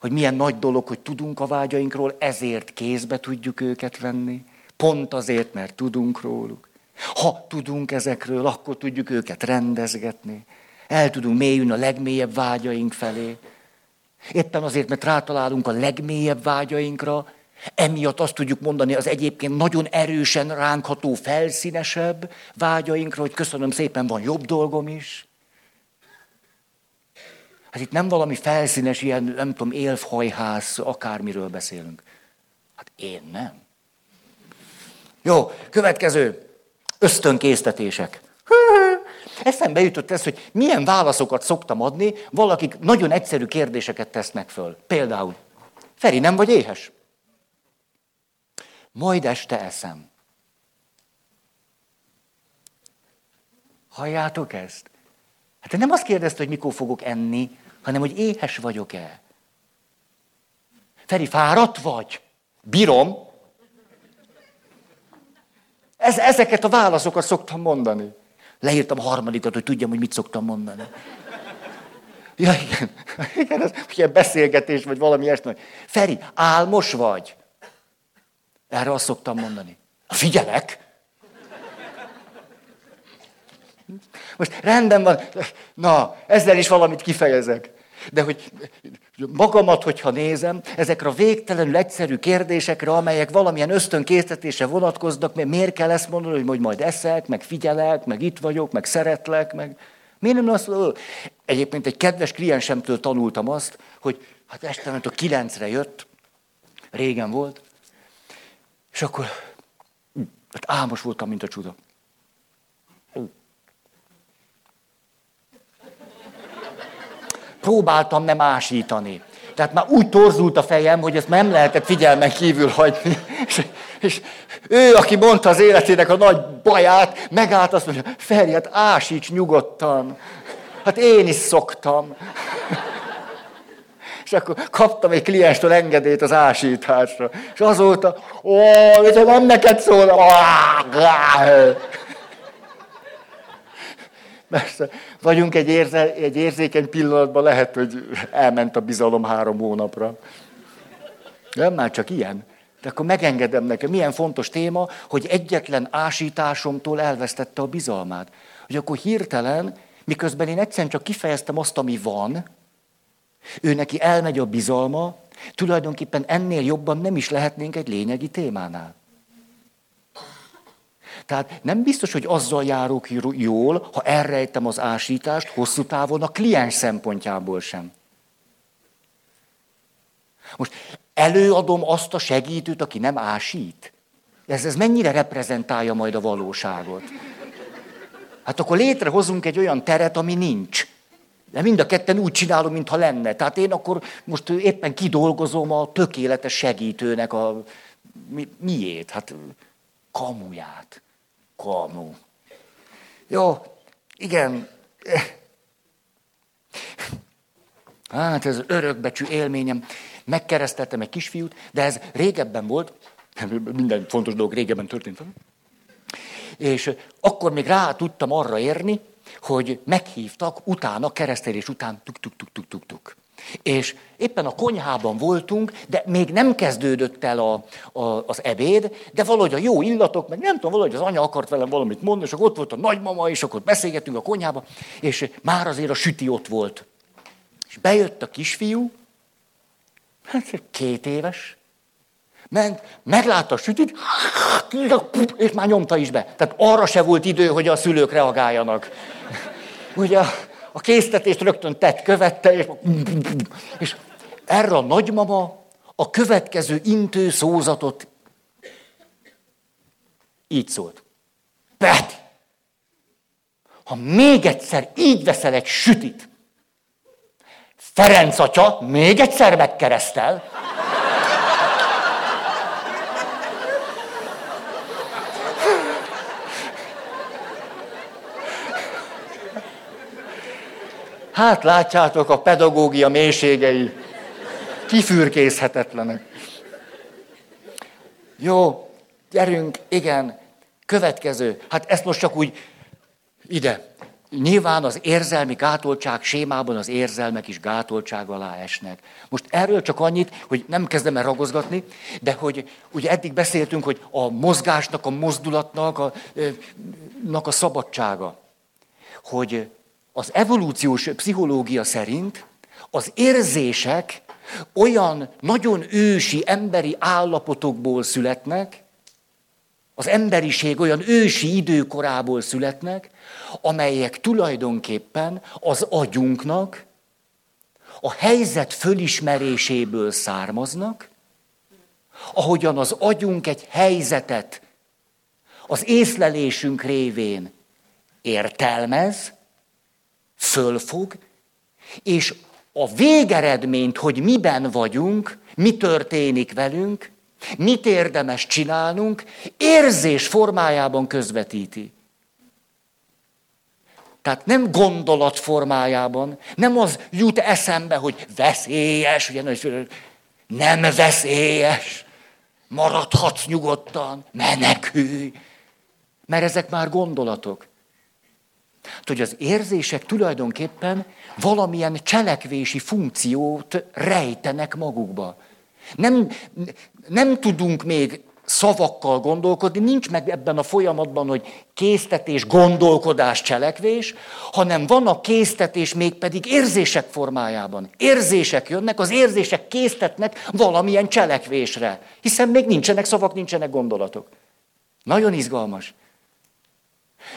hogy 0.00 0.10
milyen 0.10 0.34
nagy 0.34 0.58
dolog, 0.58 0.86
hogy 0.86 0.98
tudunk 0.98 1.40
a 1.40 1.46
vágyainkról, 1.46 2.16
ezért 2.18 2.72
kézbe 2.72 3.20
tudjuk 3.20 3.60
őket 3.60 3.98
venni, 3.98 4.44
pont 4.76 5.14
azért, 5.14 5.54
mert 5.54 5.74
tudunk 5.74 6.20
róluk. 6.20 6.68
Ha 7.14 7.46
tudunk 7.48 7.92
ezekről, 7.92 8.46
akkor 8.46 8.76
tudjuk 8.76 9.10
őket 9.10 9.42
rendezgetni, 9.42 10.44
el 10.88 11.10
tudunk 11.10 11.38
mélyülni 11.38 11.70
a 11.70 11.76
legmélyebb 11.76 12.34
vágyaink 12.34 12.92
felé. 12.92 13.36
Éppen 14.32 14.62
azért, 14.62 14.88
mert 14.88 15.04
rátalálunk 15.04 15.66
a 15.66 15.70
legmélyebb 15.70 16.42
vágyainkra, 16.42 17.26
Emiatt 17.74 18.20
azt 18.20 18.34
tudjuk 18.34 18.60
mondani 18.60 18.94
az 18.94 19.06
egyébként 19.06 19.56
nagyon 19.56 19.86
erősen 19.86 20.54
ránkható, 20.54 21.14
felszínesebb 21.14 22.32
vágyainkra, 22.54 23.20
hogy 23.20 23.34
köszönöm 23.34 23.70
szépen, 23.70 24.06
van 24.06 24.22
jobb 24.22 24.44
dolgom 24.44 24.88
is. 24.88 25.26
Hát 27.70 27.82
itt 27.82 27.90
nem 27.92 28.08
valami 28.08 28.34
felszínes, 28.34 29.02
ilyen, 29.02 29.22
nem 29.22 29.54
tudom, 29.54 29.72
élfhajház, 29.72 30.78
akármiről 30.78 31.48
beszélünk. 31.48 32.02
Hát 32.76 32.92
én 32.96 33.22
nem. 33.32 33.52
Jó, 35.22 35.50
következő. 35.70 36.46
Ösztönkésztetések. 36.98 38.20
Eszembe 39.42 39.80
jutott 39.80 40.10
ez, 40.10 40.22
hogy 40.22 40.48
milyen 40.52 40.84
válaszokat 40.84 41.42
szoktam 41.42 41.82
adni, 41.82 42.14
valakik 42.30 42.78
nagyon 42.78 43.10
egyszerű 43.10 43.44
kérdéseket 43.44 44.08
tesznek 44.08 44.48
föl. 44.48 44.76
Például, 44.86 45.34
Feri, 45.94 46.18
nem 46.18 46.36
vagy 46.36 46.48
éhes? 46.48 46.92
Majd 48.92 49.24
este 49.24 49.60
eszem. 49.60 50.10
Halljátok 53.88 54.52
ezt? 54.52 54.90
Hát 55.60 55.76
nem 55.76 55.90
azt 55.90 56.04
kérdezte, 56.04 56.38
hogy 56.38 56.48
mikor 56.48 56.72
fogok 56.72 57.02
enni, 57.02 57.58
hanem 57.82 58.00
hogy 58.00 58.18
éhes 58.18 58.56
vagyok-e. 58.56 59.20
Feri, 61.06 61.26
fáradt 61.26 61.78
vagy? 61.78 62.20
Bírom. 62.62 63.16
Ez, 65.96 66.18
ezeket 66.18 66.64
a 66.64 66.68
válaszokat 66.68 67.24
szoktam 67.24 67.60
mondani. 67.60 68.12
Leírtam 68.60 68.98
a 68.98 69.02
harmadikat, 69.02 69.54
hogy 69.54 69.64
tudjam, 69.64 69.90
hogy 69.90 69.98
mit 69.98 70.12
szoktam 70.12 70.44
mondani. 70.44 70.82
Ja, 72.36 72.52
igen. 72.52 72.90
igen 73.44 73.62
ez 73.62 73.72
ilyen 73.94 74.12
beszélgetés, 74.12 74.84
vagy 74.84 74.98
valami 74.98 75.24
ilyesmi. 75.24 75.56
Feri, 75.86 76.18
álmos 76.34 76.92
vagy? 76.92 77.36
Erre 78.72 78.92
azt 78.92 79.04
szoktam 79.04 79.38
mondani. 79.38 79.76
Figyelek! 80.08 80.78
Most 84.36 84.60
rendben 84.60 85.02
van, 85.02 85.18
na, 85.74 86.16
ezzel 86.26 86.58
is 86.58 86.68
valamit 86.68 87.02
kifejezek. 87.02 87.70
De 88.12 88.22
hogy 88.22 88.52
magamat, 89.32 89.82
hogyha 89.82 90.10
nézem, 90.10 90.60
ezekre 90.76 91.08
a 91.08 91.12
végtelenül 91.12 91.76
egyszerű 91.76 92.16
kérdésekre, 92.16 92.90
amelyek 92.90 93.30
valamilyen 93.30 93.70
ösztönkészítése 93.70 94.66
vonatkoznak, 94.66 95.34
mert 95.34 95.48
miért 95.48 95.74
kell 95.74 95.90
ezt 95.90 96.10
mondani, 96.10 96.42
hogy 96.42 96.60
majd 96.60 96.80
eszek, 96.80 97.26
meg 97.26 97.42
figyelek, 97.42 98.04
meg 98.04 98.22
itt 98.22 98.38
vagyok, 98.38 98.72
meg 98.72 98.84
szeretlek, 98.84 99.52
meg... 99.52 99.76
Miért 100.18 100.36
nem 100.36 100.48
azt 100.48 100.70
Egyébként 101.44 101.86
egy 101.86 101.96
kedves 101.96 102.32
kliensemtől 102.32 103.00
tanultam 103.00 103.48
azt, 103.48 103.78
hogy 104.00 104.26
hát 104.46 104.64
este, 104.64 104.90
mert 104.90 105.06
a 105.06 105.10
kilencre 105.10 105.68
jött, 105.68 106.06
régen 106.90 107.30
volt, 107.30 107.60
és 108.92 109.02
akkor 109.02 109.24
hát 110.52 110.80
álmos 110.80 111.00
voltam, 111.00 111.28
mint 111.28 111.42
a 111.42 111.48
csuda. 111.48 111.74
Próbáltam 117.60 118.24
nem 118.24 118.40
ásítani. 118.40 119.22
Tehát 119.54 119.72
már 119.72 119.86
úgy 119.88 120.08
torzult 120.08 120.56
a 120.56 120.62
fejem, 120.62 121.00
hogy 121.00 121.16
ezt 121.16 121.28
nem 121.28 121.50
lehetett 121.50 121.84
figyelmen 121.84 122.30
kívül 122.30 122.68
hagyni. 122.68 123.18
És, 123.46 123.66
és 124.00 124.20
ő, 124.68 124.94
aki 124.94 125.16
mondta 125.16 125.48
az 125.48 125.60
életének 125.60 126.08
a 126.08 126.16
nagy 126.16 126.46
baját, 126.46 127.28
megállt 127.30 127.72
azt 127.72 127.86
mondja, 127.86 128.12
Feri, 128.18 128.52
hát 128.52 128.68
ásíts 128.72 129.30
nyugodtan. 129.30 130.16
Hát 130.84 130.96
én 130.96 131.26
is 131.26 131.34
szoktam. 131.34 132.16
És 134.32 134.38
akkor 134.38 134.56
kaptam 134.70 135.10
egy 135.10 135.22
klienstől 135.22 135.72
engedélyt 135.72 136.22
az 136.22 136.32
ásításra. 136.32 137.30
És 137.54 137.60
azóta, 137.60 138.16
ó, 138.42 138.58
ez 139.04 139.14
nem 139.14 139.46
neked 139.46 139.80
szól. 139.80 140.10
Persze, 144.50 144.88
vagyunk 145.22 145.54
egy, 145.54 145.68
érze, 145.68 146.14
egy 146.14 146.36
érzékeny 146.36 146.88
pillanatban, 146.88 147.42
lehet, 147.42 147.74
hogy 147.74 148.08
elment 148.30 148.76
a 148.76 148.80
bizalom 148.80 149.24
három 149.24 149.58
hónapra. 149.58 150.18
Nem 151.54 151.74
már 151.74 151.90
csak 151.90 152.10
ilyen. 152.10 152.44
De 152.82 152.88
akkor 152.88 153.06
megengedem 153.06 153.64
nekem, 153.64 153.90
milyen 153.90 154.12
fontos 154.12 154.48
téma, 154.48 154.88
hogy 155.08 155.26
egyetlen 155.26 155.88
ásításomtól 155.90 157.00
elvesztette 157.00 157.62
a 157.62 157.66
bizalmát. 157.66 158.28
Hogy 158.66 158.76
akkor 158.76 158.96
hirtelen, 158.96 159.74
miközben 160.04 160.48
én 160.48 160.58
egyszerűen 160.58 160.88
csak 160.88 161.02
kifejeztem 161.02 161.58
azt, 161.58 161.78
ami 161.78 161.98
van, 162.02 162.44
ő 163.60 163.74
neki 163.74 164.00
elmegy 164.00 164.38
a 164.38 164.46
bizalma, 164.46 165.16
tulajdonképpen 165.54 166.24
ennél 166.26 166.64
jobban 166.64 166.98
nem 166.98 167.16
is 167.16 167.30
lehetnénk 167.30 167.76
egy 167.76 167.88
lényegi 167.88 168.28
témánál. 168.28 168.94
Tehát 171.26 171.60
nem 171.62 171.82
biztos, 171.82 172.12
hogy 172.12 172.24
azzal 172.26 172.64
járok 172.64 173.10
jól, 173.36 173.88
ha 173.92 174.02
elrejtem 174.02 174.66
az 174.66 174.80
ásítást 174.80 175.48
hosszú 175.48 175.84
távon 175.84 176.22
a 176.22 176.28
kliens 176.28 176.74
szempontjából 176.74 177.60
sem. 177.60 177.92
Most 180.56 180.72
előadom 181.14 181.88
azt 181.88 182.14
a 182.14 182.18
segítőt, 182.18 182.82
aki 182.82 182.98
nem 182.98 183.18
ásít. 183.18 183.92
Ez, 184.46 184.64
ez 184.64 184.76
mennyire 184.76 185.10
reprezentálja 185.10 185.94
majd 185.94 186.14
a 186.14 186.20
valóságot? 186.20 187.02
Hát 188.42 188.60
akkor 188.60 188.76
létrehozunk 188.76 189.46
egy 189.46 189.58
olyan 189.58 189.84
teret, 189.84 190.16
ami 190.16 190.34
nincs. 190.34 190.86
De 191.52 191.62
mind 191.62 191.80
a 191.80 191.86
ketten 191.86 192.18
úgy 192.18 192.32
csinálom, 192.32 192.72
mintha 192.72 192.96
lenne. 192.96 193.34
Tehát 193.34 193.56
én 193.56 193.72
akkor 193.72 194.02
most 194.24 194.48
éppen 194.48 194.94
kidolgozom 194.94 195.70
a 195.72 195.92
tökéletes 195.92 196.52
segítőnek 196.52 197.32
a 197.32 197.62
mi, 198.28 198.48
miét? 198.58 199.10
Hát 199.10 199.34
kamuját. 200.12 201.02
Kamu. 201.56 202.14
Jó, 203.26 203.62
igen. 204.16 204.68
Hát 208.10 208.46
ez 208.46 208.60
örökbecsű 208.66 209.24
élményem. 209.24 209.84
Megkereszteltem 210.24 211.00
egy 211.00 211.08
kisfiút, 211.08 211.54
de 211.72 211.82
ez 211.82 212.00
régebben 212.12 212.66
volt, 212.66 212.92
minden 213.72 214.06
fontos 214.08 214.34
dolog 214.34 214.52
régebben 214.52 214.86
történt. 214.86 215.22
És 216.56 216.94
akkor 217.20 217.52
még 217.52 217.66
rá 217.66 217.94
tudtam 217.94 218.32
arra 218.32 218.58
érni, 218.58 219.00
hogy 219.42 219.80
meghívtak 219.84 220.58
utána, 220.64 221.12
keresztelés 221.12 221.68
után 221.68 222.00
tuk-tuk-tuk-tuk-tuk. 222.04 223.16
És 223.62 223.96
éppen 224.16 224.46
a 224.46 224.54
konyhában 224.54 225.16
voltunk, 225.16 225.72
de 225.88 226.02
még 226.06 226.30
nem 226.30 226.54
kezdődött 226.54 227.24
el 227.24 227.38
a, 227.38 227.64
a, 228.00 228.24
az 228.26 228.44
ebéd, 228.44 228.96
de 229.12 229.24
valahogy 229.24 229.54
a 229.54 229.58
jó 229.58 229.82
illatok, 229.82 230.28
meg 230.28 230.38
nem 230.38 230.54
tudom, 230.54 230.70
valahogy 230.70 230.94
az 230.94 231.00
anya 231.00 231.22
akart 231.22 231.48
velem 231.48 231.68
valamit 231.68 232.02
mondani, 232.02 232.26
és 232.26 232.32
akkor 232.32 232.46
ott 232.46 232.56
volt 232.56 232.72
a 232.72 232.76
nagymama, 232.76 233.30
és 233.30 233.42
akkor 233.42 233.62
beszélgettünk 233.62 234.16
a 234.16 234.22
konyhába, 234.22 234.64
és 235.00 235.30
már 235.42 235.66
azért 235.66 235.90
a 235.90 235.94
süti 235.94 236.28
ott 236.28 236.48
volt. 236.48 236.84
És 237.68 237.78
bejött 237.78 238.22
a 238.22 238.30
kisfiú, 238.30 238.90
hát 240.24 240.62
két 240.70 241.06
éves, 241.06 241.56
ment, 242.52 242.82
meglátta 243.02 243.54
a 243.54 243.58
sütit, 243.58 243.92
és 245.36 245.52
már 245.52 245.66
nyomta 245.66 245.96
is 245.96 246.10
be. 246.10 246.34
Tehát 246.36 246.54
arra 246.56 246.86
se 246.86 247.02
volt 247.02 247.24
idő, 247.24 247.46
hogy 247.46 247.68
a 247.68 247.76
szülők 247.76 248.12
reagáljanak. 248.12 248.90
Ugye 249.96 250.20
a 250.72 250.80
késztetést 250.80 251.40
rögtön 251.40 251.78
tett, 251.78 252.02
követte, 252.02 252.52
és, 252.52 252.66
és 253.78 253.96
erre 254.44 254.76
a 254.76 254.80
nagymama 254.80 255.56
a 255.94 256.10
következő 256.10 256.80
intő 256.84 257.30
szózatot 257.30 258.06
így 260.48 260.68
szólt. 260.68 261.02
Peti, 261.78 262.14
ha 263.84 263.94
még 263.94 264.46
egyszer 264.46 264.90
így 264.96 265.24
veszel 265.24 265.52
egy 265.52 265.66
sütit, 265.66 266.28
Ferenc 267.76 268.38
atya 268.38 268.78
még 268.80 269.20
egyszer 269.20 269.56
megkeresztel, 269.56 270.42
Hát 281.42 281.64
látjátok 281.64 282.28
a 282.30 282.42
pedagógia 282.42 283.08
mélységei. 283.08 283.92
Kifürkészhetetlenek. 284.88 286.22
Jó, 288.36 288.90
gyerünk, 289.30 289.78
igen, 289.88 290.38
következő. 290.86 291.60
Hát 291.68 291.90
ezt 291.90 292.04
most 292.04 292.20
csak 292.20 292.36
úgy 292.36 292.52
ide. 293.46 293.94
Nyilván 294.30 294.84
az 294.84 294.98
érzelmi 295.02 295.54
gátoltság 295.54 296.22
sémában 296.22 296.76
az 296.76 296.88
érzelmek 296.88 297.48
is 297.48 297.60
gátoltság 297.60 298.28
alá 298.28 298.56
esnek. 298.56 298.98
Most 299.28 299.44
erről 299.48 299.82
csak 299.82 300.00
annyit, 300.00 300.34
hogy 300.48 300.64
nem 300.68 300.86
kezdem 300.86 301.16
el 301.16 301.22
ragozgatni, 301.22 301.84
de 302.20 302.32
hogy 302.32 302.70
ugye 302.90 303.10
eddig 303.10 303.32
beszéltünk, 303.32 303.84
hogy 303.84 304.00
a 304.10 304.28
mozgásnak, 304.28 305.06
a 305.06 305.10
mozdulatnak 305.10 305.98
a, 305.98 306.12
a 307.32 307.50
szabadsága. 307.50 308.40
Hogy 309.22 309.70
az 310.12 310.30
evolúciós 310.34 311.08
pszichológia 311.16 311.84
szerint 311.84 312.46
az 312.90 313.12
érzések 313.14 314.22
olyan 314.72 315.28
nagyon 315.40 315.84
ősi 315.90 316.42
emberi 316.46 316.96
állapotokból 316.98 318.02
születnek, 318.02 318.82
az 319.94 320.06
emberiség 320.06 320.80
olyan 320.80 321.08
ősi 321.08 321.56
időkorából 321.56 322.40
születnek, 322.40 323.10
amelyek 323.60 324.20
tulajdonképpen 324.20 325.42
az 325.60 325.82
agyunknak 325.82 326.84
a 328.00 328.12
helyzet 328.12 328.72
fölismeréséből 328.72 330.10
származnak, 330.10 331.08
ahogyan 332.34 332.78
az 332.78 332.92
agyunk 332.98 333.46
egy 333.46 333.66
helyzetet 333.68 334.62
az 335.66 335.88
észlelésünk 335.88 336.82
révén 336.82 337.52
értelmez, 338.22 339.32
fölfog, 340.42 341.14
és 342.02 342.34
a 342.72 342.94
végeredményt, 342.94 343.98
hogy 343.98 344.22
miben 344.22 344.70
vagyunk, 344.70 345.38
mi 345.54 345.76
történik 345.76 346.52
velünk, 346.52 347.10
mit 347.58 347.86
érdemes 347.86 348.46
csinálnunk, 348.46 349.24
érzés 349.56 350.26
formájában 350.26 351.06
közvetíti. 351.06 351.92
Tehát 354.22 354.46
nem 354.46 354.70
gondolat 354.70 355.38
formájában, 355.38 356.38
nem 356.54 356.78
az 356.78 356.98
jut 357.10 357.38
eszembe, 357.38 357.96
hogy 357.96 358.26
veszélyes, 358.36 359.30
ugye, 359.30 359.86
nem 360.46 360.80
veszélyes, 360.80 362.04
maradhatsz 362.68 363.46
nyugodtan, 363.46 364.24
menekülj, 364.32 365.32
mert 366.26 366.42
ezek 366.42 366.70
már 366.70 366.88
gondolatok. 366.88 367.66
Hogy 369.02 369.20
az 369.20 369.36
érzések 369.38 370.04
tulajdonképpen 370.06 371.04
valamilyen 371.40 371.98
cselekvési 372.02 372.78
funkciót 372.78 373.84
rejtenek 373.92 374.76
magukba. 374.76 375.36
Nem, 375.96 376.28
nem 377.08 377.40
tudunk 377.40 377.82
még 377.82 378.20
szavakkal 378.44 379.20
gondolkodni, 379.20 379.78
nincs 379.78 380.10
meg 380.10 380.28
ebben 380.28 380.58
a 380.58 380.62
folyamatban, 380.62 381.28
hogy 381.28 381.64
késztetés, 381.74 382.46
gondolkodás, 382.46 383.42
cselekvés, 383.42 384.14
hanem 384.52 384.86
van 384.86 385.06
a 385.06 385.20
késztetés 385.20 385.94
mégpedig 385.94 386.46
érzések 386.46 387.06
formájában. 387.10 387.90
Érzések 387.96 388.68
jönnek, 388.68 389.00
az 389.00 389.10
érzések 389.10 389.68
késztetnek 389.68 390.44
valamilyen 390.50 391.08
cselekvésre, 391.08 392.00
hiszen 392.20 392.48
még 392.48 392.66
nincsenek 392.66 393.04
szavak, 393.04 393.34
nincsenek 393.34 393.70
gondolatok. 393.70 394.28
Nagyon 395.02 395.32
izgalmas. 395.32 395.94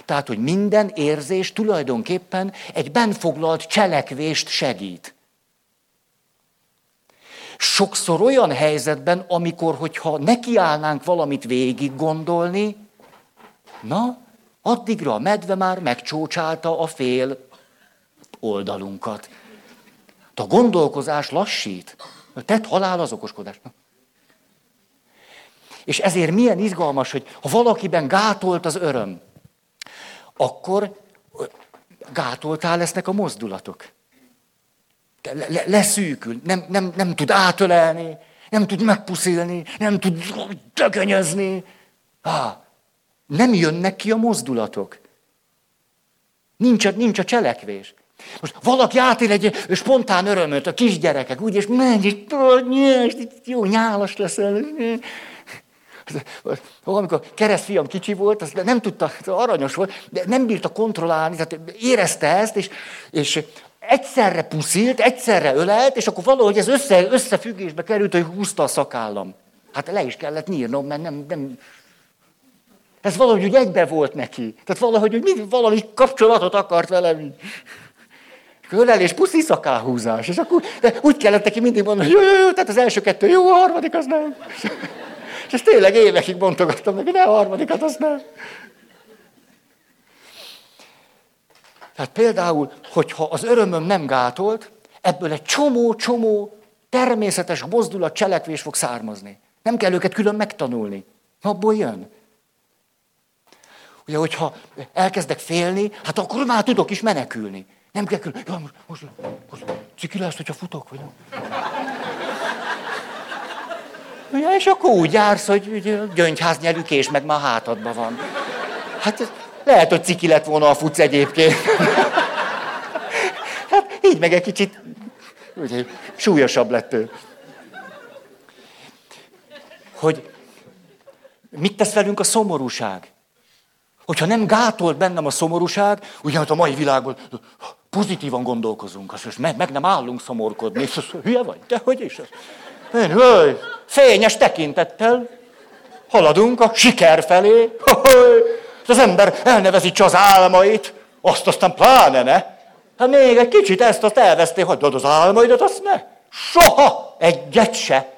Tehát, 0.06 0.28
hogy 0.28 0.40
minden 0.40 0.92
érzés 0.94 1.54
tulajdonképpen 1.54 2.54
egy 2.74 2.92
benfoglalt 2.92 3.62
cselekvést 3.62 4.48
segít. 4.48 5.16
Sokszor 7.58 8.22
olyan 8.22 8.52
helyzetben, 8.52 9.26
amikor, 9.28 9.76
hogyha 9.76 10.18
nekiállnánk 10.18 11.04
valamit 11.04 11.44
végig 11.44 11.96
gondolni, 11.96 12.76
na, 13.82 14.18
addigra 14.62 15.14
a 15.14 15.20
medve 15.20 15.56
már 15.56 15.80
megcsócsálta 15.80 16.80
a 16.80 16.88
fél 16.88 17.48
oldalunkat. 18.40 19.30
A 20.34 20.44
gondolkozás 20.44 21.30
lassít. 21.30 21.96
A 22.34 22.42
tett 22.42 22.66
halál 22.66 23.00
az 23.00 23.12
okoskodás. 23.12 23.62
És 25.86 26.00
ezért 26.00 26.32
milyen 26.32 26.60
izgalmas, 26.60 27.12
hogy 27.12 27.28
ha 27.42 27.50
valakiben 27.50 28.08
gátolt 28.08 28.66
az 28.66 28.76
öröm, 28.76 29.22
akkor 30.38 31.04
gátoltál 32.14 32.78
lesznek 32.78 33.08
a 33.08 33.12
mozdulatok. 33.12 33.86
Le, 35.22 35.46
le, 35.50 35.64
leszűkül, 35.66 36.42
nem, 36.44 36.66
nem, 36.70 36.94
nem 36.96 37.16
tud 37.16 37.32
átölelni, 37.32 38.18
nem 38.50 38.68
tud 38.68 38.82
megpuszilni, 38.82 39.64
nem 39.78 40.00
tud 40.00 40.24
tökönyözni. 40.74 41.64
Ah, 42.22 42.54
nem 43.28 43.54
jönnek 43.54 43.96
ki 43.96 44.12
a 44.12 44.16
mozdulatok. 44.16 44.98
Nincs 46.58 46.86
a, 46.86 46.92
nincs 46.92 47.20
a 47.20 47.24
cselekvés. 47.24 47.94
Most 48.42 48.56
valaki 48.64 48.98
átél 48.98 49.32
egy 49.32 49.56
spontán 49.72 50.26
örömöt, 50.26 50.68
a 50.68 50.74
kisgyerekek, 50.74 51.42
úgy, 51.42 51.56
és 51.56 51.68
megy, 51.68 52.06
és 52.06 52.16
jó 53.46 53.66
nyálas 53.66 54.18
leszel. 54.18 54.66
Amikor 56.84 57.22
keresztfiam 57.34 57.88
kicsi 57.88 58.14
volt, 58.14 58.42
az 58.42 58.52
nem 58.64 58.82
tudta, 58.82 59.12
aranyos 59.26 59.76
volt, 59.76 59.92
de 60.10 60.24
nem 60.28 60.46
bírta 60.46 60.70
kontrollálni, 60.70 61.36
tehát 61.36 61.60
érezte 61.80 62.28
ezt, 62.28 62.56
és, 62.56 62.70
és 63.12 63.44
egyszerre 63.80 64.44
puszilt, 64.44 65.00
egyszerre 65.00 65.54
ölelt, 65.54 65.96
és 65.96 66.08
akkor 66.08 66.24
valahogy 66.24 66.58
ez 66.58 66.68
össze, 66.68 67.08
összefüggésbe 67.10 67.84
került, 67.84 68.14
hogy 68.14 68.26
húzta 68.36 68.64
a 68.64 68.68
szakállam. 68.68 69.34
Hát 69.74 69.92
le 69.92 70.04
is 70.04 70.16
kellett 70.16 70.48
nyírnom, 70.48 70.86
mert 70.86 71.02
nem, 71.02 71.26
nem... 71.28 71.58
Ez 73.02 73.18
valahogy 73.18 73.44
úgy 73.44 73.56
egybe 73.56 73.86
volt 73.86 74.14
neki. 74.14 74.56
Tehát 74.66 74.82
valahogy 74.82 75.16
úgy, 75.16 75.50
valami 75.50 75.84
kapcsolatot 75.94 76.54
akart 76.54 76.90
velem. 76.90 77.36
Ölelés, 78.70 79.14
puszi 79.14 79.42
szakálhúzás. 79.42 80.28
És 80.28 80.38
akkor 80.38 80.62
de 80.82 80.94
úgy 81.02 81.18
kellett 81.18 81.44
neki 81.44 81.60
mindig 81.60 81.84
mondani, 81.84 82.12
hogy 82.12 82.22
jó, 82.22 82.28
jó, 82.28 82.40
jó, 82.46 82.52
tehát 82.52 82.70
az 82.70 82.78
első 82.78 83.02
kettő 83.02 83.28
jó, 83.28 83.48
a 83.48 83.54
harmadik 83.54 83.96
az 83.96 84.06
nem. 84.06 84.36
És 85.48 85.54
ezt 85.54 85.64
tényleg 85.64 85.96
évekig 85.96 86.38
bontogattam 86.38 86.96
neki, 86.96 87.12
ne 87.12 87.24
a 87.24 87.32
harmadikat, 87.32 87.82
azt 87.82 88.00
nem. 88.00 88.22
Tehát 91.96 92.12
például, 92.12 92.72
hogyha 92.92 93.24
az 93.24 93.44
örömöm 93.44 93.84
nem 93.84 94.06
gátolt, 94.06 94.72
ebből 95.02 95.32
egy 95.32 95.44
csomó-csomó 95.44 96.58
természetes 96.90 97.64
mozdulat, 97.64 98.16
cselekvés 98.16 98.62
fog 98.62 98.76
származni. 98.76 99.40
Nem 99.64 99.78
kell 99.78 99.94
őket 99.94 100.14
külön 100.14 100.36
megtanulni. 100.36 101.06
Abból 101.42 101.76
jön. 101.76 102.10
Ugye, 104.08 104.18
hogyha 104.18 104.56
elkezdek 104.94 105.40
félni, 105.40 105.92
hát 106.04 106.18
akkor 106.18 106.46
már 106.46 106.64
tudok 106.64 106.90
is 106.90 107.02
menekülni. 107.02 107.66
Nem 107.92 108.06
kell 108.06 108.20
külön. 108.20 108.44
Ja, 108.48 108.60
most, 108.60 108.74
most, 108.88 109.06
most 109.50 109.64
ciki 109.98 110.20
lesz, 110.20 110.36
hogyha 110.36 110.54
futok, 110.54 110.90
vagy 110.90 111.00
nem. 111.00 111.94
Ugye, 114.36 114.56
és 114.56 114.66
akkor 114.66 114.90
úgy 114.90 115.14
jársz, 115.14 115.48
hogy 115.48 115.94
gyöngyház 116.16 116.60
nyelükés 116.60 117.10
meg 117.10 117.26
már 117.26 117.40
hátadban 117.40 117.94
van. 117.94 118.20
Hát 119.00 119.32
lehet, 119.64 119.90
hogy 119.90 120.04
ciki 120.04 120.28
lett 120.28 120.46
volna 120.46 120.70
a 120.70 120.76
futsz 120.76 121.00
egyébként. 121.00 121.54
Hát 123.70 124.00
így 124.02 124.20
meg 124.20 124.34
egy 124.34 124.42
kicsit 124.42 124.82
ugye, 125.56 125.86
súlyosabb 126.16 126.70
lett 126.70 126.94
ő. 126.94 127.12
Hogy 129.94 130.30
mit 131.50 131.78
tesz 131.78 131.94
velünk 131.94 132.20
a 132.20 132.24
szomorúság? 132.24 133.12
Hogyha 134.06 134.26
nem 134.26 134.46
gátolt 134.46 134.98
bennem 134.98 135.26
a 135.26 135.30
szomorúság, 135.30 136.00
ugye 136.24 136.38
hát 136.38 136.50
a 136.50 136.56
mai 136.56 136.74
világban 136.74 137.16
pozitívan 137.90 138.44
gondolkozunk, 138.44 139.14
azt 139.14 139.38
meg, 139.38 139.58
meg 139.58 139.72
nem 139.72 139.86
állunk 139.86 140.22
szomorkodni, 140.22 140.82
és 140.82 140.98
az, 140.98 141.06
hülye 141.24 141.44
vagy, 141.44 141.60
te 141.68 141.82
hogy 141.84 142.02
is? 142.02 142.20
Én, 142.96 143.12
hölgy, 143.12 143.60
fényes 143.86 144.38
tekintettel 144.38 145.28
haladunk 146.10 146.62
a 146.62 146.72
siker 146.74 147.24
felé. 147.24 147.78
Az 148.88 149.00
ember 149.00 149.40
elnevezítse 149.44 150.04
az 150.04 150.16
álmait, 150.16 150.94
azt 151.22 151.48
aztán 151.48 151.74
pláne 151.74 152.24
ne. 152.24 152.44
Hát 152.98 153.10
még 153.10 153.38
egy 153.38 153.48
kicsit 153.48 153.82
ezt 153.82 154.04
azt 154.04 154.18
elvesztél, 154.18 154.66
hagyd 154.66 154.84
az 154.84 155.06
álmaidat, 155.06 155.62
azt 155.62 155.84
ne. 155.84 156.04
Soha 156.30 157.16
egyet 157.20 157.74
se. 157.74 158.14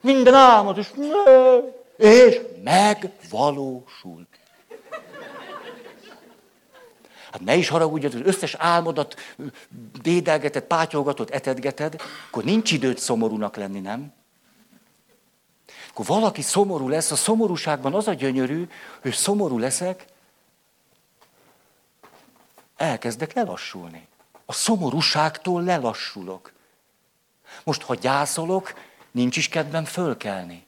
Minden 0.00 0.34
álmod 0.34 0.78
is. 0.78 0.86
És 1.96 2.40
megvalósul. 2.64 4.26
Hát 7.36 7.44
ne 7.44 7.56
is 7.56 7.68
haragudj, 7.68 8.06
az 8.06 8.14
összes 8.14 8.54
álmodat 8.54 9.16
dédelgeted, 10.02 10.62
pátyolgatod, 10.62 11.28
etedgeted, 11.32 12.00
akkor 12.28 12.44
nincs 12.44 12.72
időt 12.72 12.98
szomorúnak 12.98 13.56
lenni, 13.56 13.80
nem? 13.80 14.12
Akkor 15.90 16.06
valaki 16.06 16.42
szomorú 16.42 16.88
lesz, 16.88 17.10
a 17.10 17.16
szomorúságban 17.16 17.94
az 17.94 18.08
a 18.08 18.12
gyönyörű, 18.12 18.68
hogy 19.02 19.12
szomorú 19.12 19.58
leszek, 19.58 20.06
elkezdek 22.76 23.32
lelassulni. 23.32 24.06
A 24.46 24.52
szomorúságtól 24.52 25.62
lelassulok. 25.62 26.52
Most, 27.64 27.82
ha 27.82 27.94
gyászolok, 27.94 28.74
nincs 29.10 29.36
is 29.36 29.48
kedvem 29.48 29.84
fölkelni. 29.84 30.66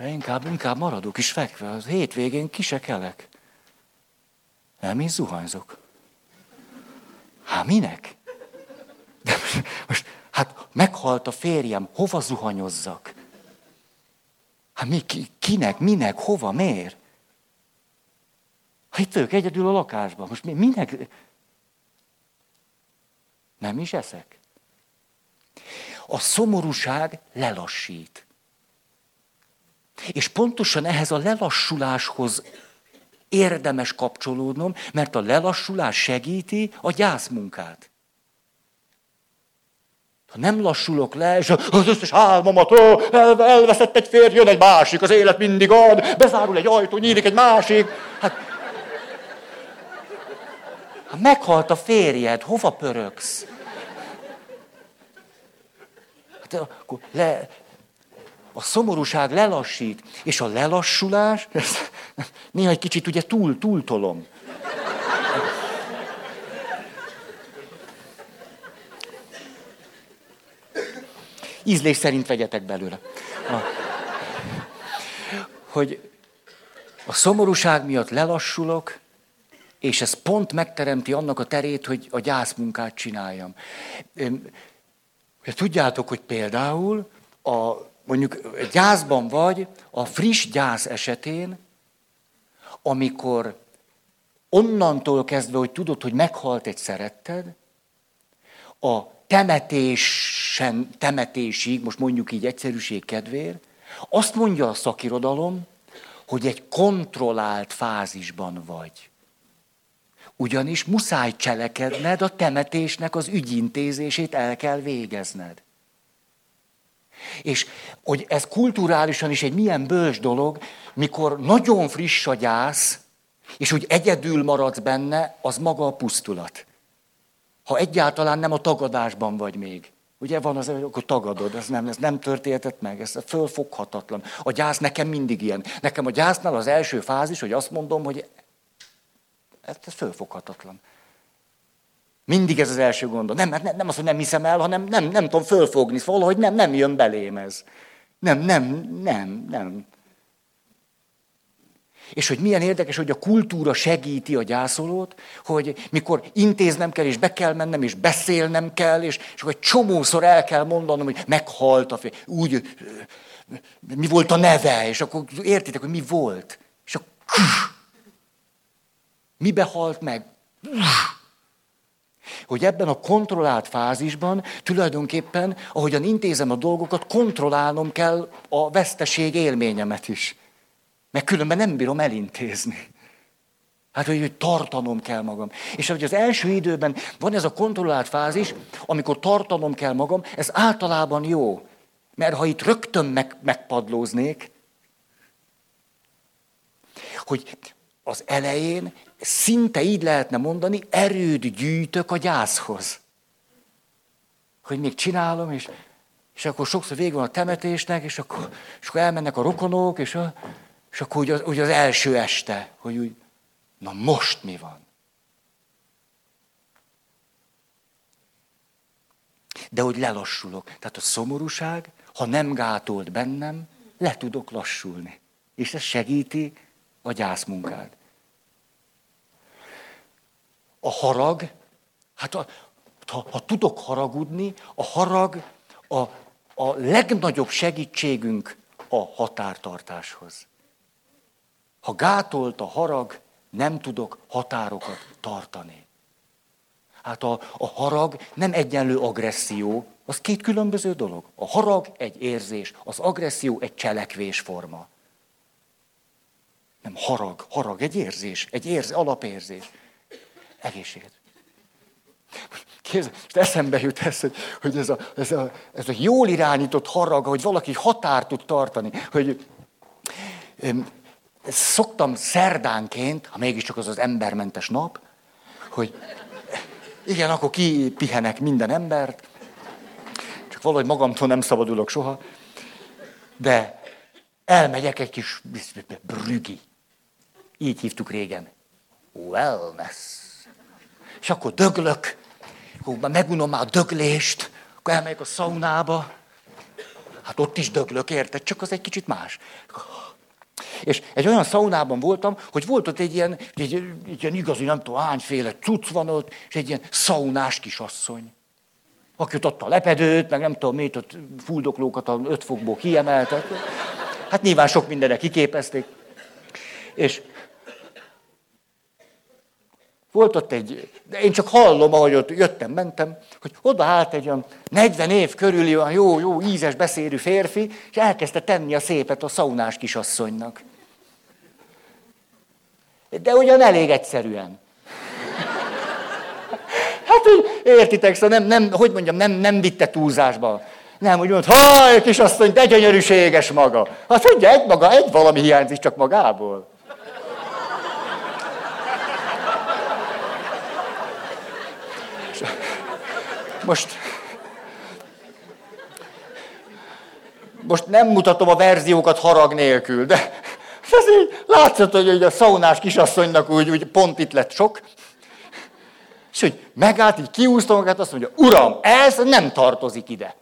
Inkább, 0.00 0.46
inkább 0.46 0.78
maradok 0.78 1.18
is 1.18 1.32
fekve, 1.32 1.70
az 1.70 1.86
hétvégén 1.86 2.50
kisekelek. 2.50 3.30
Nem, 4.82 5.00
én 5.00 5.08
zuhanyzok. 5.08 5.78
Hát 7.44 7.66
minek? 7.66 8.16
De 9.22 9.32
most, 9.32 9.66
most, 9.88 10.06
hát 10.30 10.68
meghalt 10.72 11.26
a 11.26 11.30
férjem, 11.30 11.88
hova 11.94 12.20
zuhanyozzak? 12.20 13.14
Hát 14.72 14.88
mi, 14.88 15.00
ki, 15.00 15.28
kinek, 15.38 15.78
minek, 15.78 16.18
hova, 16.18 16.52
miért? 16.52 16.96
Hát 18.90 19.00
itt 19.00 19.12
vagyok 19.12 19.32
egyedül 19.32 19.68
a 19.68 19.72
lakásban, 19.72 20.28
most 20.28 20.44
mi, 20.44 20.52
minek? 20.52 21.08
Nem 23.58 23.78
is 23.78 23.92
eszek. 23.92 24.38
A 26.06 26.18
szomorúság 26.18 27.18
lelassít. 27.32 28.26
És 30.12 30.28
pontosan 30.28 30.84
ehhez 30.84 31.10
a 31.10 31.18
lelassuláshoz 31.18 32.42
érdemes 33.32 33.94
kapcsolódnom, 33.94 34.74
mert 34.92 35.14
a 35.14 35.20
lelassulás 35.20 35.96
segíti 36.02 36.70
a 36.80 36.90
gyászmunkát. 36.90 37.90
Ha 40.32 40.38
nem 40.38 40.62
lassulok 40.62 41.14
le, 41.14 41.38
és 41.38 41.50
az 41.50 41.88
összes 41.88 42.12
álmomat, 42.12 42.70
ó, 42.70 43.00
elveszett 43.40 43.96
egy 43.96 44.08
férj, 44.08 44.34
jön 44.34 44.48
egy 44.48 44.58
másik, 44.58 45.02
az 45.02 45.10
élet 45.10 45.38
mindig 45.38 45.70
ad, 45.70 46.16
bezárul 46.16 46.56
egy 46.56 46.66
ajtó, 46.66 46.98
nyílik 46.98 47.24
egy 47.24 47.32
másik. 47.32 47.86
Hát, 48.20 48.34
ha 51.06 51.16
meghalt 51.16 51.70
a 51.70 51.76
férjed, 51.76 52.42
hova 52.42 52.70
pöröksz? 52.70 53.46
Hát, 56.40 56.54
akkor 56.54 56.98
le, 57.10 57.48
a 58.52 58.62
szomorúság 58.62 59.32
lelassít, 59.32 60.02
és 60.22 60.40
a 60.40 60.46
lelassulás, 60.46 61.48
néha 62.52 62.70
egy 62.70 62.78
kicsit 62.78 63.06
ugye 63.06 63.22
túl, 63.22 63.58
túltolom. 63.58 64.26
Ízlés 71.62 71.96
szerint 71.96 72.26
vegyetek 72.26 72.62
belőle. 72.62 72.98
A, 73.48 73.56
hogy 75.66 76.10
a 77.06 77.12
szomorúság 77.12 77.84
miatt 77.84 78.10
lelassulok, 78.10 78.98
és 79.78 80.00
ez 80.00 80.14
pont 80.14 80.52
megteremti 80.52 81.12
annak 81.12 81.38
a 81.38 81.44
terét, 81.44 81.86
hogy 81.86 82.08
a 82.10 82.20
gyászmunkát 82.20 82.94
csináljam. 82.94 83.54
Tudjátok, 85.44 86.08
hogy 86.08 86.20
például 86.20 87.10
a, 87.42 87.72
mondjuk 88.04 88.40
gyászban 88.72 89.28
vagy, 89.28 89.66
a 89.90 90.04
friss 90.04 90.46
gyász 90.46 90.86
esetén, 90.86 91.58
amikor 92.82 93.60
onnantól 94.48 95.24
kezdve, 95.24 95.58
hogy 95.58 95.70
tudod, 95.70 96.02
hogy 96.02 96.12
meghalt 96.12 96.66
egy 96.66 96.76
szeretted, 96.76 97.54
a 98.80 99.00
temetésen, 99.26 100.90
temetésig, 100.98 101.82
most 101.82 101.98
mondjuk 101.98 102.32
így 102.32 102.46
egyszerűség 102.46 103.04
kedvéért, 103.04 103.64
azt 104.10 104.34
mondja 104.34 104.68
a 104.68 104.74
szakirodalom, 104.74 105.66
hogy 106.26 106.46
egy 106.46 106.68
kontrollált 106.68 107.72
fázisban 107.72 108.62
vagy. 108.66 109.10
Ugyanis 110.36 110.84
muszáj 110.84 111.36
cselekedned, 111.36 112.22
a 112.22 112.36
temetésnek 112.36 113.16
az 113.16 113.28
ügyintézését 113.28 114.34
el 114.34 114.56
kell 114.56 114.80
végezned. 114.80 115.62
És 117.42 117.66
hogy 118.04 118.24
ez 118.28 118.46
kulturálisan 118.46 119.30
is 119.30 119.42
egy 119.42 119.54
milyen 119.54 119.86
bölcs 119.86 120.20
dolog, 120.20 120.58
mikor 120.94 121.40
nagyon 121.40 121.88
friss 121.88 122.26
a 122.26 122.34
gyász, 122.34 123.00
és 123.58 123.72
úgy 123.72 123.84
egyedül 123.88 124.42
maradsz 124.42 124.78
benne, 124.78 125.36
az 125.40 125.58
maga 125.58 125.86
a 125.86 125.92
pusztulat. 125.92 126.66
Ha 127.64 127.76
egyáltalán 127.76 128.38
nem 128.38 128.52
a 128.52 128.58
tagadásban 128.58 129.36
vagy 129.36 129.56
még. 129.56 129.92
Ugye 130.18 130.40
van 130.40 130.56
az, 130.56 130.68
akkor 130.68 131.04
tagadod, 131.04 131.54
ez 131.54 131.66
nem, 131.66 131.88
ez 131.88 131.96
nem 131.96 132.20
történhetett 132.20 132.80
meg, 132.80 133.00
ez 133.00 133.18
fölfoghatatlan. 133.26 134.22
A 134.42 134.50
gyász 134.50 134.78
nekem 134.78 135.08
mindig 135.08 135.42
ilyen. 135.42 135.64
Nekem 135.80 136.06
a 136.06 136.10
gyásznál 136.10 136.54
az 136.54 136.66
első 136.66 137.00
fázis, 137.00 137.40
hogy 137.40 137.52
azt 137.52 137.70
mondom, 137.70 138.04
hogy 138.04 138.26
ez, 139.60 139.76
ez 139.84 139.92
fölfoghatatlan. 139.92 140.80
Mindig 142.24 142.60
ez 142.60 142.70
az 142.70 142.78
első 142.78 143.08
gondom. 143.08 143.36
Nem, 143.36 143.48
nem, 143.48 143.62
nem 143.76 143.88
az, 143.88 143.94
hogy 143.94 144.04
nem 144.04 144.16
hiszem 144.16 144.44
el, 144.44 144.58
hanem 144.58 144.84
nem, 144.84 145.04
nem 145.04 145.24
tudom 145.24 145.42
fölfogni. 145.42 146.00
Valahogy 146.04 146.36
nem, 146.36 146.54
nem 146.54 146.74
jön 146.74 146.96
belém 146.96 147.36
ez. 147.36 147.64
Nem, 148.18 148.38
nem, 148.38 148.62
nem, 149.02 149.46
nem. 149.50 149.86
És 152.12 152.28
hogy 152.28 152.38
milyen 152.38 152.62
érdekes, 152.62 152.96
hogy 152.96 153.10
a 153.10 153.18
kultúra 153.18 153.72
segíti 153.72 154.36
a 154.36 154.42
gyászolót, 154.42 155.20
hogy 155.44 155.88
mikor 155.90 156.30
intéznem 156.32 156.92
kell, 156.92 157.04
és 157.04 157.16
be 157.16 157.32
kell 157.32 157.54
mennem, 157.54 157.82
és 157.82 157.94
beszélnem 157.94 158.74
kell, 158.74 159.02
és, 159.02 159.18
és 159.34 159.40
akkor 159.40 159.52
egy 159.52 159.58
csomószor 159.58 160.24
el 160.24 160.44
kell 160.44 160.64
mondanom, 160.64 161.04
hogy 161.04 161.24
meghalt 161.26 161.92
a 161.92 161.96
fél. 161.96 162.10
Úgy, 162.26 162.62
mi 163.96 164.06
volt 164.06 164.30
a 164.30 164.36
neve, 164.36 164.88
és 164.88 165.00
akkor 165.00 165.24
értitek, 165.42 165.80
hogy 165.80 165.90
mi 165.90 166.02
volt. 166.08 166.58
És 166.86 166.94
akkor 166.94 167.08
mibe 169.38 169.62
halt 169.62 170.00
meg? 170.00 170.26
Hogy 172.46 172.64
ebben 172.64 172.88
a 172.88 173.00
kontrollált 173.00 173.68
fázisban 173.68 174.42
tulajdonképpen, 174.62 175.56
ahogyan 175.72 176.04
intézem 176.04 176.50
a 176.50 176.56
dolgokat, 176.56 177.06
kontrollálnom 177.06 177.92
kell 177.92 178.28
a 178.48 178.70
veszteség 178.70 179.34
élményemet 179.34 180.08
is. 180.08 180.36
Mert 181.10 181.24
különben 181.24 181.56
nem 181.56 181.76
bírom 181.76 182.00
elintézni. 182.00 182.90
Hát, 183.92 184.06
hogy, 184.06 184.18
hogy 184.18 184.32
tartanom 184.32 185.00
kell 185.00 185.22
magam. 185.22 185.50
És 185.76 185.88
hogy 185.88 186.04
az 186.04 186.12
első 186.12 186.48
időben 186.48 186.96
van 187.18 187.34
ez 187.34 187.44
a 187.44 187.52
kontrollált 187.52 188.08
fázis, 188.08 188.54
amikor 188.86 189.18
tartanom 189.18 189.74
kell 189.74 189.92
magam, 189.92 190.22
ez 190.36 190.50
általában 190.52 191.24
jó. 191.24 191.66
Mert 192.14 192.34
ha 192.34 192.46
itt 192.46 192.62
rögtön 192.62 193.04
meg, 193.04 193.36
megpadlóznék, 193.42 194.50
hogy 197.16 197.58
az 198.02 198.22
elején 198.26 198.92
szinte 199.22 199.82
így 199.82 200.02
lehetne 200.02 200.36
mondani, 200.36 200.80
erőd 200.90 201.46
gyűjtök 201.46 202.10
a 202.10 202.16
gyászhoz. 202.16 203.00
Hogy 204.62 204.80
még 204.80 204.94
csinálom, 204.94 205.52
és, 205.52 205.68
és 206.34 206.44
akkor 206.44 206.66
sokszor 206.66 206.96
vége 206.96 207.14
van 207.14 207.24
a 207.24 207.28
temetésnek, 207.28 208.02
és 208.02 208.18
akkor, 208.18 208.52
és 208.80 208.88
akkor 208.88 209.00
elmennek 209.00 209.36
a 209.36 209.42
rokonok, 209.42 209.98
és, 209.98 210.14
a, 210.14 210.34
és 210.90 211.00
akkor 211.00 211.20
úgy 211.20 211.30
az, 211.30 211.42
úgy 211.42 211.58
az 211.58 211.68
első 211.68 212.16
este, 212.16 212.70
hogy 212.76 212.96
úgy, 212.96 213.14
na 213.78 213.92
most 213.92 214.42
mi 214.42 214.56
van? 214.56 214.80
De 219.70 219.82
hogy 219.82 219.98
lelassulok. 219.98 220.64
Tehát 220.64 220.96
a 220.96 221.00
szomorúság, 221.00 221.90
ha 222.14 222.26
nem 222.26 222.52
gátolt 222.52 223.12
bennem, 223.12 223.68
le 223.98 224.16
tudok 224.16 224.50
lassulni. 224.50 225.20
És 225.54 225.74
ez 225.74 225.80
segíti 225.80 226.52
a 227.02 227.12
gyászmunkát. 227.12 227.96
A 230.84 230.90
harag, 230.90 231.50
hát 232.14 232.34
a, 232.34 232.46
ha, 233.06 233.26
ha 233.30 233.44
tudok 233.44 233.78
haragudni, 233.78 234.54
a 234.74 234.82
harag 234.82 235.42
a, 235.88 235.98
a 236.54 236.74
legnagyobb 236.76 237.48
segítségünk 237.48 238.56
a 238.88 239.04
határtartáshoz. 239.14 240.46
Ha 241.80 241.92
gátolt 241.94 242.60
a 242.60 242.66
harag, 242.66 243.20
nem 243.50 243.80
tudok 243.80 244.18
határokat 244.28 245.08
tartani. 245.20 245.86
Hát 247.02 247.22
a, 247.22 247.40
a 247.56 247.66
harag 247.66 248.16
nem 248.34 248.52
egyenlő 248.52 248.98
agresszió, 248.98 249.86
az 250.04 250.20
két 250.20 250.42
különböző 250.42 250.92
dolog. 250.92 251.24
A 251.34 251.46
harag 251.46 251.92
egy 251.96 252.22
érzés, 252.22 252.72
az 252.84 252.98
agresszió 252.98 253.60
egy 253.60 253.74
cselekvésforma. 253.74 254.88
Nem 256.82 256.94
harag, 256.96 257.46
harag, 257.50 257.82
egy 257.82 257.96
érzés, 257.96 258.48
egy 258.50 258.66
érzés, 258.66 258.96
alapérzés. 258.96 259.70
Egészséget. 260.62 261.12
Kézzel, 262.82 263.10
most 263.12 263.36
eszembe 263.36 263.80
jut 263.80 263.98
ez, 263.98 264.20
hogy, 264.20 264.34
hogy 264.60 264.76
ez, 264.76 264.88
a, 264.88 264.98
ez, 265.16 265.32
a, 265.32 265.52
ez 265.74 265.88
a 265.88 265.92
jól 265.98 266.28
irányított 266.28 266.86
harag, 266.86 267.26
hogy 267.26 267.42
valaki 267.42 267.72
határt 267.72 268.28
tud 268.28 268.44
tartani, 268.44 268.90
hogy 269.10 269.46
szoktam 271.48 272.14
szerdánként, 272.14 273.26
ha 273.26 273.38
mégiscsak 273.38 273.76
az 273.76 273.88
az 273.88 273.98
embermentes 273.98 274.68
nap, 274.68 275.00
hogy 275.70 275.94
igen, 277.04 277.30
akkor 277.30 277.50
kipihenek 277.50 278.40
minden 278.40 278.70
embert, 278.70 279.28
csak 280.48 280.62
valahogy 280.62 280.86
magamtól 280.86 281.28
nem 281.28 281.40
szabadulok 281.40 281.88
soha, 281.88 282.20
de 283.36 283.82
elmegyek 284.44 284.98
egy 284.98 285.10
kis 285.10 285.42
brügi. 286.00 286.60
Így 287.58 287.80
hívtuk 287.80 288.10
régen. 288.10 288.48
Wellness. 289.12 290.21
És 291.22 291.30
akkor 291.30 291.54
döglök, 291.54 292.16
akkor 292.80 292.96
már 292.96 293.10
megunom 293.10 293.50
már 293.50 293.60
a 293.60 293.64
döglést, 293.64 294.50
akkor 294.78 294.94
elmegyek 294.94 295.20
a 295.20 295.24
szaunába, 295.24 296.10
hát 297.22 297.40
ott 297.40 297.58
is 297.58 297.70
döglök, 297.70 298.10
érted? 298.10 298.42
Csak 298.42 298.62
az 298.62 298.72
egy 298.72 298.80
kicsit 298.80 299.06
más. 299.06 299.38
És 300.82 301.02
egy 301.14 301.26
olyan 301.26 301.44
szaunában 301.44 302.00
voltam, 302.00 302.36
hogy 302.52 302.66
volt 302.66 302.88
ott 302.88 302.98
egy 302.98 303.14
ilyen, 303.14 303.38
egy, 303.54 303.74
egy 304.06 304.22
ilyen 304.22 304.34
igazi, 304.34 304.64
nem 304.64 304.82
tudom, 304.82 305.00
hányféle 305.00 305.52
cucc 305.52 305.88
van 305.88 306.08
ott, 306.08 306.34
és 306.48 306.54
egy 306.54 306.68
ilyen 306.68 306.80
szaunás 306.90 307.60
kisasszony. 307.60 308.32
Aki 309.16 309.36
ott 309.36 309.44
adta 309.44 309.66
a 309.66 309.68
lepedőt, 309.68 310.30
meg 310.30 310.40
nem 310.40 310.52
tudom 310.52 310.74
mit, 310.74 310.96
ott 310.96 311.16
fuldoklókat 311.44 312.08
a 312.08 312.20
öt 312.24 312.44
fokból 312.44 312.76
kiemeltek. 312.76 313.46
Hát 314.30 314.42
nyilván 314.42 314.66
sok 314.66 314.88
mindenre 314.88 315.16
kiképezték. 315.16 315.84
És 316.94 317.22
volt 320.12 320.36
ott 320.36 320.52
egy, 320.52 320.90
de 321.10 321.20
én 321.20 321.32
csak 321.32 321.48
hallom, 321.48 321.94
ahogy 321.94 322.14
ott 322.14 322.30
jöttem, 322.30 322.70
mentem, 322.70 323.18
hogy 323.40 323.52
oda 323.62 323.84
állt 323.84 324.14
egy 324.14 324.26
olyan 324.26 324.44
40 324.70 325.10
év 325.10 325.34
körüli 325.34 325.76
olyan 325.76 325.92
jó, 325.92 326.18
jó, 326.20 326.42
ízes 326.42 326.74
beszélő 326.74 327.16
férfi, 327.16 327.70
és 327.90 327.96
elkezdte 327.96 328.40
tenni 328.40 328.74
a 328.74 328.80
szépet 328.80 329.22
a 329.22 329.28
szaunás 329.28 329.76
kisasszonynak. 329.76 330.62
De 333.22 333.34
ugyan 333.34 333.60
elég 333.60 333.90
egyszerűen. 333.90 334.60
Hát, 337.04 337.22
hogy 337.22 337.60
értitek, 337.64 338.14
szóval 338.14 338.38
nem, 338.38 338.46
nem, 338.46 338.72
hogy 338.72 338.92
mondjam, 338.92 339.16
nem, 339.16 339.30
nem 339.30 339.60
vitte 339.60 339.90
túlzásba. 339.90 340.62
Nem, 340.98 341.20
úgy 341.20 341.28
mondta, 341.28 341.52
haj, 341.52 342.02
kisasszony, 342.02 342.52
de 342.52 342.66
gyönyörűséges 342.66 343.52
maga. 343.52 343.88
Hát 344.08 344.34
ugye, 344.34 344.50
egy 344.50 344.66
maga, 344.66 344.90
egy 344.90 345.12
valami 345.12 345.40
hiányzik 345.40 345.78
csak 345.78 345.96
magából. 345.96 346.71
Most, 353.64 353.98
most 357.60 357.86
nem 357.86 358.06
mutatom 358.08 358.48
a 358.48 358.56
verziókat 358.56 359.18
harag 359.18 359.54
nélkül, 359.54 360.06
de 360.06 360.40
ez 360.92 361.08
így 361.20 361.44
látszott, 361.46 361.92
hogy 361.92 362.22
a 362.22 362.30
szaunás 362.30 362.78
kisasszonynak 362.78 363.50
úgy, 363.50 363.70
úgy 363.70 363.84
pont 363.84 364.18
itt 364.18 364.32
lett 364.32 364.50
sok. 364.50 364.80
És 366.32 366.40
hogy 366.40 366.60
megállt, 366.74 367.18
így 367.18 367.30
kiúzta 367.30 367.74
magát, 367.74 367.98
azt 367.98 368.10
mondja, 368.10 368.30
uram, 368.36 368.78
ez 368.82 369.16
nem 369.24 369.52
tartozik 369.52 370.08
ide. 370.08 370.34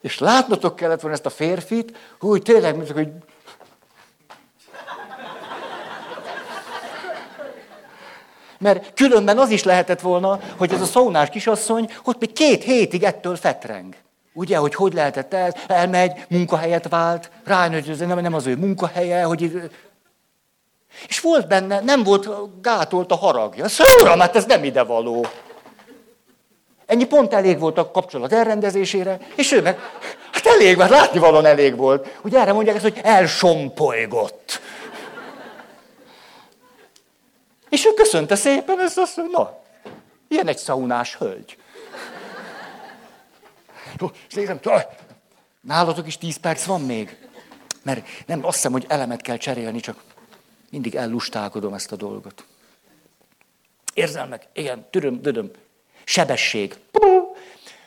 És 0.00 0.18
látnotok 0.18 0.76
kellett 0.76 1.00
volna 1.00 1.16
ezt 1.16 1.26
a 1.26 1.30
férfit, 1.30 1.96
hogy 2.20 2.42
tényleg, 2.42 2.76
mint 2.76 2.90
hogy 2.90 3.08
Mert 8.58 8.92
különben 8.94 9.38
az 9.38 9.50
is 9.50 9.62
lehetett 9.64 10.00
volna, 10.00 10.40
hogy 10.56 10.72
ez 10.72 10.80
a 10.80 10.84
szaunás 10.84 11.28
kisasszony 11.28 11.92
ott 12.04 12.20
még 12.20 12.32
két 12.32 12.62
hétig 12.62 13.02
ettől 13.02 13.36
fetreng. 13.36 13.94
Ugye, 14.32 14.56
hogy 14.56 14.74
hogy 14.74 14.92
lehetett 14.92 15.34
ez? 15.34 15.52
Elmegy, 15.66 16.24
munkahelyet 16.28 16.88
vált, 16.88 17.30
rájön, 17.44 17.72
hogy 17.72 17.88
ez 17.88 17.98
nem, 17.98 18.20
nem 18.20 18.34
az 18.34 18.46
ő 18.46 18.56
munkahelye, 18.56 19.22
hogy... 19.22 19.70
És 21.08 21.20
volt 21.20 21.48
benne, 21.48 21.80
nem 21.80 22.02
volt 22.02 22.28
gátolt 22.62 23.12
a 23.12 23.16
haragja. 23.16 23.68
Szóra, 23.68 24.16
mert 24.16 24.36
ez 24.36 24.44
nem 24.44 24.64
ide 24.64 24.82
való. 24.82 25.26
Ennyi 26.86 27.04
pont 27.04 27.34
elég 27.34 27.58
volt 27.58 27.78
a 27.78 27.90
kapcsolat 27.90 28.32
elrendezésére, 28.32 29.18
és 29.34 29.52
ő 29.52 29.62
meg, 29.62 29.78
hát 30.32 30.46
elég, 30.46 30.76
mert 30.76 30.90
látni 30.90 31.18
valóan 31.18 31.46
elég 31.46 31.76
volt. 31.76 32.18
Ugye 32.22 32.40
erre 32.40 32.52
mondják 32.52 32.76
ezt, 32.76 32.84
hogy 32.84 33.00
elsompolygott. 33.02 34.60
És 37.68 37.86
ő 37.86 37.94
köszönte 37.94 38.36
szépen, 38.36 38.80
ez 38.80 38.96
azt 38.96 39.16
mondja, 39.16 39.38
na, 39.38 39.58
ilyen 40.28 40.46
egy 40.46 40.58
szaunás 40.58 41.16
hölgy. 41.16 41.56
És 44.28 44.34
nézem, 44.34 44.60
nálatok 45.60 46.06
is 46.06 46.18
tíz 46.18 46.36
perc 46.36 46.64
van 46.64 46.80
még? 46.80 47.26
Mert 47.82 48.06
nem, 48.26 48.44
azt 48.44 48.54
hiszem, 48.54 48.72
hogy 48.72 48.84
elemet 48.88 49.22
kell 49.22 49.36
cserélni, 49.36 49.80
csak 49.80 50.02
mindig 50.70 50.94
ellustálkodom 50.94 51.74
ezt 51.74 51.92
a 51.92 51.96
dolgot. 51.96 52.44
Érzelmek, 53.94 54.48
igen, 54.52 54.86
türöm, 54.90 55.22
dödöm. 55.22 55.50
Sebesség. 56.04 56.76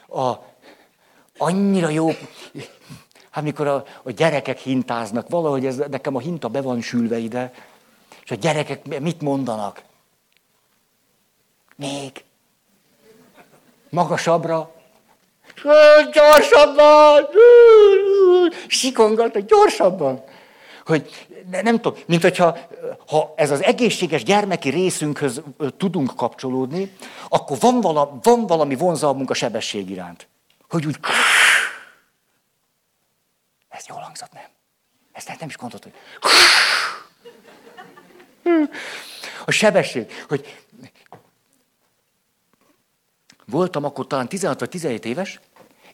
A, 0.07 0.33
annyira 1.37 1.89
jó, 1.89 2.09
hát 3.29 3.43
mikor 3.43 3.67
a, 3.67 3.85
a 4.03 4.11
gyerekek 4.11 4.59
hintáznak, 4.59 5.29
valahogy 5.29 5.65
ez, 5.65 5.75
nekem 5.75 6.15
a 6.15 6.19
hinta 6.19 6.47
be 6.47 6.61
van 6.61 6.81
sülve 6.81 7.17
ide, 7.17 7.53
és 8.23 8.31
a 8.31 8.35
gyerekek 8.35 8.99
mit 8.99 9.21
mondanak? 9.21 9.81
Még. 11.75 12.23
Magasabbra. 13.89 14.71
Gyorsabban! 16.11 17.27
Sikongatok, 18.67 19.45
gyorsabban. 19.45 20.23
Hogy 20.85 21.27
nem 21.49 21.81
tudom, 21.81 21.99
mint 22.05 22.21
hogyha 22.21 22.57
ha 23.07 23.33
ez 23.35 23.51
az 23.51 23.63
egészséges 23.63 24.23
gyermeki 24.23 24.69
részünkhöz 24.69 25.41
tudunk 25.77 26.15
kapcsolódni, 26.15 26.95
akkor 27.29 27.57
van, 27.59 27.81
vala, 27.81 28.19
van 28.21 28.47
valami 28.47 28.75
vonzalmunk 28.75 29.29
a 29.29 29.33
sebesség 29.33 29.89
iránt. 29.89 30.27
Hogy 30.69 30.85
úgy... 30.85 30.97
Ez 33.69 33.85
jól 33.87 33.99
hangzott, 33.99 34.31
nem? 34.33 34.49
Ezt 35.11 35.27
nem 35.39 35.49
is 35.49 35.57
gondolt, 35.57 35.83
hogy... 35.83 35.93
A 39.45 39.51
sebesség, 39.51 40.11
hogy 40.27 40.57
voltam 43.45 43.83
akkor 43.83 44.07
talán 44.07 44.29
16 44.29 44.59
vagy 44.59 44.69
17 44.69 45.05
éves, 45.05 45.39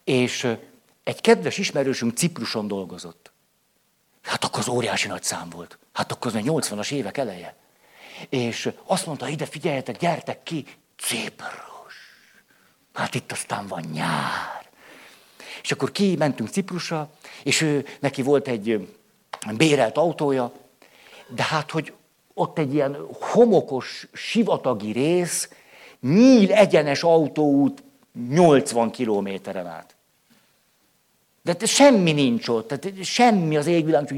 és 0.03 0.57
egy 1.03 1.21
kedves 1.21 1.57
ismerősünk 1.57 2.17
Cipruson 2.17 2.67
dolgozott. 2.67 3.31
Hát 4.21 4.43
akkor 4.43 4.59
az 4.59 4.67
óriási 4.67 5.07
nagy 5.07 5.23
szám 5.23 5.49
volt. 5.49 5.77
Hát 5.93 6.11
akkor 6.11 6.35
az 6.35 6.41
80-as 6.45 6.91
évek 6.91 7.17
eleje. 7.17 7.55
És 8.29 8.69
azt 8.83 9.05
mondta, 9.05 9.27
ide 9.27 9.45
figyeljetek, 9.45 9.97
gyertek 9.97 10.43
ki, 10.43 10.65
Ciprus. 10.97 11.95
Hát 12.93 13.15
itt 13.15 13.31
aztán 13.31 13.67
van 13.67 13.83
nyár. 13.93 14.69
És 15.63 15.71
akkor 15.71 15.91
ki 15.91 16.15
mentünk 16.15 16.49
Ciprusra, 16.49 17.09
és 17.43 17.61
ő, 17.61 17.85
neki 17.99 18.21
volt 18.21 18.47
egy 18.47 18.95
bérelt 19.55 19.97
autója, 19.97 20.51
de 21.27 21.43
hát, 21.43 21.71
hogy 21.71 21.93
ott 22.37 22.57
egy 22.57 22.73
ilyen 22.73 22.97
homokos, 23.19 24.07
sivatagi 24.13 24.91
rész, 24.91 25.49
nyíl 25.99 26.51
egyenes 26.51 27.03
autóút 27.03 27.83
80 28.29 28.91
kilométeren 28.91 29.67
át. 29.67 29.95
De 31.41 31.65
semmi 31.65 32.11
nincs 32.11 32.47
ott, 32.47 32.67
tehát 32.67 33.03
semmi 33.03 33.57
az 33.57 33.65
égvilág. 33.65 34.15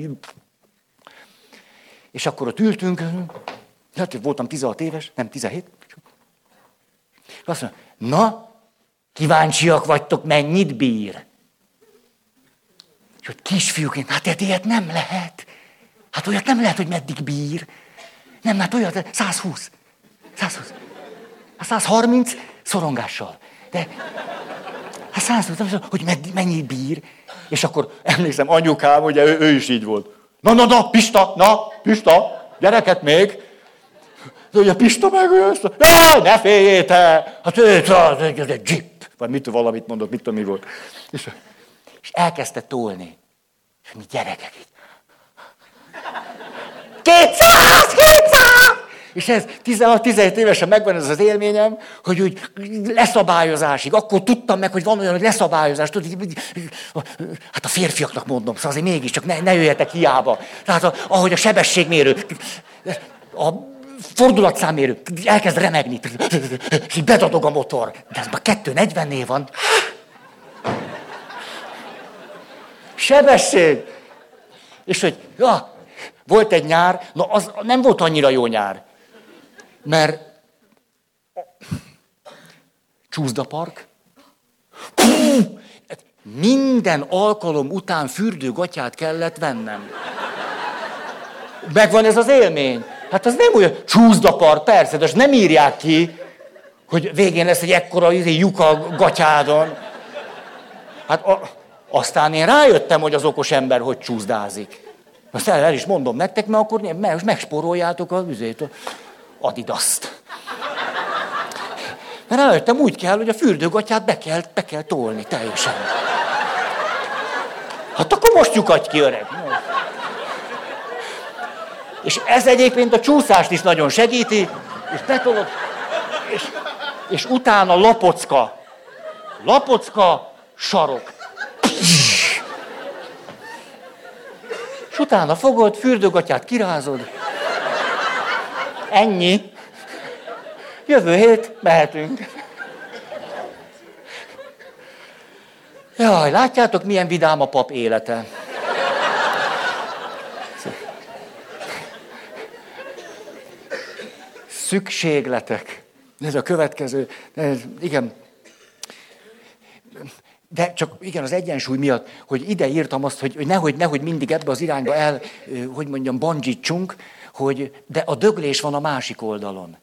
És 2.11 2.25
akkor 2.25 2.47
ott 2.47 2.59
ültünk, 2.59 3.03
hát 3.95 4.19
voltam 4.21 4.47
16 4.47 4.81
éves, 4.81 5.11
nem 5.15 5.29
17. 5.29 5.65
És 7.25 7.43
azt 7.45 7.61
mondja, 7.61 7.79
na, 7.97 8.49
kíváncsiak 9.13 9.85
vagytok, 9.85 10.23
mennyit 10.23 10.75
bír? 10.75 11.25
És 13.21 13.25
hogy 13.25 13.41
kisfiúként, 13.41 14.09
hát 14.09 14.41
ilyet 14.41 14.63
nem 14.63 14.87
lehet. 14.87 15.45
Hát 16.11 16.27
olyat 16.27 16.45
nem 16.45 16.61
lehet, 16.61 16.77
hogy 16.77 16.87
meddig 16.87 17.23
bír. 17.23 17.67
Nem, 18.41 18.59
hát 18.59 18.73
olyat, 18.73 19.07
120. 19.11 19.71
120. 20.33 20.73
A 21.57 21.63
130 21.63 22.31
szorongással. 22.63 23.37
De 23.71 23.87
hát 25.11 25.23
120, 25.23 25.71
hogy 25.89 26.03
mennyi 26.33 26.63
bír. 26.63 27.01
És 27.49 27.63
akkor 27.63 27.91
emlékszem, 28.03 28.49
anyukám, 28.49 29.03
ugye 29.03 29.23
ő, 29.23 29.39
ő 29.39 29.51
is 29.51 29.69
így 29.69 29.83
volt. 29.83 30.07
Na, 30.39 30.53
na, 30.53 30.65
na, 30.65 30.89
Pista, 30.89 31.33
na, 31.35 31.57
Pista, 31.81 32.47
gyereket 32.59 33.01
még. 33.01 33.39
De 34.51 34.59
ugye 34.59 34.73
Pista 34.73 35.09
meg 35.09 35.29
ő 35.31 35.51
ne 36.23 36.39
féljél 36.39 36.85
te! 36.85 37.39
Hát 37.43 37.57
ő, 37.57 37.67
ez 37.67 38.49
egy 38.49 38.69
jeep. 38.69 39.07
Vagy 39.17 39.29
mit 39.29 39.45
valamit 39.45 39.87
mondott, 39.87 40.09
mit 40.09 40.21
tudom, 40.21 40.39
mi 40.39 40.45
volt. 40.45 40.65
És, 41.11 41.29
és 42.01 42.09
elkezdte 42.13 42.61
tolni. 42.61 43.17
És 43.83 43.93
mi 43.93 44.03
gyerekek 44.11 44.53
így. 44.57 44.67
200, 47.01 47.85
200! 47.87 48.87
És 49.13 49.29
ez 49.29 49.43
16-17 49.65 50.35
évesen 50.35 50.67
megvan 50.67 50.95
ez 50.95 51.09
az 51.09 51.19
élményem, 51.19 51.77
hogy 52.03 52.21
úgy 52.21 52.39
leszabályozásig. 52.93 53.93
Akkor 53.93 54.23
tudtam 54.23 54.59
meg, 54.59 54.71
hogy 54.71 54.83
van 54.83 54.99
olyan, 54.99 55.11
hogy 55.11 55.21
leszabályozás. 55.21 55.89
Tudod, 55.89 56.33
hát 57.51 57.65
a 57.65 57.67
férfiaknak 57.67 58.25
mondom, 58.25 58.55
szóval 58.55 58.71
azért 58.71 58.85
mégiscsak 58.85 59.25
ne, 59.25 59.39
ne 59.39 59.53
jöjjetek 59.53 59.91
hiába. 59.91 60.39
Tehát 60.65 60.83
a, 60.83 60.93
ahogy 61.07 61.33
a 61.33 61.35
sebességmérő, 61.35 62.25
a 63.35 63.49
fordulatszámérő 64.15 65.01
elkezd 65.23 65.57
remegni, 65.57 65.99
és 66.87 66.95
így 66.95 67.03
bedadog 67.03 67.45
a 67.45 67.49
motor. 67.49 67.91
De 68.13 68.19
ez 68.19 68.27
már 68.31 68.41
240-nél 68.43 69.23
van. 69.25 69.49
Sebesség! 72.95 73.83
És 74.85 75.01
hogy, 75.01 75.17
ja, 75.37 75.68
volt 76.29 76.51
egy 76.51 76.65
nyár, 76.65 77.09
na 77.13 77.23
az 77.23 77.51
nem 77.61 77.81
volt 77.81 78.01
annyira 78.01 78.29
jó 78.29 78.45
nyár. 78.45 78.83
Mert 79.83 80.21
csúszdapark, 83.09 83.87
minden 86.21 87.01
alkalom 87.09 87.69
után 87.69 88.07
fürdőgatyát 88.07 88.95
kellett 88.95 89.37
vennem. 89.37 89.89
Megvan 91.73 92.05
ez 92.05 92.17
az 92.17 92.27
élmény. 92.27 92.83
Hát 93.11 93.25
az 93.25 93.35
nem 93.35 93.53
olyan 93.53 93.75
csúszdapark, 93.85 94.63
persze, 94.63 94.97
de 94.97 95.09
nem 95.13 95.33
írják 95.33 95.77
ki, 95.77 96.19
hogy 96.89 97.15
végén 97.15 97.45
lesz 97.45 97.61
egy 97.61 97.71
ekkora 97.71 98.11
izé, 98.11 98.37
lyuk 98.37 98.59
a 98.59 98.87
gatyádon. 98.97 99.77
Hát 101.07 101.25
a, 101.25 101.41
aztán 101.89 102.33
én 102.33 102.45
rájöttem, 102.45 103.01
hogy 103.01 103.13
az 103.13 103.23
okos 103.23 103.51
ember 103.51 103.79
hogy 103.79 103.97
csúszdázik. 103.97 104.88
Azt 105.31 105.47
el, 105.47 105.63
el 105.63 105.73
is 105.73 105.85
mondom 105.85 106.15
nektek, 106.15 106.45
mert 106.45 106.63
akkor 106.63 106.81
meg, 106.81 107.23
megspóroljátok 107.23 108.11
az 108.11 108.23
üzét, 108.27 108.63
adidaszt. 109.39 110.21
Mert 112.27 112.41
rájöttem, 112.41 112.77
úgy 112.77 112.95
kell, 112.95 113.17
hogy 113.17 113.29
a 113.29 113.33
fürdőgatyát 113.33 114.05
be 114.05 114.17
kell, 114.17 114.41
be 114.53 114.65
kell 114.65 114.81
tolni 114.81 115.23
teljesen. 115.23 115.73
Hát 117.95 118.13
akkor 118.13 118.31
most 118.33 118.55
lyukadj 118.55 118.89
ki, 118.89 118.99
öreg. 118.99 119.27
És 122.03 122.19
ez 122.25 122.47
egyébként 122.47 122.93
a 122.93 122.99
csúszást 122.99 123.51
is 123.51 123.61
nagyon 123.61 123.89
segíti, 123.89 124.49
és 124.93 125.01
betolod, 125.07 125.47
és, 126.33 126.43
és 127.09 127.25
utána 127.25 127.75
lapocka. 127.75 128.57
Lapocka, 129.43 130.31
sarok. 130.55 131.18
És 134.99 135.05
utána 135.05 135.35
fogod, 135.35 135.75
fürdőgatyát 135.75 136.45
kirázod. 136.45 137.09
Ennyi. 138.91 139.51
Jövő 140.85 141.15
hét 141.15 141.61
mehetünk. 141.61 142.19
Jaj, 145.97 146.31
látjátok, 146.31 146.83
milyen 146.83 147.07
vidám 147.07 147.41
a 147.41 147.45
pap 147.45 147.71
élete. 147.71 148.25
Szükségletek. 154.47 155.83
Ez 156.19 156.35
a 156.35 156.41
következő. 156.41 157.09
Ez, 157.35 157.57
igen. 157.81 158.13
De 160.51 160.73
csak 160.73 160.95
igen, 160.99 161.23
az 161.23 161.31
egyensúly 161.31 161.77
miatt, 161.77 162.09
hogy 162.27 162.49
ide 162.49 162.67
írtam 162.67 163.03
azt, 163.03 163.19
hogy, 163.19 163.35
hogy 163.35 163.47
nehogy, 163.47 163.75
nehogy 163.75 164.01
mindig 164.01 164.31
ebbe 164.31 164.51
az 164.51 164.61
irányba 164.61 164.95
el, 164.95 165.21
hogy 165.73 165.87
mondjam, 165.87 166.19
bandzsítsunk, 166.19 166.95
hogy 167.33 167.83
de 167.87 167.99
a 167.99 168.15
döglés 168.15 168.61
van 168.61 168.73
a 168.73 168.79
másik 168.79 169.21
oldalon. 169.21 169.77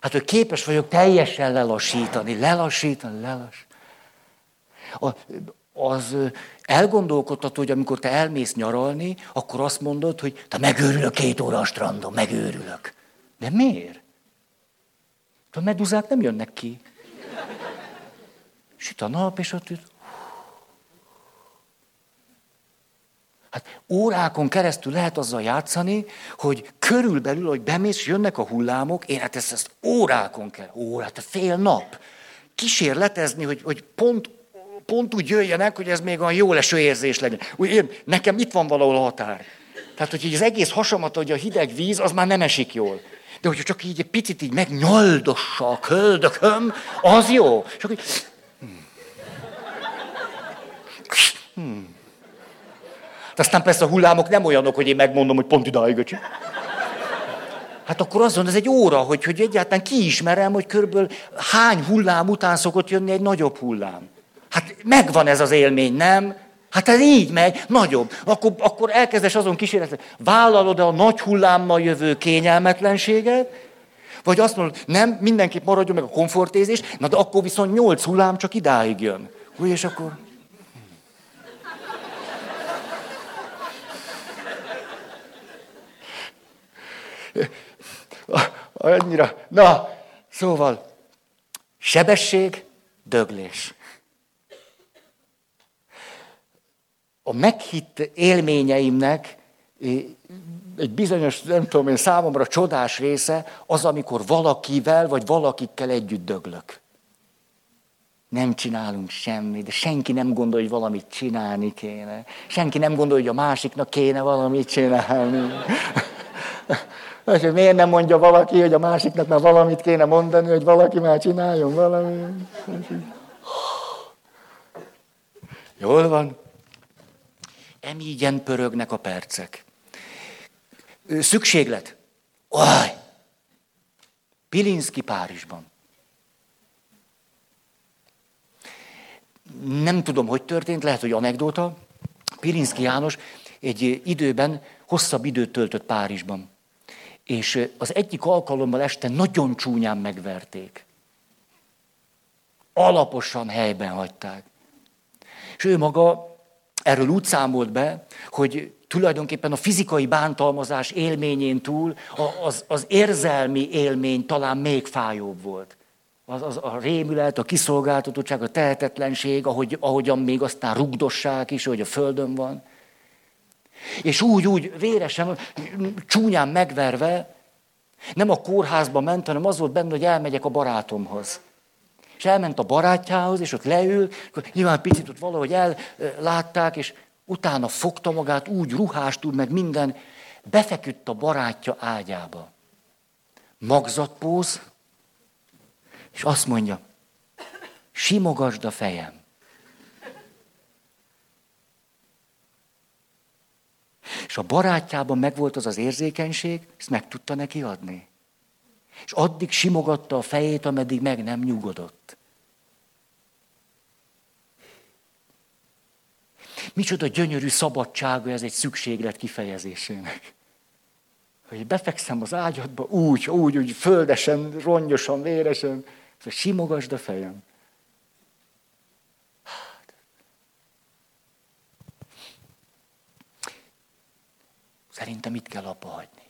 Hát, 0.00 0.12
hogy 0.12 0.24
képes 0.24 0.64
vagyok 0.64 0.88
teljesen 0.88 1.52
lelassítani, 1.52 2.38
lelassítani, 2.38 3.20
lelassítani. 3.20 3.72
Az 5.72 6.16
elgondolkodtató, 6.62 7.60
hogy 7.60 7.70
amikor 7.70 7.98
te 7.98 8.10
elmész 8.10 8.54
nyaralni, 8.54 9.16
akkor 9.32 9.60
azt 9.60 9.80
mondod, 9.80 10.20
hogy 10.20 10.44
te 10.48 10.58
megőrülök 10.58 11.12
két 11.12 11.40
óra 11.40 11.58
a 11.58 11.64
strandon, 11.64 12.12
megőrülök. 12.12 12.94
De 13.38 13.50
miért? 13.50 14.00
A 15.52 15.60
meduzák 15.60 16.08
nem 16.08 16.20
jönnek 16.20 16.52
ki. 16.52 16.80
Süt 18.76 19.00
a 19.00 19.08
nap, 19.08 19.38
és 19.38 19.52
ott 19.52 19.68
Hát 23.54 23.80
órákon 23.88 24.48
keresztül 24.48 24.92
lehet 24.92 25.18
azzal 25.18 25.42
játszani, 25.42 26.04
hogy 26.38 26.68
körülbelül, 26.78 27.48
hogy 27.48 27.60
bemész, 27.60 28.06
jönnek 28.06 28.38
a 28.38 28.46
hullámok, 28.46 29.06
én 29.06 29.18
hát 29.20 29.36
ezt, 29.36 29.52
ezt 29.52 29.70
órákon 29.82 30.50
kell, 30.50 30.70
órát, 30.74 31.24
fél 31.28 31.56
nap. 31.56 31.98
Kísérletezni, 32.54 33.44
hogy, 33.44 33.60
hogy 33.64 33.84
pont, 33.94 34.30
pont 34.84 35.14
úgy 35.14 35.28
jöjjenek, 35.28 35.76
hogy 35.76 35.88
ez 35.88 36.00
még 36.00 36.20
olyan 36.20 36.32
jó 36.32 36.52
leső 36.52 36.78
érzés 36.78 37.18
legyen. 37.18 37.38
Úgy, 37.56 37.70
én, 37.70 37.90
nekem 38.04 38.38
itt 38.38 38.52
van 38.52 38.66
valahol 38.66 38.96
a 38.96 39.00
határ. 39.00 39.44
Tehát, 39.94 40.10
hogy 40.10 40.24
így 40.24 40.34
az 40.34 40.42
egész 40.42 40.70
hasamat, 40.70 41.16
hogy 41.16 41.32
a 41.32 41.36
hideg 41.36 41.74
víz, 41.74 41.98
az 41.98 42.12
már 42.12 42.26
nem 42.26 42.42
esik 42.42 42.74
jól. 42.74 43.00
De 43.40 43.48
hogyha 43.48 43.64
csak 43.64 43.84
így 43.84 44.00
egy 44.00 44.10
picit 44.10 44.42
így 44.42 44.52
megnyaldossa 44.52 45.68
a 45.68 45.78
köldököm, 45.78 46.74
az 47.02 47.30
jó. 47.30 47.64
És 47.76 47.84
akkor 47.84 47.98
így... 47.98 48.26
Hmm. 48.60 48.86
Hmm. 51.54 51.93
De 53.34 53.42
aztán 53.42 53.62
persze 53.62 53.84
a 53.84 53.88
hullámok 53.88 54.28
nem 54.28 54.44
olyanok, 54.44 54.74
hogy 54.74 54.88
én 54.88 54.96
megmondom, 54.96 55.36
hogy 55.36 55.44
pont 55.44 55.66
idáig, 55.66 55.98
öcsi. 55.98 56.16
Hát 57.84 58.00
akkor 58.00 58.22
azon, 58.22 58.46
ez 58.46 58.54
egy 58.54 58.68
óra, 58.68 58.98
hogy, 58.98 59.24
hogy 59.24 59.40
egyáltalán 59.40 59.84
kiismerem, 59.84 60.52
hogy 60.52 60.66
körülbelül 60.66 61.08
hány 61.36 61.84
hullám 61.84 62.28
után 62.28 62.56
szokott 62.56 62.90
jönni 62.90 63.10
egy 63.10 63.20
nagyobb 63.20 63.56
hullám. 63.56 64.08
Hát 64.50 64.74
megvan 64.84 65.26
ez 65.26 65.40
az 65.40 65.50
élmény, 65.50 65.94
nem? 65.94 66.34
Hát 66.70 66.88
ez 66.88 67.00
így 67.00 67.30
megy, 67.30 67.62
nagyobb. 67.68 68.12
Akkor, 68.24 68.54
akkor 68.58 68.90
elkezdesz 68.92 69.34
azon 69.34 69.56
kísérletet, 69.56 70.14
vállalod 70.18 70.80
a 70.80 70.90
nagy 70.90 71.20
hullámmal 71.20 71.80
jövő 71.80 72.18
kényelmetlenséget, 72.18 73.50
vagy 74.24 74.40
azt 74.40 74.56
mondod, 74.56 74.76
nem, 74.86 75.18
mindenképp 75.20 75.64
maradjon 75.64 75.94
meg 75.94 76.04
a 76.04 76.08
komfortézés, 76.08 76.80
na 76.98 77.08
de 77.08 77.16
akkor 77.16 77.42
viszont 77.42 77.74
nyolc 77.74 78.02
hullám 78.02 78.36
csak 78.36 78.54
idáig 78.54 79.00
jön. 79.00 79.28
Úgy, 79.58 79.68
és 79.68 79.84
akkor... 79.84 80.12
Annyira. 88.72 89.38
Na, 89.48 89.88
szóval, 90.28 90.86
sebesség, 91.78 92.64
döglés. 93.02 93.74
A 97.22 97.32
meghitt 97.32 97.98
élményeimnek 98.14 99.36
egy 100.76 100.90
bizonyos, 100.90 101.42
nem 101.42 101.68
tudom 101.68 101.88
én, 101.88 101.96
számomra 101.96 102.46
csodás 102.46 102.98
része 102.98 103.46
az, 103.66 103.84
amikor 103.84 104.26
valakivel 104.26 105.08
vagy 105.08 105.26
valakikkel 105.26 105.90
együtt 105.90 106.24
döglök. 106.24 106.80
Nem 108.28 108.54
csinálunk 108.54 109.10
semmit, 109.10 109.64
de 109.64 109.70
senki 109.70 110.12
nem 110.12 110.32
gondol, 110.32 110.60
hogy 110.60 110.68
valamit 110.68 111.06
csinálni 111.08 111.74
kéne. 111.74 112.24
Senki 112.46 112.78
nem 112.78 112.94
gondol, 112.94 113.18
hogy 113.18 113.28
a 113.28 113.32
másiknak 113.32 113.90
kéne 113.90 114.20
valamit 114.20 114.68
csinálni. 114.68 115.50
És 117.32 117.40
hogy 117.40 117.52
miért 117.52 117.76
nem 117.76 117.88
mondja 117.88 118.18
valaki, 118.18 118.60
hogy 118.60 118.72
a 118.72 118.78
másiknak 118.78 119.26
már 119.26 119.40
valamit 119.40 119.80
kéne 119.80 120.04
mondani, 120.04 120.48
hogy 120.48 120.64
valaki 120.64 120.98
már 120.98 121.20
csináljon 121.20 121.74
valamit. 121.74 122.48
Jól 125.78 126.08
van. 126.08 126.36
Emígyen 127.80 128.42
pörögnek 128.42 128.92
a 128.92 128.96
percek. 128.96 129.64
Szükséglet. 131.20 131.96
Oj! 132.48 132.92
Pilinszki 134.48 135.00
Párizsban. 135.00 135.66
Nem 139.82 140.02
tudom, 140.02 140.26
hogy 140.26 140.42
történt, 140.42 140.82
lehet, 140.82 141.00
hogy 141.00 141.12
anekdóta. 141.12 141.76
Pilinszki 142.40 142.82
János 142.82 143.18
egy 143.60 144.00
időben 144.04 144.62
hosszabb 144.86 145.24
időt 145.24 145.52
töltött 145.52 145.82
Párizsban. 145.82 146.53
És 147.24 147.68
az 147.78 147.94
egyik 147.94 148.24
alkalommal 148.24 148.82
este 148.82 149.08
nagyon 149.08 149.56
csúnyán 149.56 149.98
megverték. 149.98 150.84
Alaposan 152.72 153.48
helyben 153.48 153.90
hagyták. 153.90 154.44
És 155.56 155.64
ő 155.64 155.78
maga 155.78 156.36
erről 156.82 157.08
úgy 157.08 157.24
számolt 157.24 157.72
be, 157.72 158.06
hogy 158.30 158.74
tulajdonképpen 158.86 159.52
a 159.52 159.56
fizikai 159.56 160.06
bántalmazás 160.06 160.90
élményén 160.90 161.60
túl 161.60 161.94
az, 162.42 162.64
az 162.68 162.84
érzelmi 162.88 163.68
élmény 163.70 164.26
talán 164.26 164.56
még 164.56 164.86
fájóbb 164.86 165.42
volt. 165.42 165.76
Az, 166.24 166.42
az 166.42 166.56
a 166.56 166.78
rémület, 166.80 167.38
a 167.38 167.42
kiszolgáltatottság, 167.42 168.42
a 168.42 168.48
tehetetlenség, 168.48 169.46
ahogy, 169.46 169.76
ahogyan 169.80 170.18
még 170.18 170.42
aztán 170.42 170.74
rugdossák 170.74 171.50
is, 171.50 171.64
hogy 171.64 171.80
a 171.80 171.84
földön 171.84 172.34
van. 172.34 172.62
És 174.02 174.22
úgy, 174.22 174.46
úgy 174.46 174.78
véresen, 174.78 175.38
csúnyán 176.06 176.48
megverve, 176.48 177.34
nem 178.14 178.30
a 178.30 178.36
kórházba 178.36 179.00
ment, 179.00 179.26
hanem 179.26 179.46
az 179.46 179.58
volt 179.58 179.72
benne, 179.72 179.90
hogy 179.90 180.04
elmegyek 180.04 180.44
a 180.44 180.48
barátomhoz. 180.48 181.40
És 182.16 182.24
elment 182.24 182.58
a 182.58 182.62
barátjához, 182.62 183.40
és 183.40 183.52
ott 183.52 183.64
leül, 183.64 184.08
nyilván 184.52 184.80
picit 184.80 185.08
ott 185.08 185.18
valahogy 185.18 185.52
ellátták, 185.52 186.76
és 186.76 186.94
utána 187.24 187.68
fogta 187.68 188.10
magát, 188.10 188.48
úgy 188.48 188.70
ruhást 188.70 189.32
meg 189.32 189.50
minden, 189.50 189.96
befeküdt 190.42 191.08
a 191.08 191.14
barátja 191.14 191.76
ágyába. 191.78 192.48
Magzatpóz, 193.58 194.60
és 196.12 196.22
azt 196.22 196.46
mondja, 196.46 196.80
simogasd 197.92 198.64
a 198.64 198.70
fejem. 198.70 199.23
És 204.26 204.38
a 204.38 204.42
barátjában 204.42 205.18
megvolt 205.18 205.56
az 205.56 205.66
az 205.66 205.76
érzékenység, 205.76 206.60
ezt 206.78 206.90
meg 206.90 207.08
tudta 207.08 207.34
neki 207.34 207.62
adni. 207.62 208.06
És 209.04 209.12
addig 209.12 209.50
simogatta 209.50 210.16
a 210.16 210.22
fejét, 210.22 210.66
ameddig 210.66 211.00
meg 211.00 211.22
nem 211.22 211.40
nyugodott. 211.40 212.16
Micsoda 216.74 217.06
gyönyörű 217.06 217.48
szabadsága 217.48 218.30
ez 218.30 218.42
egy 218.42 218.52
szükséglet 218.52 219.16
kifejezésének. 219.16 220.34
Hogy 221.48 221.66
befekszem 221.66 222.22
az 222.22 222.34
ágyadba 222.34 222.82
úgy, 222.82 223.30
úgy, 223.30 223.58
úgy 223.58 223.70
földesen, 223.70 224.50
rongyosan, 224.50 225.22
véresen, 225.22 225.84
simogasd 226.26 226.92
a 226.92 226.98
fejem. 226.98 227.42
Szerintem 234.94 235.34
itt 235.34 235.48
kell 235.48 235.64
abba 235.64 235.88
hagyni. 235.88 236.23